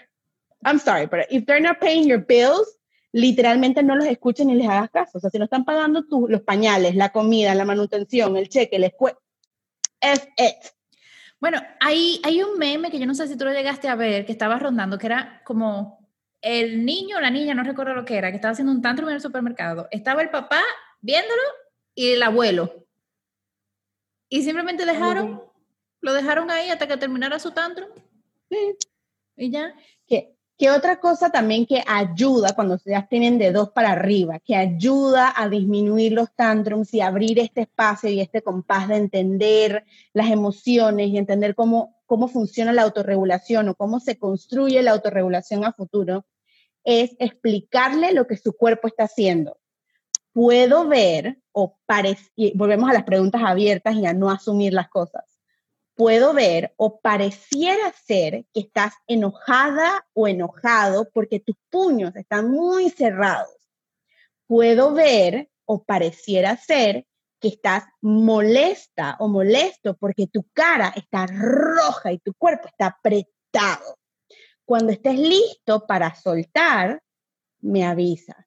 I'm 0.65 0.79
sorry, 0.79 1.07
but 1.07 1.27
if 1.31 1.45
they're 1.47 1.61
not 1.61 1.81
paying 1.81 2.07
your 2.09 2.25
bills, 2.25 2.79
literalmente 3.13 3.83
no 3.83 3.97
los 3.97 4.07
escuchen 4.07 4.49
ni 4.49 4.55
les 4.55 4.69
hagas 4.69 4.91
caso. 4.91 5.19
O 5.19 5.21
sea, 5.21 5.31
si 5.31 5.39
no 5.39 5.45
están 5.45 5.65
pagando 5.65 6.07
tú, 6.07 6.29
los 6.29 6.43
pañales, 6.43 6.95
la 6.95 7.11
comida, 7.11 7.55
la 7.55 7.65
manutención, 7.65 8.37
el 8.37 8.49
cheque, 8.49 8.79
la 8.79 8.87
escuela, 8.87 9.19
F 10.01 10.29
it. 10.37 10.78
Bueno, 11.41 11.61
hay, 11.81 12.21
hay 12.25 12.43
un 12.43 12.59
meme 12.59 12.91
que 12.91 12.99
yo 12.99 13.07
no 13.07 13.15
sé 13.15 13.29
si 13.29 13.37
tú 13.37 13.45
lo 13.45 13.53
llegaste 13.53 13.89
a 13.89 13.95
ver, 13.95 14.27
que 14.27 14.33
estaba 14.33 14.59
rondando, 14.59 14.99
que 14.99 15.07
era 15.07 15.43
como 15.45 16.09
el 16.41 16.85
niño 16.85 17.17
o 17.17 17.21
la 17.21 17.31
niña, 17.31 17.55
no 17.55 17.63
recuerdo 17.63 17.95
lo 17.95 18.05
que 18.05 18.17
era, 18.17 18.31
que 18.31 18.37
estaba 18.37 18.53
haciendo 18.53 18.73
un 18.73 18.83
tantrum 18.83 19.09
en 19.09 19.17
el 19.17 19.21
supermercado. 19.21 19.89
Estaba 19.91 20.23
el 20.23 20.31
papá 20.31 20.63
viéndolo 21.01 21.43
y 21.95 22.13
el 22.13 22.23
abuelo. 22.23 22.87
Y 24.29 24.43
simplemente 24.43 24.85
dejaron, 24.85 25.43
lo 26.01 26.13
dejaron 26.13 26.51
ahí 26.51 26.71
hasta 26.71 26.87
que 26.87 26.97
terminara 26.97 27.39
su 27.39 27.53
tantrum. 27.53 27.89
Sí. 28.51 28.77
Y 29.37 29.51
ya. 29.51 29.75
¿Qué, 30.59 30.71
otra 30.71 30.99
cosa 30.99 31.31
también 31.31 31.67
que 31.67 31.85
ayuda 31.87 32.53
cuando 32.57 32.75
ustedes 32.75 33.09
tienen 33.09 33.39
de 33.39 33.53
dos 33.53 33.71
para 33.71 33.93
arriba, 33.93 34.41
que 34.41 34.57
ayuda 34.57 35.33
a 35.37 35.49
disminuir 35.49 36.13
los 36.13 36.35
tantrums 36.35 36.93
y 36.93 37.01
abrir 37.01 37.39
este 37.39 37.61
espacio 37.61 38.11
y 38.11 38.21
este 38.21 38.43
compás 38.43 38.89
de 38.89 38.97
entender 38.97 39.85
las 40.13 40.33
emociones 40.33 41.11
y 41.11 41.17
entender 41.17 41.55
cómo, 41.55 42.03
cómo 42.07 42.27
funciona 42.27 42.73
la 42.73 42.83
autorregulación 42.83 43.69
o 43.69 43.77
cómo 43.77 44.01
se 44.01 44.19
construye 44.19 44.83
la 44.83 44.91
autorregulación 44.91 45.65
a 45.65 45.73
futuro, 45.73 46.27
es 46.83 47.15
explicarle 47.21 48.13
lo 48.13 48.27
que 48.27 48.37
su 48.37 48.53
cuerpo 48.53 48.89
está 48.89 49.05
haciendo. 49.05 49.61
Puedo 50.33 50.89
ver, 50.89 51.39
o 51.53 51.79
parece, 51.87 52.33
y 52.35 52.57
volvemos 52.59 52.91
a 52.91 52.95
las 52.95 53.05
preguntas 53.05 53.43
abiertas 53.45 53.95
y 53.95 54.07
a 54.07 54.13
no 54.13 54.29
asumir 54.29 54.73
las 54.73 54.89
cosas 54.89 55.38
puedo 55.99 56.33
ver 56.33 56.73
o 56.77 57.01
pareciera 57.01 57.93
ser 57.93 58.47
que 58.55 58.61
estás 58.61 58.95
enojada 59.09 60.07
o 60.15 60.29
enojado 60.29 61.11
porque 61.13 61.41
tus 61.41 61.57
puños 61.71 62.15
están 62.15 62.53
muy 62.53 62.89
cerrados. 62.89 63.69
Puedo 64.47 64.95
ver 64.95 65.51
o 65.65 65.83
pareciera 65.83 66.57
ser 66.57 67.05
que 67.41 67.49
estás 67.49 67.83
molesta 68.01 69.17
o 69.19 69.27
molesto 69.27 69.97
porque 69.97 70.29
tu 70.29 70.47
cara 70.53 70.95
está 70.95 71.27
roja 71.27 72.13
y 72.13 72.19
tu 72.21 72.33
cuerpo 72.35 72.69
está 72.69 72.87
apretado. 72.87 73.99
Cuando 74.65 74.93
estés 74.93 75.19
listo 75.19 75.85
para 75.85 76.15
soltar, 76.15 77.03
me 77.61 77.85
avisas. 77.85 78.47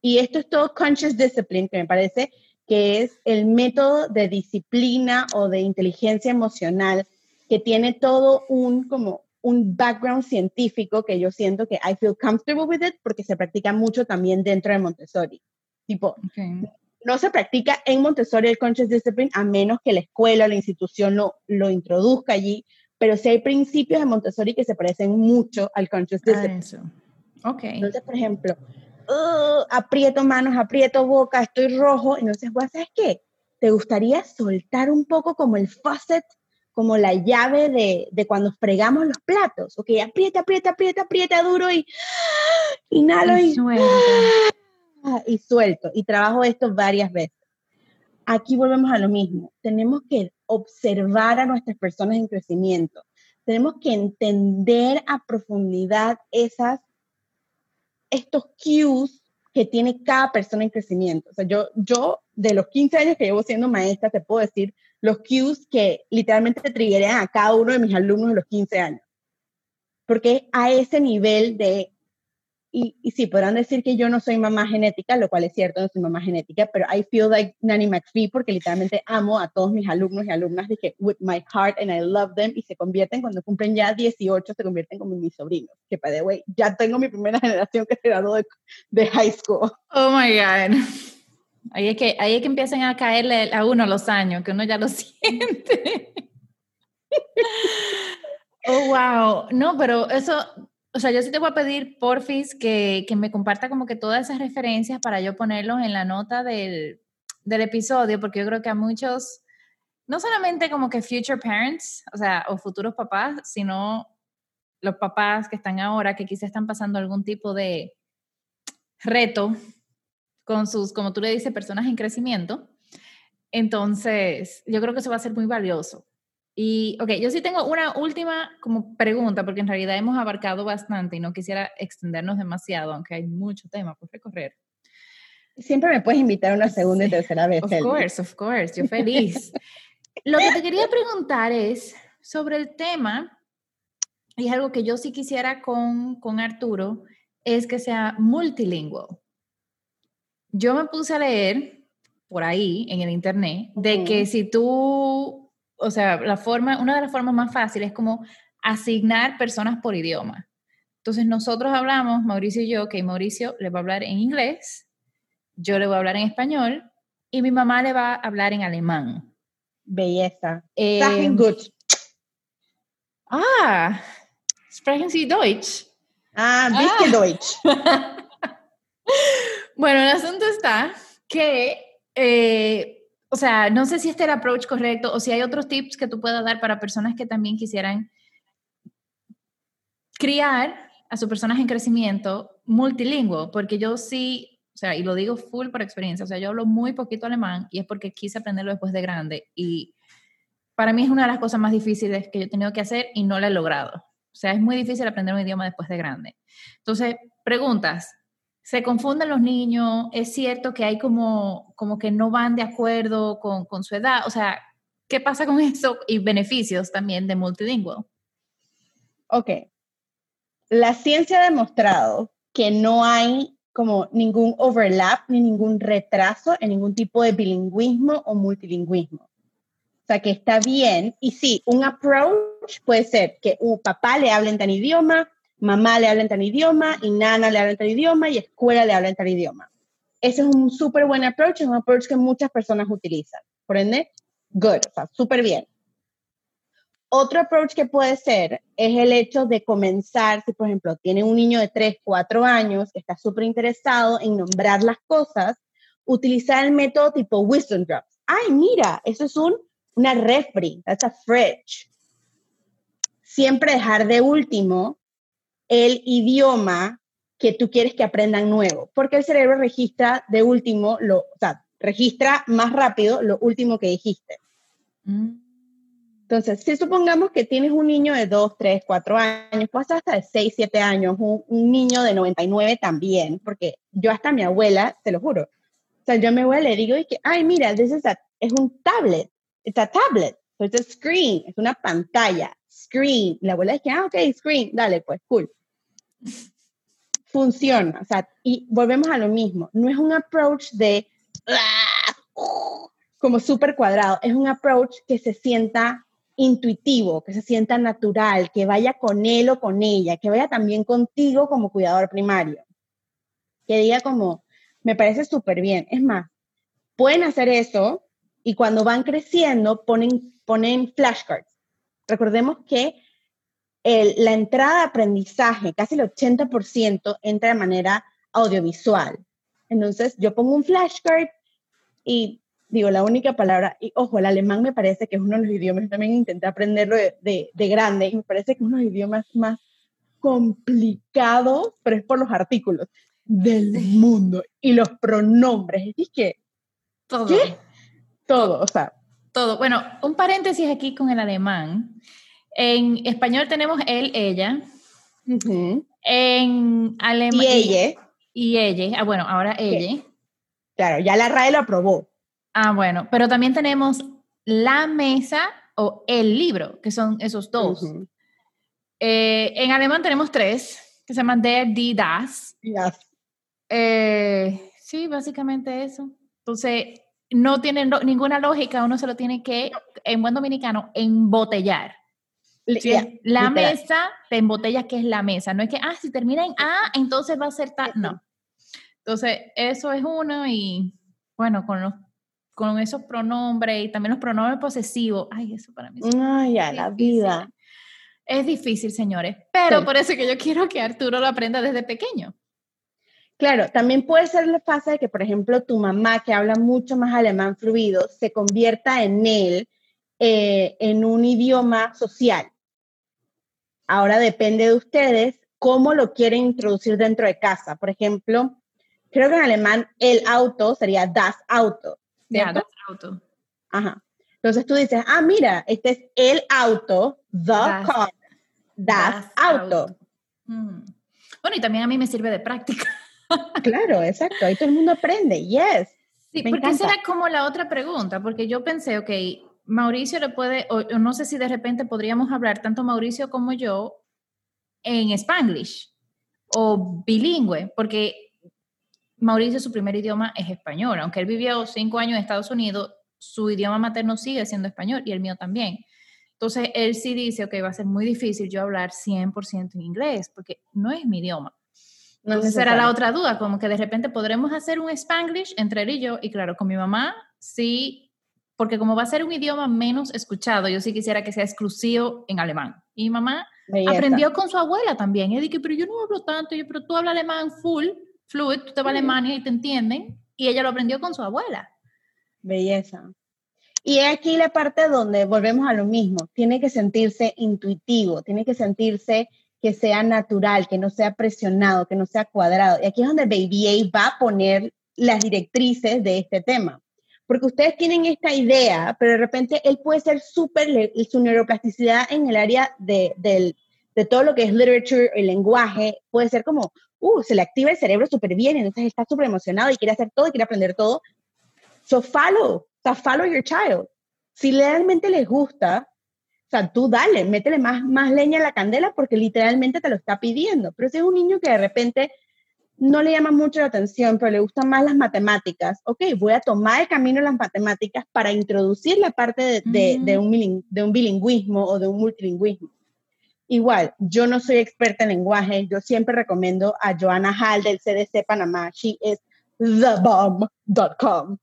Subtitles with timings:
[0.00, 2.30] Y esto es todo conscious discipline, que me parece
[2.68, 7.06] que es el método de disciplina o de inteligencia emocional
[7.48, 12.64] que tiene todo un como un background científico que yo siento que I feel comfortable
[12.64, 15.40] with it porque se practica mucho también dentro de Montessori.
[15.86, 16.68] Tipo, Okay.
[17.04, 20.56] no se practica en Montessori el conscious discipline a menos que la escuela o la
[20.56, 22.66] institución lo, lo introduzca allí,
[22.98, 26.58] pero sí hay principios de Montessori que se parecen mucho al conscious Ah, discipline.
[26.58, 26.78] eso.
[27.44, 27.60] Ok.
[27.64, 28.56] Entonces, por ejemplo,
[29.08, 33.22] uh, aprieto manos, aprieto boca, estoy rojo, entonces, bueno, ¿sabes qué?
[33.58, 36.24] ¿Te gustaría soltar un poco como el faucet,
[36.72, 39.78] como la llave de, de cuando fregamos los platos?
[39.78, 41.84] Ok, aprieta, aprieta, aprieta, aprieta duro y
[42.90, 43.84] inhalo y, Suelta.
[45.26, 47.36] y suelto y trabajo esto varias veces.
[48.26, 49.52] Aquí volvemos a lo mismo.
[49.62, 53.02] Tenemos que observar a nuestras personas en crecimiento.
[53.44, 56.80] Tenemos que entender a profundidad esas,
[58.10, 61.30] estos cues que tiene cada persona en crecimiento.
[61.30, 64.74] O sea, yo, yo de los 15 años que llevo siendo maestra, te puedo decir
[65.00, 69.00] los cues que literalmente triggerean a cada uno de mis alumnos de los 15 años.
[70.06, 71.92] Porque a ese nivel de
[72.70, 75.80] y, y, sí, podrán decir que yo no soy mamá genética, lo cual es cierto,
[75.80, 79.72] no soy mamá genética, pero I feel like Nanny McPhee porque literalmente amo a todos
[79.72, 83.22] mis alumnos y alumnas, dije, with my heart and I love them, y se convierten,
[83.22, 86.98] cuando cumplen ya 18, se convierten como mis sobrinos, que by the way, ya tengo
[86.98, 88.44] mi primera generación que se graduó de,
[88.90, 89.70] de high school.
[89.92, 90.76] Oh my God.
[91.72, 94.64] Ahí es, que, ahí es que empiezan a caerle a uno los años, que uno
[94.64, 96.12] ya lo siente.
[98.66, 99.48] oh, wow.
[99.50, 100.34] No, pero eso,
[100.98, 103.94] o sea, yo sí te voy a pedir, porfis, que, que me comparta como que
[103.94, 107.00] todas esas referencias para yo ponerlos en la nota del,
[107.44, 109.42] del episodio, porque yo creo que a muchos,
[110.08, 114.08] no solamente como que future parents, o sea, o futuros papás, sino
[114.80, 117.94] los papás que están ahora, que quizás están pasando algún tipo de
[118.98, 119.54] reto
[120.42, 122.68] con sus, como tú le dices, personas en crecimiento.
[123.52, 126.07] Entonces, yo creo que eso va a ser muy valioso.
[126.60, 131.14] Y, ok, yo sí tengo una última como pregunta, porque en realidad hemos abarcado bastante
[131.14, 134.56] y no quisiera extendernos demasiado, aunque hay mucho tema por recorrer.
[135.56, 137.62] Siempre me puedes invitar una segunda y tercera vez.
[137.62, 139.52] Of course, of course, yo feliz.
[140.24, 143.38] Lo que te quería preguntar es sobre el tema,
[144.34, 147.04] y es algo que yo sí quisiera con, con Arturo,
[147.44, 149.06] es que sea multilingüe.
[150.50, 151.84] Yo me puse a leer
[152.26, 155.47] por ahí en el internet de que si tú
[155.78, 158.24] o sea, la forma, una de las formas más fáciles es como
[158.62, 160.48] asignar personas por idioma.
[160.98, 164.86] Entonces nosotros hablamos, Mauricio y yo, que Mauricio le va a hablar en inglés,
[165.56, 166.90] yo le voy a hablar en español
[167.30, 169.34] y mi mamá le va a hablar en alemán.
[169.84, 170.64] Belleza.
[170.76, 171.58] Eh, gut.
[173.30, 174.00] Ah,
[174.70, 175.86] sprechen Sie Deutsch.
[176.34, 177.10] Ah, ah.
[177.10, 177.56] Deutsch.
[179.76, 180.92] bueno, el asunto está
[181.26, 182.97] que eh,
[183.30, 185.96] o sea, no sé si este es el approach correcto o si hay otros tips
[185.96, 188.10] que tú puedas dar para personas que también quisieran
[190.18, 195.36] criar a sus personas en crecimiento multilingüe, porque yo sí, o sea, y lo digo
[195.36, 198.72] full por experiencia, o sea, yo hablo muy poquito alemán y es porque quise aprenderlo
[198.72, 199.94] después de grande y
[200.74, 203.08] para mí es una de las cosas más difíciles que yo he tenido que hacer
[203.14, 203.96] y no lo he logrado.
[203.96, 206.36] O sea, es muy difícil aprender un idioma después de grande.
[206.76, 208.14] Entonces, preguntas,
[208.68, 213.40] se confunden los niños, es cierto que hay como, como que no van de acuerdo
[213.40, 214.60] con, con su edad, o sea,
[215.08, 215.96] ¿qué pasa con eso?
[216.06, 218.04] Y beneficios también de multilingüe.
[219.28, 219.50] Ok.
[220.68, 226.94] La ciencia ha demostrado que no hay como ningún overlap ni ningún retraso en ningún
[226.94, 229.22] tipo de bilingüismo o multilingüismo.
[229.22, 231.16] O sea, que está bien.
[231.20, 235.30] Y sí, un approach puede ser que un papá le hable en tan idioma,
[235.60, 238.84] mamá le habla en tal idioma y nana le habla en tal idioma y escuela
[238.84, 239.70] le habla en tal idioma.
[240.20, 243.40] Ese es un súper buen approach, es un approach que muchas personas utilizan.
[243.66, 244.10] Por ende,
[244.50, 245.66] good, o sea, súper bien.
[247.10, 251.36] Otro approach que puede ser es el hecho de comenzar, si por ejemplo tiene un
[251.36, 255.56] niño de 3, 4 años que está súper interesado en nombrar las cosas,
[256.04, 258.20] utilizar el método tipo wisdom drops.
[258.26, 259.56] Ay, mira, eso es un,
[259.94, 261.90] una refri, that's a fridge.
[263.22, 264.98] Siempre dejar de último
[265.68, 267.00] el idioma
[267.38, 271.64] que tú quieres que aprendan nuevo, porque el cerebro registra de último, lo, o sea,
[271.78, 274.40] registra más rápido lo último que dijiste.
[275.04, 275.40] Mm.
[276.22, 280.22] Entonces, si supongamos que tienes un niño de 2, 3, 4 años, pues hasta de
[280.22, 285.20] 6, 7 años, un, niño de 99 también, porque yo hasta mi abuela, te lo
[285.20, 288.02] juro, o sea, yo a mi abuela le digo, y que, ay, mira, this is
[288.40, 289.30] es un tablet,
[289.64, 293.38] it's a tablet, so it's a screen, es una pantalla, screen.
[293.40, 295.50] La abuela dice, ah, ok, screen, dale, pues, cool
[297.24, 298.00] funciona.
[298.00, 299.70] O sea, y volvemos a lo mismo.
[299.72, 301.06] No es un approach de
[303.18, 306.06] como súper cuadrado, es un approach que se sienta
[306.36, 310.84] intuitivo, que se sienta natural, que vaya con él o con ella, que vaya también
[310.84, 312.64] contigo como cuidador primario.
[313.66, 314.44] Que diga como,
[314.82, 315.88] me parece súper bien.
[315.90, 316.30] Es más,
[316.94, 318.04] pueden hacer eso
[318.44, 321.48] y cuando van creciendo ponen, ponen flashcards.
[322.06, 323.02] Recordemos que
[323.84, 329.18] la entrada de aprendizaje, casi el 80%, entra de manera audiovisual.
[329.68, 331.28] Entonces, yo pongo un flashcard
[332.04, 335.46] y digo la única palabra, y ojo, el alemán me parece que es uno de
[335.46, 338.76] los idiomas, yo también intenté aprenderlo de, de, grande, y me parece que es uno
[338.76, 339.58] de los idiomas más
[340.18, 342.88] complicados, pero es por los artículos.
[343.24, 344.42] del mundo.
[344.60, 346.36] Y los pronombres, es que...
[347.06, 347.26] Todo.
[347.26, 347.56] ¿Qué?
[348.26, 348.94] Todo, o sea.
[349.32, 349.58] Todo.
[349.58, 352.00] Bueno, un paréntesis aquí con el alemán.
[352.54, 354.60] En español tenemos él, ella.
[356.02, 357.42] En alemán.
[357.42, 358.00] Y ella.
[358.32, 358.98] Y ella.
[359.00, 360.02] Ah, bueno, ahora ella.
[360.76, 362.08] Claro, ya la RAE lo aprobó.
[362.54, 364.04] Ah, bueno, pero también tenemos
[364.44, 367.84] la mesa o el libro, que son esos dos.
[369.00, 372.56] Eh, en alemán tenemos tres, que se llaman der, die, das.
[373.68, 376.10] Eh, sí, básicamente eso.
[376.40, 379.70] Entonces, no tiene ninguna lógica, uno se lo tiene que,
[380.04, 381.97] en buen dominicano, embotellar.
[383.22, 386.52] La mesa te embotella que es la mesa, no es que, ah, si termina en
[386.58, 388.22] A, entonces va a ser tal, no.
[388.98, 390.92] Entonces, eso es uno y,
[391.36, 391.94] bueno, con los
[392.58, 395.28] con esos pronombres y también los pronombres posesivos.
[395.30, 396.00] Ay, eso para mí.
[396.20, 397.48] Ay, ya, la vida.
[398.26, 402.34] Es difícil, señores, pero por eso que yo quiero que Arturo lo aprenda desde pequeño.
[403.38, 406.96] Claro, también puede ser la fase de que, por ejemplo, tu mamá, que habla mucho
[406.96, 409.68] más alemán fluido, se convierta en él
[410.18, 412.50] eh, en un idioma social.
[413.88, 417.74] Ahora depende de ustedes cómo lo quieren introducir dentro de casa.
[417.76, 418.54] Por ejemplo,
[419.10, 421.98] creo que en alemán el auto sería das Auto.
[422.28, 423.20] Ya, das Auto.
[423.70, 424.04] Ajá.
[424.36, 428.10] Entonces tú dices, ah, mira, este es el auto, the car,
[428.76, 429.96] das, auto.
[430.44, 430.84] Mm.
[431.42, 432.84] Bueno, y también a mí me sirve de práctica.
[433.64, 434.46] claro, exacto.
[434.46, 435.44] Ahí todo el mundo aprende.
[435.44, 435.88] Yes.
[436.32, 439.10] Sí, porque esa era como la otra pregunta, porque yo pensé, ok,
[439.68, 444.02] Mauricio le puede, o, no sé si de repente podríamos hablar, tanto Mauricio como yo,
[444.82, 445.92] en Spanglish
[446.54, 448.32] o bilingüe, porque
[449.18, 453.50] Mauricio su primer idioma es español, aunque él vivió cinco años en Estados Unidos, su
[453.50, 455.78] idioma materno sigue siendo español y el mío también.
[456.32, 460.30] Entonces, él sí dice, ok, va a ser muy difícil yo hablar 100% en inglés,
[460.34, 461.54] porque no es mi idioma.
[462.22, 465.90] Entonces, era la otra duda, como que de repente podremos hacer un spanglish entre él
[465.90, 468.07] y yo, y claro, con mi mamá, sí,
[468.58, 472.24] porque como va a ser un idioma menos escuchado, yo sí quisiera que sea exclusivo
[472.26, 472.74] en alemán.
[472.92, 473.46] Y mi mamá
[473.86, 475.30] aprendió con su abuela también.
[475.30, 477.86] Y dije, pero yo no hablo tanto, yo, pero tú hablas alemán full,
[478.26, 480.18] fluid, tú te vas a Alemania y te entienden.
[480.36, 481.70] Y ella lo aprendió con su abuela.
[482.42, 483.08] Belleza.
[483.84, 488.54] Y aquí la parte donde volvemos a lo mismo, tiene que sentirse intuitivo, tiene que
[488.54, 489.28] sentirse
[489.62, 492.80] que sea natural, que no sea presionado, que no sea cuadrado.
[492.82, 496.80] Y aquí es donde Baby A va a poner las directrices de este tema.
[497.28, 502.28] Porque ustedes tienen esta idea, pero de repente él puede ser súper, su neuroplasticidad en
[502.28, 507.22] el área de, de todo lo que es literature, el lenguaje, puede ser como, uh,
[507.22, 510.28] se le activa el cerebro súper bien, entonces está súper emocionado y quiere hacer todo
[510.28, 511.02] y quiere aprender todo.
[511.84, 513.88] So follow, o sea, follow your child.
[514.34, 518.92] Si realmente les gusta, o sea, tú dale, métele más, más leña a la candela
[518.94, 520.72] porque literalmente te lo está pidiendo.
[520.72, 522.12] Pero si es un niño que de repente
[522.78, 526.40] no le llama mucho la atención, pero le gustan más las matemáticas, ok, voy a
[526.40, 530.92] tomar el camino de las matemáticas para introducir la parte de, de, un, de un
[530.92, 532.70] bilingüismo o de un multilingüismo.
[533.48, 538.24] Igual, yo no soy experta en lenguaje, yo siempre recomiendo a Joana Hall del CDC
[538.26, 539.18] Panamá, she is
[539.58, 541.38] thebomb.com.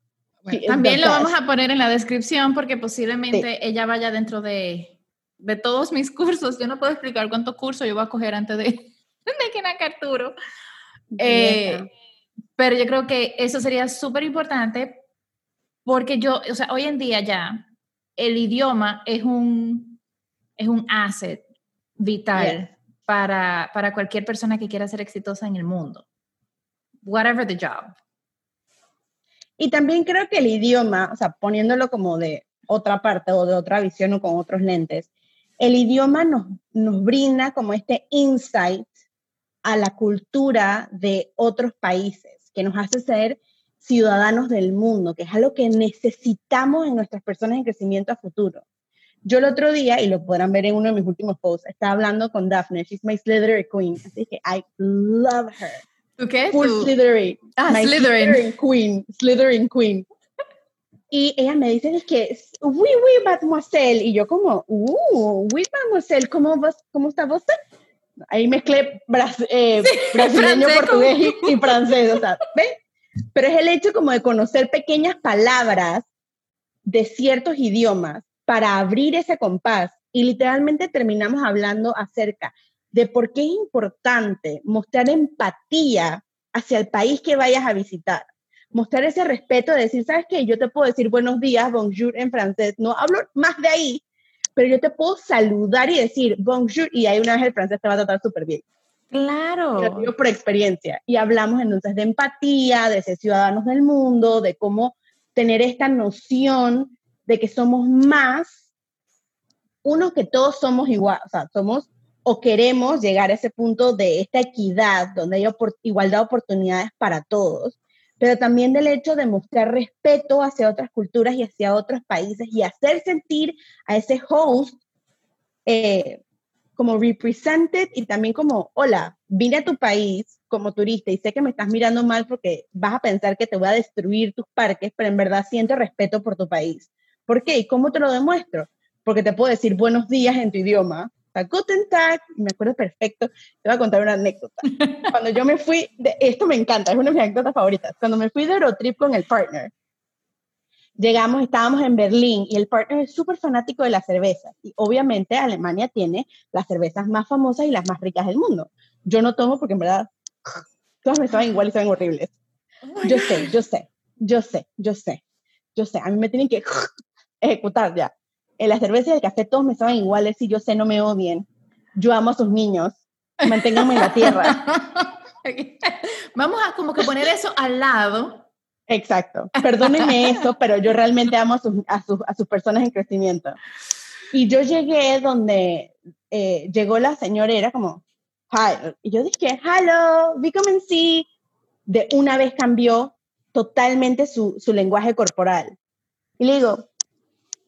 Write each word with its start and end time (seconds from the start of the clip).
también 0.67 1.01
lo 1.01 1.07
vamos 1.07 1.33
a 1.33 1.45
poner 1.45 1.71
en 1.71 1.79
la 1.79 1.89
descripción 1.89 2.53
porque 2.53 2.77
posiblemente 2.77 3.67
ella 3.67 3.85
vaya 3.85 4.11
dentro 4.11 4.41
de, 4.41 4.99
de, 5.39 5.55
todos 5.57 5.91
mis 5.91 6.11
cursos. 6.15 6.57
Yo 6.59 6.67
no 6.67 6.79
puedo 6.79 6.93
explicar 6.93 7.27
cuántos 7.27 7.55
cursos 7.55 7.87
yo 7.87 7.95
voy 7.95 8.03
a 8.03 8.09
coger 8.09 8.35
antes 8.35 8.57
de, 8.57 8.65
de 8.65 8.85
que 9.51 9.83
Arturo. 9.83 10.35
Eh, 11.17 11.91
pero 12.55 12.75
yo 12.75 12.85
creo 12.85 13.07
que 13.07 13.35
eso 13.37 13.59
sería 13.59 13.87
súper 13.87 14.23
importante 14.23 15.01
porque 15.83 16.19
yo, 16.19 16.41
o 16.49 16.55
sea, 16.55 16.67
hoy 16.71 16.83
en 16.83 16.97
día 16.97 17.19
ya 17.21 17.67
el 18.15 18.37
idioma 18.37 19.03
es 19.05 19.23
un, 19.23 19.99
es 20.57 20.67
un 20.67 20.85
asset 20.89 21.45
vital 21.95 22.77
para, 23.05 23.69
para 23.73 23.93
cualquier 23.93 24.25
persona 24.25 24.57
que 24.57 24.67
quiera 24.67 24.87
ser 24.87 25.01
exitosa 25.01 25.47
en 25.47 25.57
el 25.57 25.63
mundo. 25.63 26.07
Whatever 27.03 27.45
the 27.45 27.55
job. 27.55 27.93
Y 29.57 29.69
también 29.69 30.03
creo 30.03 30.27
que 30.27 30.39
el 30.39 30.47
idioma, 30.47 31.09
o 31.13 31.15
sea, 31.15 31.31
poniéndolo 31.31 31.89
como 31.89 32.17
de 32.17 32.45
otra 32.67 33.01
parte 33.01 33.31
o 33.31 33.45
de 33.45 33.53
otra 33.53 33.79
visión 33.79 34.13
o 34.13 34.21
con 34.21 34.37
otros 34.37 34.61
lentes, 34.61 35.11
el 35.59 35.75
idioma 35.75 36.25
nos, 36.25 36.47
nos 36.73 37.03
brinda 37.03 37.51
como 37.51 37.73
este 37.73 38.07
insight 38.09 38.87
a 39.65 39.77
la 39.77 39.95
cultura 39.95 40.87
de 40.91 41.33
otros 41.35 41.73
países, 41.79 42.51
que 42.53 42.61
nos 42.61 42.77
hace 42.77 42.99
ser 42.99 43.39
ciudadanos 43.79 44.47
del 44.47 44.73
mundo, 44.73 45.15
que 45.15 45.23
es 45.23 45.33
algo 45.33 45.55
que 45.55 45.67
necesitamos 45.69 46.87
en 46.87 46.95
nuestras 46.95 47.23
personas 47.23 47.57
en 47.57 47.63
crecimiento 47.63 48.13
a 48.13 48.15
futuro. 48.15 48.61
Yo 49.23 49.39
el 49.39 49.45
otro 49.45 49.71
día, 49.71 49.99
y 50.01 50.07
lo 50.07 50.23
podrán 50.23 50.51
ver 50.51 50.67
en 50.67 50.75
uno 50.75 50.89
de 50.89 51.01
mis 51.01 51.07
últimos 51.07 51.39
posts, 51.39 51.67
estaba 51.67 51.93
hablando 51.93 52.31
con 52.31 52.47
Daphne, 52.47 52.83
she's 52.83 53.03
my 53.03 53.17
Slytherin 53.17 53.65
queen, 53.71 53.95
así 54.05 54.27
que 54.27 54.35
I 54.45 54.63
love 54.77 55.51
her. 55.59 55.71
¿Tú 56.15 56.27
qué? 56.27 56.51
Full 56.51 56.83
Slytherin. 56.83 57.39
Ah, 57.55 57.71
Slytherin. 57.71 58.33
Slytherin 58.33 58.53
queen, 58.53 59.05
Slytherin 59.19 59.67
queen. 59.67 60.07
Y 61.09 61.33
ella 61.37 61.55
me 61.55 61.69
dice, 61.69 61.95
es 61.95 62.03
que, 62.03 62.37
oui, 62.61 62.89
oui, 63.03 63.23
mademoiselle. 63.23 64.03
Y 64.03 64.13
yo 64.13 64.27
como, 64.27 64.63
uh, 64.67 65.47
oui, 65.53 65.63
mademoiselle, 65.73 66.27
¿cómo, 66.29 66.55
vos, 66.57 66.75
cómo 66.91 67.09
está 67.09 67.25
vos? 67.25 67.41
Ahí 68.29 68.47
mezclé 68.47 69.01
eh, 69.49 69.83
brasileño, 70.13 70.67
portugués 70.75 71.17
y, 71.19 71.51
y, 71.51 71.57
francés, 71.57 72.13
o 72.13 72.19
sea, 72.19 72.37
¿ves? 72.55 72.67
Pero 73.33 73.47
es 73.47 73.57
el 73.57 73.67
hecho 73.67 73.93
como 73.93 74.11
de 74.11 74.21
conocer 74.21 74.69
pequeñas 74.69 75.15
palabras 75.15 76.03
de 76.83 77.05
ciertos 77.05 77.57
idiomas 77.57 78.23
para 78.45 78.77
abrir 78.77 79.15
ese 79.15 79.37
compás 79.37 79.91
y 80.11 80.23
literalmente 80.23 80.87
terminamos 80.87 81.43
hablando 81.43 81.95
acerca 81.97 82.53
de 82.91 83.07
por 83.07 83.33
qué 83.33 83.41
es 83.41 83.51
importante 83.51 84.61
mostrar 84.63 85.09
empatía 85.09 86.23
hacia 86.53 86.79
el 86.79 86.87
país 86.87 87.19
que 87.19 87.35
vayas 87.35 87.65
a 87.65 87.73
visitar. 87.73 88.25
Mostrar 88.69 89.03
ese 89.03 89.25
respeto 89.25 89.73
de 89.73 89.81
decir, 89.81 90.05
¿sabes 90.05 90.25
qué? 90.29 90.45
Yo 90.45 90.57
te 90.57 90.69
puedo 90.69 90.87
decir 90.87 91.09
buenos 91.09 91.41
días, 91.41 91.71
bonjour 91.71 92.17
en 92.17 92.31
francés, 92.31 92.75
no 92.77 92.93
hablo 92.93 93.19
más 93.33 93.57
de 93.57 93.67
ahí, 93.67 94.03
pero 94.55 94.67
yo 94.67 94.79
te 94.79 94.89
puedo 94.89 95.17
saludar 95.17 95.91
y 95.91 95.99
decir 95.99 96.35
bonjour 96.39 96.89
y 96.91 97.05
ahí 97.05 97.19
una 97.19 97.35
vez 97.35 97.45
el 97.45 97.53
francés 97.53 97.79
te 97.79 97.87
va 97.87 97.93
a 97.93 97.97
tratar 97.97 98.21
súper 98.23 98.45
bien. 98.45 98.61
Claro. 99.09 99.81
Lo 99.81 99.99
digo 99.99 100.15
por 100.15 100.25
experiencia. 100.25 101.01
Y 101.05 101.17
hablamos 101.17 101.61
entonces 101.61 101.93
de 101.93 102.01
empatía, 102.01 102.89
de 102.89 103.03
ser 103.03 103.17
ciudadanos 103.17 103.65
del 103.65 103.83
mundo, 103.83 104.41
de 104.41 104.55
cómo 104.55 104.95
tener 105.33 105.61
esta 105.61 105.87
noción 105.87 106.97
de 107.25 107.39
que 107.39 107.47
somos 107.47 107.87
más, 107.87 108.71
uno 109.83 110.13
que 110.13 110.23
todos 110.23 110.59
somos 110.59 110.89
igual, 110.89 111.19
o 111.25 111.29
sea, 111.29 111.47
somos 111.53 111.89
o 112.23 112.41
queremos 112.41 113.01
llegar 113.01 113.29
a 113.29 113.35
ese 113.35 113.51
punto 113.51 113.95
de 113.95 114.21
esta 114.21 114.39
equidad, 114.39 115.09
donde 115.15 115.37
hay 115.37 115.47
igualdad 115.83 116.19
de 116.19 116.23
oportunidades 116.23 116.89
para 116.97 117.21
todos, 117.21 117.77
pero 118.17 118.37
también 118.37 118.73
del 118.73 118.87
hecho 118.87 119.15
de 119.15 119.25
mostrar 119.25 119.71
respeto 119.71 120.41
hacia 120.41 120.69
otras 120.69 120.89
culturas 120.91 121.35
y 121.35 121.43
hacia 121.43 121.75
otros 121.75 122.01
países 122.07 122.47
y 122.51 122.61
hacer 122.61 123.01
sentir 123.03 123.55
a 123.85 123.97
ese 123.97 124.21
host 124.29 124.75
eh, 125.65 126.21
como 126.75 126.97
represented 126.97 127.89
y 127.93 128.05
también 128.05 128.33
como, 128.33 128.71
hola, 128.73 129.17
vine 129.27 129.57
a 129.57 129.65
tu 129.65 129.77
país 129.77 130.39
como 130.47 130.73
turista 130.73 131.11
y 131.11 131.17
sé 131.17 131.33
que 131.33 131.41
me 131.41 131.49
estás 131.49 131.67
mirando 131.67 132.03
mal 132.03 132.27
porque 132.27 132.65
vas 132.71 132.95
a 132.95 132.99
pensar 132.99 133.37
que 133.37 133.47
te 133.47 133.57
voy 133.57 133.69
a 133.69 133.71
destruir 133.71 134.33
tus 134.33 134.45
parques, 134.53 134.91
pero 134.95 135.09
en 135.09 135.17
verdad 135.17 135.45
siento 135.49 135.75
respeto 135.75 136.21
por 136.21 136.35
tu 136.35 136.47
país. 136.47 136.91
¿Por 137.25 137.43
qué? 137.43 137.57
¿Y 137.57 137.67
cómo 137.67 137.91
te 137.91 137.99
lo 137.99 138.11
demuestro? 138.11 138.67
Porque 139.03 139.23
te 139.23 139.33
puedo 139.33 139.49
decir 139.49 139.75
buenos 139.75 140.07
días 140.07 140.35
en 140.35 140.51
tu 140.51 140.59
idioma, 140.59 141.11
Guten 141.43 141.89
Tag, 141.89 142.21
me 142.37 142.47
acuerdo 142.51 142.73
perfecto, 142.73 143.27
te 143.27 143.69
voy 143.69 143.75
a 143.75 143.77
contar 143.77 144.01
una 144.01 144.13
anécdota. 144.13 144.55
Cuando 145.11 145.29
yo 145.29 145.43
me 145.43 145.57
fui, 145.57 145.89
de, 145.97 146.15
esto 146.19 146.47
me 146.47 146.55
encanta, 146.55 146.91
es 146.91 146.97
una 146.97 147.09
de 147.09 147.15
mis 147.15 147.23
anécdotas 147.23 147.53
favoritas, 147.53 147.93
cuando 147.99 148.17
me 148.17 148.29
fui 148.29 148.45
de 148.45 148.53
Eurotrip 148.53 148.97
con 148.97 149.13
el 149.13 149.25
partner, 149.25 149.71
llegamos, 150.97 151.43
estábamos 151.43 151.81
en 151.81 151.95
Berlín 151.95 152.45
y 152.49 152.55
el 152.55 152.67
partner 152.67 152.99
es 152.99 153.13
súper 153.13 153.37
fanático 153.37 153.83
de 153.83 153.89
la 153.89 154.01
cerveza 154.01 154.51
y 154.61 154.71
obviamente 154.77 155.35
Alemania 155.35 155.89
tiene 155.89 156.27
las 156.51 156.67
cervezas 156.67 157.07
más 157.07 157.27
famosas 157.27 157.65
y 157.65 157.71
las 157.71 157.87
más 157.87 157.99
ricas 157.99 158.25
del 158.27 158.37
mundo. 158.37 158.71
Yo 159.03 159.21
no 159.21 159.35
tomo 159.35 159.59
porque 159.59 159.73
en 159.73 159.79
verdad 159.79 160.09
todas 161.03 161.19
me 161.19 161.27
saben 161.27 161.49
igual 161.49 161.67
y 161.67 161.71
saben 161.71 161.89
horribles. 161.89 162.29
Oh 162.81 163.03
yo 163.07 163.19
sé, 163.19 163.49
yo 163.51 163.61
sé, 163.61 163.89
yo 164.15 164.41
sé, 164.41 164.67
yo 164.77 164.93
sé, 164.93 165.23
yo 165.75 165.85
sé, 165.85 165.99
a 165.99 166.09
mí 166.09 166.17
me 166.17 166.29
tienen 166.29 166.47
que 166.47 166.63
ejecutar 167.41 167.93
ya 167.93 168.13
en 168.57 168.69
la 168.69 168.79
cerveza 168.79 169.11
y 169.11 169.13
el 169.13 169.21
café 169.21 169.45
todos 169.45 169.63
me 169.63 169.75
saben 169.75 169.95
iguales 169.95 170.37
y 170.39 170.47
yo 170.47 170.59
sé 170.59 170.75
no 170.75 170.85
me 170.85 171.01
odien. 171.01 171.47
Yo 171.95 172.13
amo 172.13 172.31
a 172.31 172.33
sus 172.33 172.49
niños. 172.49 172.93
Manténganme 173.47 173.95
en 173.95 173.99
la 173.99 174.13
tierra. 174.13 174.65
Vamos 176.35 176.59
a 176.65 176.75
como 176.75 176.93
que 176.93 177.03
poner 177.03 177.27
eso 177.27 177.53
al 177.55 177.79
lado. 177.79 178.45
Exacto. 178.87 179.49
Perdónenme 179.61 180.29
eso, 180.29 180.57
pero 180.59 180.77
yo 180.77 180.93
realmente 180.93 181.35
amo 181.37 181.55
a 181.55 181.59
sus, 181.59 181.73
a 181.87 182.01
sus, 182.01 182.19
a 182.27 182.33
sus 182.33 182.47
personas 182.47 182.83
en 182.83 182.91
crecimiento. 182.91 183.53
Y 184.31 184.47
yo 184.47 184.61
llegué 184.61 185.19
donde 185.19 185.93
eh, 186.29 186.69
llegó 186.71 186.99
la 186.99 187.15
señora, 187.15 187.53
era 187.53 187.71
como, 187.71 188.03
hi. 188.51 188.93
Y 189.01 189.11
yo 189.11 189.23
dije, 189.23 189.59
hello, 189.63 190.33
come 190.35 190.79
see. 190.79 191.27
De 191.85 192.07
una 192.13 192.37
vez 192.37 192.53
cambió 192.57 193.15
totalmente 193.51 194.27
su, 194.27 194.55
su 194.59 194.73
lenguaje 194.73 195.13
corporal. 195.13 195.77
Y 196.37 196.45
le 196.45 196.55
digo, 196.55 196.89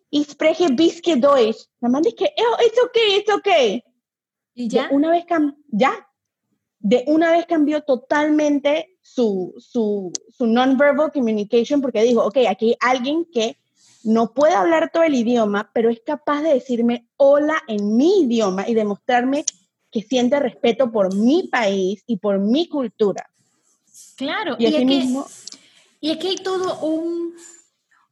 ich 0.09 0.29
spreche 0.29 0.69
bisschen 0.75 1.21
Deutsch. 1.21 1.67
La 1.81 1.89
man 1.89 2.03
dije, 2.03 2.33
oh, 2.37 2.57
it's 2.65 2.79
okay, 2.83 3.17
it's 3.17 3.31
okay. 3.31 3.83
¿Y 4.53 4.67
ya? 4.67 4.87
De 4.87 4.95
una 4.95 5.11
vez 5.11 5.25
ya. 5.71 5.91
De 6.79 7.03
una 7.07 7.31
vez 7.31 7.45
cambió 7.47 7.81
totalmente 7.81 8.97
su, 9.01 9.53
su, 9.57 10.11
su 10.29 10.45
non-verbal 10.45 11.11
communication 11.11 11.81
porque 11.81 12.03
dijo, 12.03 12.23
ok, 12.23 12.37
aquí 12.47 12.75
hay 12.79 12.97
alguien 12.97 13.25
que 13.31 13.57
no 14.03 14.33
puede 14.33 14.53
hablar 14.53 14.91
todo 14.93 15.03
el 15.03 15.15
idioma, 15.15 15.71
pero 15.73 15.89
es 15.89 15.99
capaz 16.01 16.41
de 16.41 16.53
decirme 16.53 17.09
hola 17.17 17.61
en 17.67 17.97
mi 17.97 18.21
idioma 18.21 18.67
y 18.67 18.73
demostrarme 18.73 19.43
que 19.91 20.01
siente 20.01 20.39
respeto 20.39 20.91
por 20.91 21.13
mi 21.15 21.47
país 21.47 22.03
y 22.05 22.17
por 22.17 22.39
mi 22.39 22.69
cultura. 22.69 23.29
Claro, 24.15 24.55
y, 24.59 24.63
y, 24.63 24.67
es, 24.67 24.73
que, 24.75 25.13
y 25.99 26.11
es 26.11 26.17
que 26.17 26.27
hay 26.27 26.37
todo 26.37 26.79
un, 26.85 27.33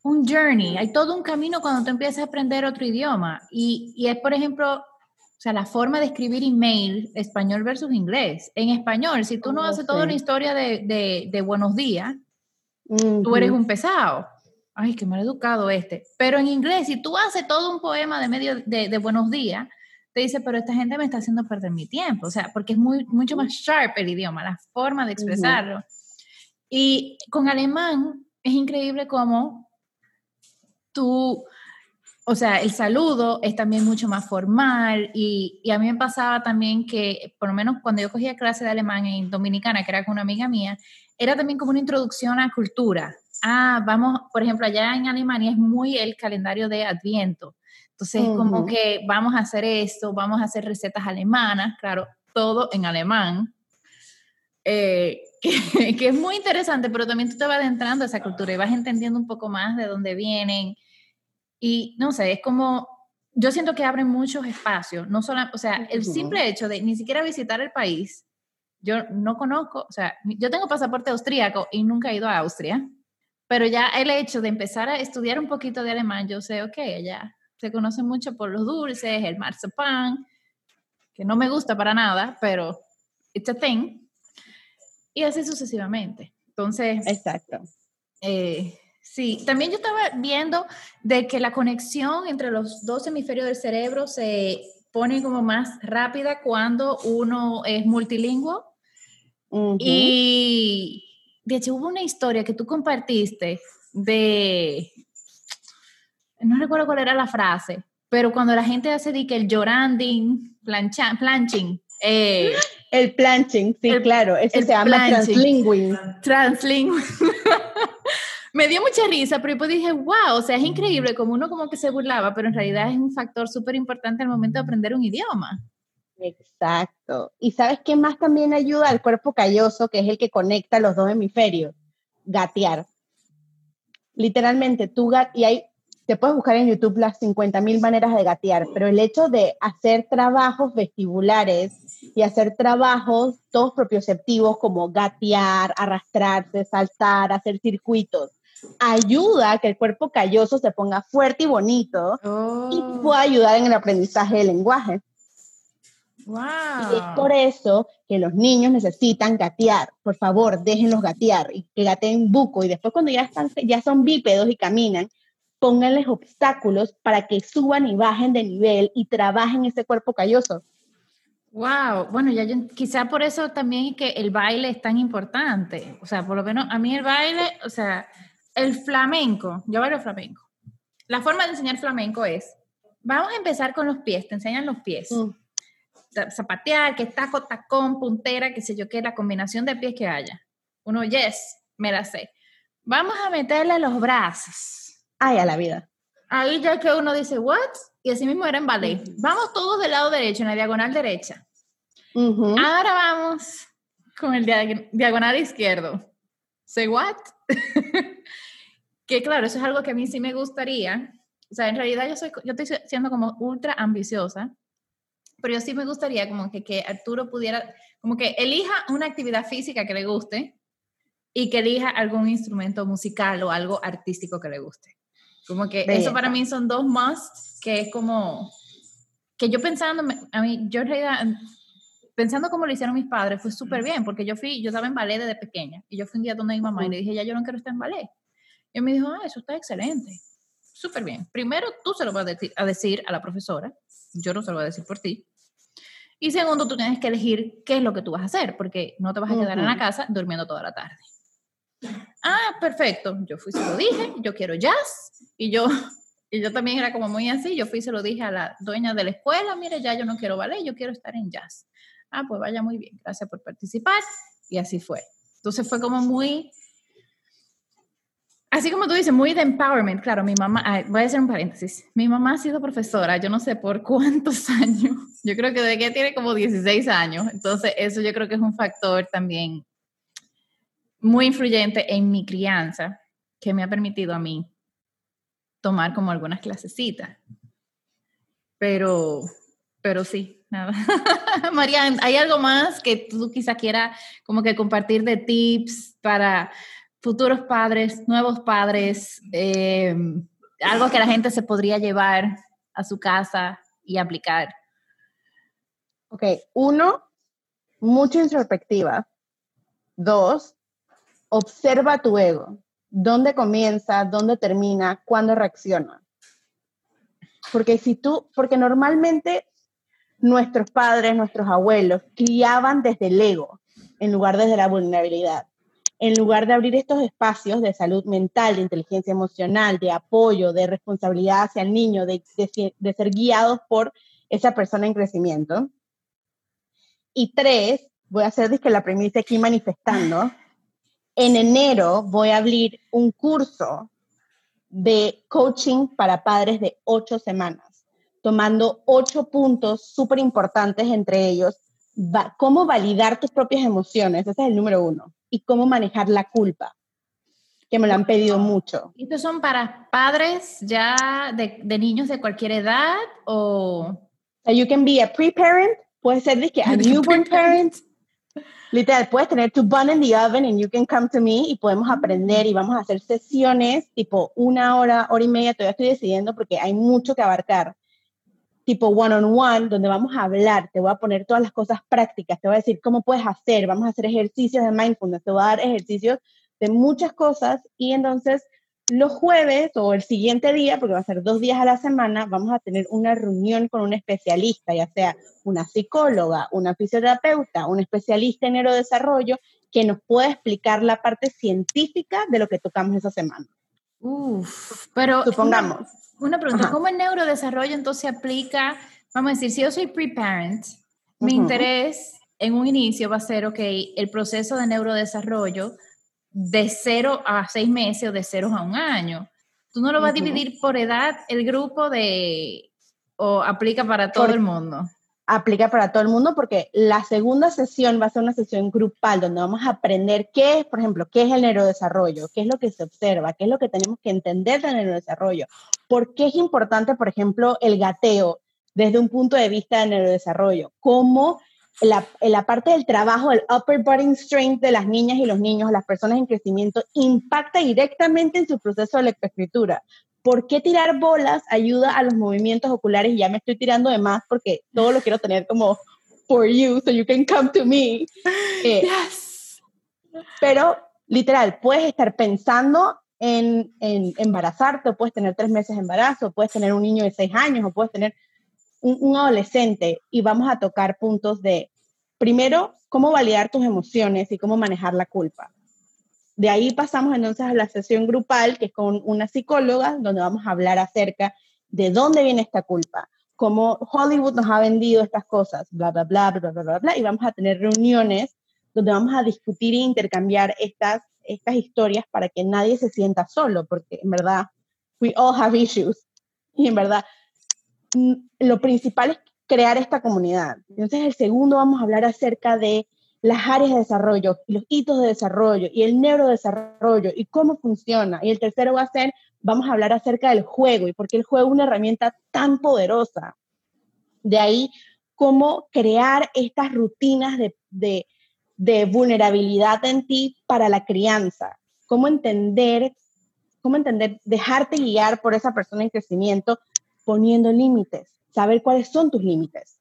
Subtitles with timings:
[0.05, 3.41] un journey, hay todo un camino cuando tú empiezas a aprender otro idioma.
[3.49, 8.51] Y, y, es, por ejemplo, o sea, la forma de escribir email español versus inglés.
[8.53, 12.13] En español, si tú no oh, haces toda una historia de, de, de buenos días,
[12.87, 14.27] tú eres un pesado.
[14.75, 16.03] Ay, qué mal educado este.
[16.19, 19.67] Pero en inglés, si tú haces todo un poema de medio de, de buenos días,
[20.13, 22.27] te dice, pero esta gente me está haciendo perder mi tiempo.
[22.27, 25.83] O sea, porque es muy, mucho más sharp el idioma, la forma de expresarlo.
[26.69, 29.64] Y con alemán es increíble cómo
[30.95, 31.45] tú,
[32.25, 36.41] o sea, el saludo es también mucho más formal y, y, a mí me pasaba
[36.41, 40.03] también que, por lo menos cuando yo cogía clase de alemán en Dominicana, que era
[40.03, 40.77] con una amiga mía,
[41.17, 43.13] era también como una introducción a cultura.
[43.43, 47.55] Ah, vamos, por ejemplo, allá en Alemania es muy el calendario de Adviento.
[47.91, 52.85] Entonces, como que vamos a hacer esto, vamos a hacer recetas alemanas, claro, todo en
[52.85, 53.53] alemán.
[54.65, 58.53] Eh, que, que, es muy interesante, pero también tú te vas adentrando a esa cultura
[58.53, 60.75] y vas entendiendo un poco más de dónde vienen,
[61.59, 62.87] y no sé, es como,
[63.33, 66.95] yo siento que abren muchos espacios, no solo, o sea, el simple hecho de ni
[66.95, 68.25] siquiera visitar el país,
[68.81, 72.87] yo no conozco, o sea, yo tengo pasaporte austríaco y nunca he ido a Austria,
[73.47, 76.77] pero ya el hecho de empezar a estudiar un poquito de alemán, yo sé, ok,
[77.03, 80.25] ya se conoce mucho por los dulces, el marzipan,
[81.13, 82.77] que no me gusta para nada, pero
[83.33, 84.04] it's a thing,
[85.15, 86.31] y así sucesivamente.
[86.49, 87.61] Entonces, exacto.
[88.21, 88.79] Eh,
[89.15, 90.65] Sí, también yo estaba viendo
[91.03, 94.61] de que la conexión entre los dos hemisferios del cerebro se
[94.91, 98.55] pone como más rápida cuando uno es multilingüe.
[99.79, 101.05] Y
[101.45, 103.61] de hecho hubo una historia que tú compartiste
[103.93, 104.91] de,
[106.39, 110.57] no recuerdo cuál era la frase, pero cuando la gente hace de que el lloranding,
[110.65, 112.53] planching, eh,
[112.95, 115.97] el planching, sí, claro, eso se llama translinguing.
[116.21, 117.03] Translinguing.
[118.55, 121.69] me dio mucha risa, pero después dije, wow, o sea, es increíble como uno como
[121.69, 124.95] que se burlaba, pero en realidad es un factor súper importante al momento de aprender
[124.95, 125.61] un idioma.
[126.17, 127.33] Exacto.
[127.37, 130.95] ¿Y sabes qué más también ayuda al cuerpo calloso, que es el que conecta los
[130.95, 131.75] dos hemisferios?
[132.23, 132.85] Gatear.
[134.13, 135.65] Literalmente, tú y hay,
[136.05, 140.07] te puedes buscar en YouTube las 50.000 maneras de gatear, pero el hecho de hacer
[140.09, 148.31] trabajos vestibulares y hacer trabajos todos propioceptivos como gatear, arrastrarse, saltar, hacer circuitos,
[148.79, 152.99] ayuda a que el cuerpo calloso se ponga fuerte y bonito y oh.
[153.01, 155.01] pueda ayudar en el aprendizaje del lenguaje.
[156.25, 156.41] Wow.
[156.91, 159.89] Y es por eso que los niños necesitan gatear.
[160.01, 162.63] Por favor, déjenlos gatear y que gateen buco.
[162.63, 165.07] Y después cuando ya, están, ya son bípedos y caminan,
[165.59, 170.63] pónganles obstáculos para que suban y bajen de nivel y trabajen ese cuerpo calloso.
[171.55, 175.97] Wow, bueno, ya yo, quizá por eso también que el baile es tan importante.
[176.01, 178.09] O sea, por lo menos a mí el baile, o sea,
[178.53, 180.41] el flamenco, yo bailo flamenco.
[181.07, 182.53] La forma de enseñar flamenco es,
[183.01, 185.09] vamos a empezar con los pies, te enseñan los pies.
[185.13, 185.29] Mm.
[186.29, 190.41] Zapatear, que taco, tacón, puntera, qué sé yo, qué, la combinación de pies que haya.
[190.83, 192.31] Uno, yes, me la sé.
[192.83, 195.05] Vamos a meterle los brazos.
[195.19, 195.89] Ay, a la vida.
[196.27, 197.71] Ahí ya que uno dice, what?
[198.05, 199.03] Y así mismo era en ballet.
[199.17, 201.43] Vamos todos del lado derecho, en la diagonal derecha.
[202.13, 203.67] Ahora vamos
[204.19, 204.45] con el
[204.91, 206.05] diagonal izquierdo.
[206.65, 207.15] Say what?
[209.07, 211.15] que claro, eso es algo que a mí sí me gustaría.
[211.49, 214.55] O sea, en realidad yo, soy, yo estoy siendo como ultra ambiciosa,
[215.41, 219.47] pero yo sí me gustaría como que, que Arturo pudiera, como que elija una actividad
[219.47, 220.59] física que le guste
[221.33, 224.95] y que elija algún instrumento musical o algo artístico que le guste.
[225.47, 228.51] Como que eso para mí son dos más que es como
[229.37, 231.27] que yo pensando, a mí, yo en realidad
[232.15, 234.95] pensando como lo hicieron mis padres, fue súper bien, porque yo fui, yo estaba en
[234.95, 237.23] ballet desde pequeña, y yo fui un día donde mi mamá y le dije, ya
[237.23, 238.09] yo no quiero estar en ballet.
[238.73, 240.21] Y me dijo, ah, eso está excelente,
[240.73, 241.27] súper bien.
[241.31, 243.73] Primero, tú se lo vas a decir, a la profesora,
[244.13, 245.27] yo no se lo voy a decir por ti.
[246.19, 248.95] Y segundo, tú tienes que elegir qué es lo que tú vas a hacer, porque
[248.99, 250.95] no te vas a quedar en la casa durmiendo toda la tarde.
[252.23, 253.17] Ah, perfecto.
[253.27, 255.11] Yo fui, se lo dije, yo quiero jazz.
[255.37, 255.67] Y yo,
[256.29, 257.55] y yo también era como muy así.
[257.55, 260.17] Yo fui, se lo dije a la dueña de la escuela, mire, ya yo no
[260.17, 261.67] quiero ballet, yo quiero estar en jazz
[262.15, 264.01] ah, pues vaya muy bien, gracias por participar.
[264.49, 265.01] Y así fue.
[265.37, 266.51] Entonces fue como muy,
[268.49, 270.01] así como tú dices, muy de empowerment.
[270.01, 273.39] Claro, mi mamá, voy a hacer un paréntesis, mi mamá ha sido profesora, yo no
[273.39, 277.27] sé por cuántos años, yo creo que desde que tiene como 16 años.
[277.31, 279.65] Entonces eso yo creo que es un factor también
[281.05, 282.99] muy influyente en mi crianza
[283.39, 284.51] que me ha permitido a mí
[285.61, 287.19] tomar como algunas clasecitas.
[288.57, 289.21] Pero,
[289.81, 290.73] pero sí, nada.
[291.53, 296.51] Marian, ¿hay algo más que tú quizás quieras como que compartir de tips para
[297.03, 300.27] futuros padres, nuevos padres, em,
[300.59, 302.35] algo que la gente se podría llevar
[302.73, 304.55] a su casa y aplicar?
[306.07, 306.23] Ok,
[306.53, 307.03] uno,
[307.79, 309.07] mucha introspectiva.
[309.95, 310.55] Dos,
[311.35, 312.57] observa tu ego.
[312.89, 314.05] ¿Dónde comienza?
[314.05, 315.01] ¿Dónde termina?
[315.03, 316.01] ¿Cuándo reacciona?
[317.51, 319.45] Porque si tú, porque normalmente
[320.17, 323.59] nuestros padres, nuestros abuelos, criaban desde el ego
[323.99, 325.47] en lugar desde la vulnerabilidad.
[325.99, 330.67] En lugar de abrir estos espacios de salud mental, de inteligencia emocional, de apoyo, de
[330.67, 333.91] responsabilidad hacia el niño, de, ser guiados por
[334.29, 335.69] esa persona en crecimiento.
[337.13, 340.31] Y tres, voy a hacer que la premisa aquí manifestando.
[341.15, 343.89] En enero voy a abrir un curso
[344.69, 347.75] de coaching para padres de ocho semanas
[348.25, 351.61] tomando ocho puntos súper importantes, entre ellos,
[352.37, 356.75] cómo validar tus propias emociones, ese es el número uno, y cómo manejar la culpa,
[357.69, 358.95] que me lo han pedido mucho.
[358.97, 363.95] ¿Estos son para padres ya de, de niños de cualquier edad o...?
[364.43, 367.75] So you can be a pre-parent, puede ser de que a newborn parent,
[368.71, 371.57] literal, puedes tener tu bun in the oven and you can come to me y
[371.57, 375.87] podemos aprender y vamos a hacer sesiones tipo una hora, hora y media, todavía estoy
[375.87, 377.75] decidiendo porque hay mucho que abarcar.
[378.63, 382.47] Tipo one-on-one, donde vamos a hablar, te voy a poner todas las cosas prácticas, te
[382.47, 385.45] voy a decir cómo puedes hacer, vamos a hacer ejercicios de mindfulness, te voy a
[385.45, 386.17] dar ejercicios
[386.59, 388.43] de muchas cosas y entonces
[388.91, 392.25] los jueves o el siguiente día, porque va a ser dos días a la semana,
[392.25, 397.79] vamos a tener una reunión con un especialista, ya sea una psicóloga, una fisioterapeuta, un
[397.79, 399.37] especialista en neurodesarrollo,
[399.71, 403.47] que nos pueda explicar la parte científica de lo que tocamos esa semana.
[403.99, 405.87] Uf, pero supongamos.
[406.19, 408.77] Una pregunta, ¿cómo el neurodesarrollo entonces aplica,
[409.13, 410.65] vamos a decir, si yo soy pre-parent,
[411.19, 415.75] mi interés en un inicio va a ser, ok, el proceso de neurodesarrollo
[416.37, 419.29] de cero a seis meses o de cero a un año.
[419.71, 422.69] ¿Tú no lo vas a dividir por edad el grupo de,
[423.15, 424.83] o aplica para todo el mundo?
[425.27, 429.21] aplica para todo el mundo porque la segunda sesión va a ser una sesión grupal
[429.21, 432.59] donde vamos a aprender qué es, por ejemplo, qué es el neurodesarrollo, qué es lo
[432.59, 435.47] que se observa, qué es lo que tenemos que entender del neurodesarrollo,
[435.87, 438.39] por qué es importante, por ejemplo, el gateo
[438.75, 441.41] desde un punto de vista del neurodesarrollo, cómo
[441.81, 445.71] la, la parte del trabajo, el upper body strength de las niñas y los niños,
[445.71, 449.83] las personas en crecimiento, impacta directamente en su proceso de lectoescritura.
[450.25, 453.13] ¿por qué tirar bolas ayuda a los movimientos oculares?
[453.13, 455.77] Y ya me estoy tirando de más porque todo lo quiero tener como
[456.27, 458.07] for you, so you can come to me.
[458.63, 459.61] Eh, yes.
[460.41, 466.31] Pero literal, puedes estar pensando en, en, embarazarte, o puedes tener tres meses de embarazo,
[466.31, 468.15] puedes tener un niño de seis años, o puedes tener
[468.85, 471.71] un, adolescente y vamos a tocar puntos de,
[472.19, 475.51] primero, cómo validar tus emociones y cómo manejar la culpa.
[476.35, 480.45] De ahí pasamos entonces a la sesión grupal, que es con una psicóloga, donde vamos
[480.45, 481.33] a hablar acerca
[481.69, 486.31] de dónde viene esta culpa, cómo Hollywood nos ha vendido estas cosas, bla, bla, bla,
[486.31, 488.35] bla, bla, bla, bla, y vamos a tener reuniones
[488.73, 493.65] donde vamos a discutir e intercambiar estas, estas historias para que nadie se sienta solo,
[493.65, 494.45] porque en verdad,
[494.99, 496.05] we all have issues.
[496.57, 497.03] Y en verdad,
[498.39, 500.57] lo principal es crear esta comunidad.
[500.69, 502.87] Entonces, el segundo vamos a hablar acerca de
[503.21, 508.19] las áreas de desarrollo, los hitos de desarrollo y el neurodesarrollo y cómo funciona.
[508.21, 511.17] Y el tercero va a ser, vamos a hablar acerca del juego y por qué
[511.17, 513.35] el juego es una herramienta tan poderosa.
[514.21, 514.69] De ahí,
[515.15, 518.05] cómo crear estas rutinas de, de,
[518.57, 521.57] de vulnerabilidad en ti para la crianza.
[521.87, 522.93] Cómo entender,
[523.61, 526.59] cómo entender, dejarte guiar por esa persona en crecimiento
[527.05, 529.79] poniendo límites, saber cuáles son tus límites.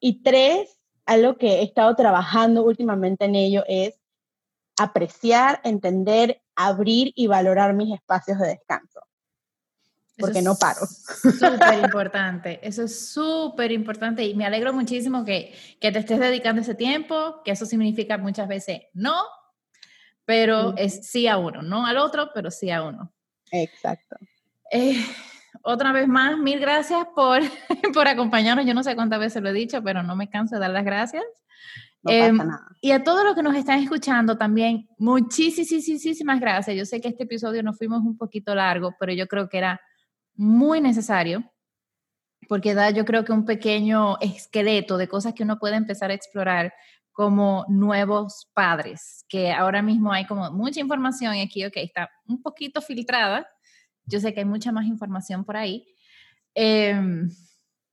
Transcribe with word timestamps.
Y 0.01 0.23
tres, 0.23 0.80
algo 1.11 1.37
que 1.37 1.55
he 1.55 1.63
estado 1.65 1.97
trabajando 1.97 2.63
últimamente 2.63 3.25
en 3.25 3.35
ello 3.35 3.65
es 3.67 4.01
apreciar, 4.79 5.61
entender, 5.65 6.41
abrir 6.55 7.13
y 7.17 7.27
valorar 7.27 7.75
mis 7.75 7.93
espacios 7.93 8.39
de 8.39 8.47
descanso. 8.47 9.01
Porque 10.17 10.41
no 10.41 10.55
paro. 10.55 10.87
Súper 10.87 11.79
importante, 11.85 12.61
eso 12.63 12.85
es 12.85 13.11
súper 13.11 13.73
importante 13.73 14.23
y 14.23 14.35
me 14.35 14.47
alegro 14.47 14.73
muchísimo 14.73 15.25
que, 15.25 15.53
que, 15.81 15.91
te 15.91 15.99
estés 15.99 16.21
dedicando 16.21 16.61
ese 16.61 16.77
tiempo, 16.77 17.43
que 17.45 17.51
eso 17.51 17.67
significa 17.67 18.17
muchas 18.17 18.47
veces 18.47 18.83
no, 18.93 19.25
pero 20.25 20.77
es 20.77 21.09
sí 21.09 21.27
a 21.27 21.39
uno, 21.39 21.61
no 21.61 21.87
al 21.87 21.97
otro, 21.97 22.31
pero 22.33 22.53
sí 22.53 22.71
a 22.71 22.85
uno. 22.85 23.13
Exacto. 23.51 24.17
Eh, 24.71 25.05
otra 25.63 25.93
vez 25.93 26.09
más, 26.09 26.39
mil 26.39 26.59
gracias 26.59 27.07
por, 27.15 27.41
por 27.95 28.09
acompañarnos. 28.09 28.67
Yo 28.67 28.75
no 28.75 28.83
sé 28.83 28.95
cuántas 28.95 29.21
veces 29.21 29.43
lo 29.43 29.51
he 29.51 29.53
dicho, 29.53 29.83
pero 29.83 30.03
no 30.03 30.17
me 30.17 30.29
canso 30.29 30.57
de 30.57 30.61
dar 30.61 30.71
las 30.71 30.85
gracias. 30.85 31.25
No 32.03 32.11
pasa 32.11 32.27
em, 32.27 32.37
nada. 32.37 32.67
Y 32.81 32.93
a 32.93 33.05
todos 33.05 33.25
los 33.25 33.35
que 33.35 33.43
nos 33.43 33.55
están 33.55 33.81
escuchando 33.81 34.39
también, 34.39 34.89
muchísimas 34.99 36.41
gracias. 36.41 36.77
Yo 36.77 36.87
sé 36.87 37.01
que 37.01 37.09
este 37.09 37.25
episodio 37.25 37.63
nos 37.63 37.77
fuimos 37.77 38.01
un 38.01 38.17
poquito 38.17 38.55
largo, 38.55 38.95
pero 38.99 39.13
yo 39.13 39.27
creo 39.27 39.49
que 39.49 39.59
era 39.59 39.81
muy 40.35 40.81
necesario 40.81 41.45
porque 42.49 42.75
da 42.75 42.91
yo 42.91 43.05
creo 43.05 43.25
que 43.25 43.33
un 43.33 43.45
pequeño 43.45 44.19
esqueleto 44.21 44.97
de 44.97 45.09
cosas 45.09 45.35
que 45.35 45.43
uno 45.43 45.59
puede 45.59 45.77
empezar 45.77 46.11
a 46.11 46.15
explorar 46.15 46.73
como 47.13 47.65
nuevos 47.69 48.51
padres, 48.55 49.25
que 49.29 49.53
ahora 49.53 49.83
mismo 49.83 50.13
hay 50.13 50.27
como 50.27 50.51
mucha 50.51 50.81
información 50.81 51.35
y 51.35 51.43
aquí, 51.43 51.65
ok, 51.65 51.75
está 51.77 52.11
un 52.27 52.41
poquito 52.41 52.81
filtrada, 52.81 53.47
yo 54.11 54.21
sé 54.21 54.35
que 54.35 54.41
hay 54.41 54.47
mucha 54.47 54.73
más 54.73 54.87
información 54.87 55.45
por 55.45 55.57
ahí, 55.57 55.87
em, 56.55 57.31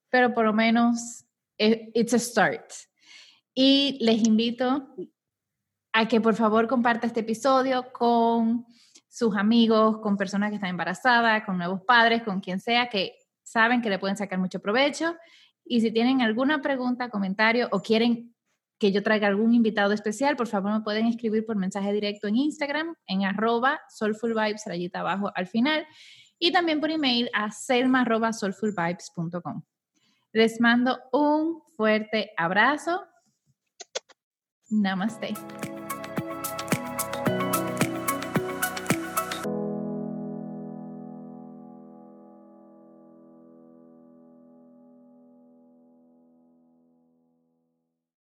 pero 0.09 0.33
por 0.33 0.45
lo 0.45 0.53
menos 0.53 1.25
eh, 1.57 1.91
it's 1.93 2.13
a 2.13 2.19
start. 2.19 2.71
Y 3.53 3.97
les 4.01 4.27
invito 4.27 4.95
a 5.93 6.07
que 6.07 6.19
por 6.21 6.35
favor 6.35 6.67
comparta 6.67 7.07
este 7.07 7.21
episodio 7.21 7.91
con 7.91 8.65
sus 9.07 9.35
amigos, 9.35 9.99
con 9.99 10.17
personas 10.17 10.49
que 10.49 10.55
están 10.55 10.69
embarazadas, 10.71 11.43
con 11.45 11.57
nuevos 11.57 11.81
padres, 11.81 12.23
con 12.23 12.39
quien 12.39 12.59
sea 12.59 12.89
que 12.89 13.15
saben 13.43 13.81
que 13.81 13.89
le 13.89 13.99
pueden 13.99 14.17
sacar 14.17 14.39
mucho 14.39 14.59
provecho. 14.59 15.15
Y 15.65 15.81
si 15.81 15.91
tienen 15.91 16.21
alguna 16.21 16.61
pregunta, 16.61 17.09
comentario 17.09 17.67
o 17.71 17.81
quieren 17.81 18.35
que 18.79 18.91
yo 18.91 19.03
traiga 19.03 19.27
algún 19.27 19.53
invitado 19.53 19.93
especial, 19.93 20.35
por 20.35 20.47
favor 20.47 20.71
me 20.71 20.81
pueden 20.81 21.07
escribir 21.07 21.45
por 21.45 21.55
mensaje 21.55 21.91
directo 21.91 22.27
en 22.27 22.35
Instagram, 22.35 22.95
en 23.07 23.25
arroba 23.25 23.79
soulfulvibes, 23.89 24.63
rayita 24.65 24.99
abajo 24.99 25.31
al 25.35 25.47
final, 25.47 25.85
y 26.39 26.51
también 26.51 26.79
por 26.79 26.91
email 26.91 27.29
a 27.33 27.51
selma 27.51 28.05
soulfulvibes.com. 28.31 29.63
Les 30.33 30.61
mando 30.61 30.99
un 31.11 31.63
fuerte 31.75 32.31
abrazo. 32.37 33.03
Namaste. 34.69 35.33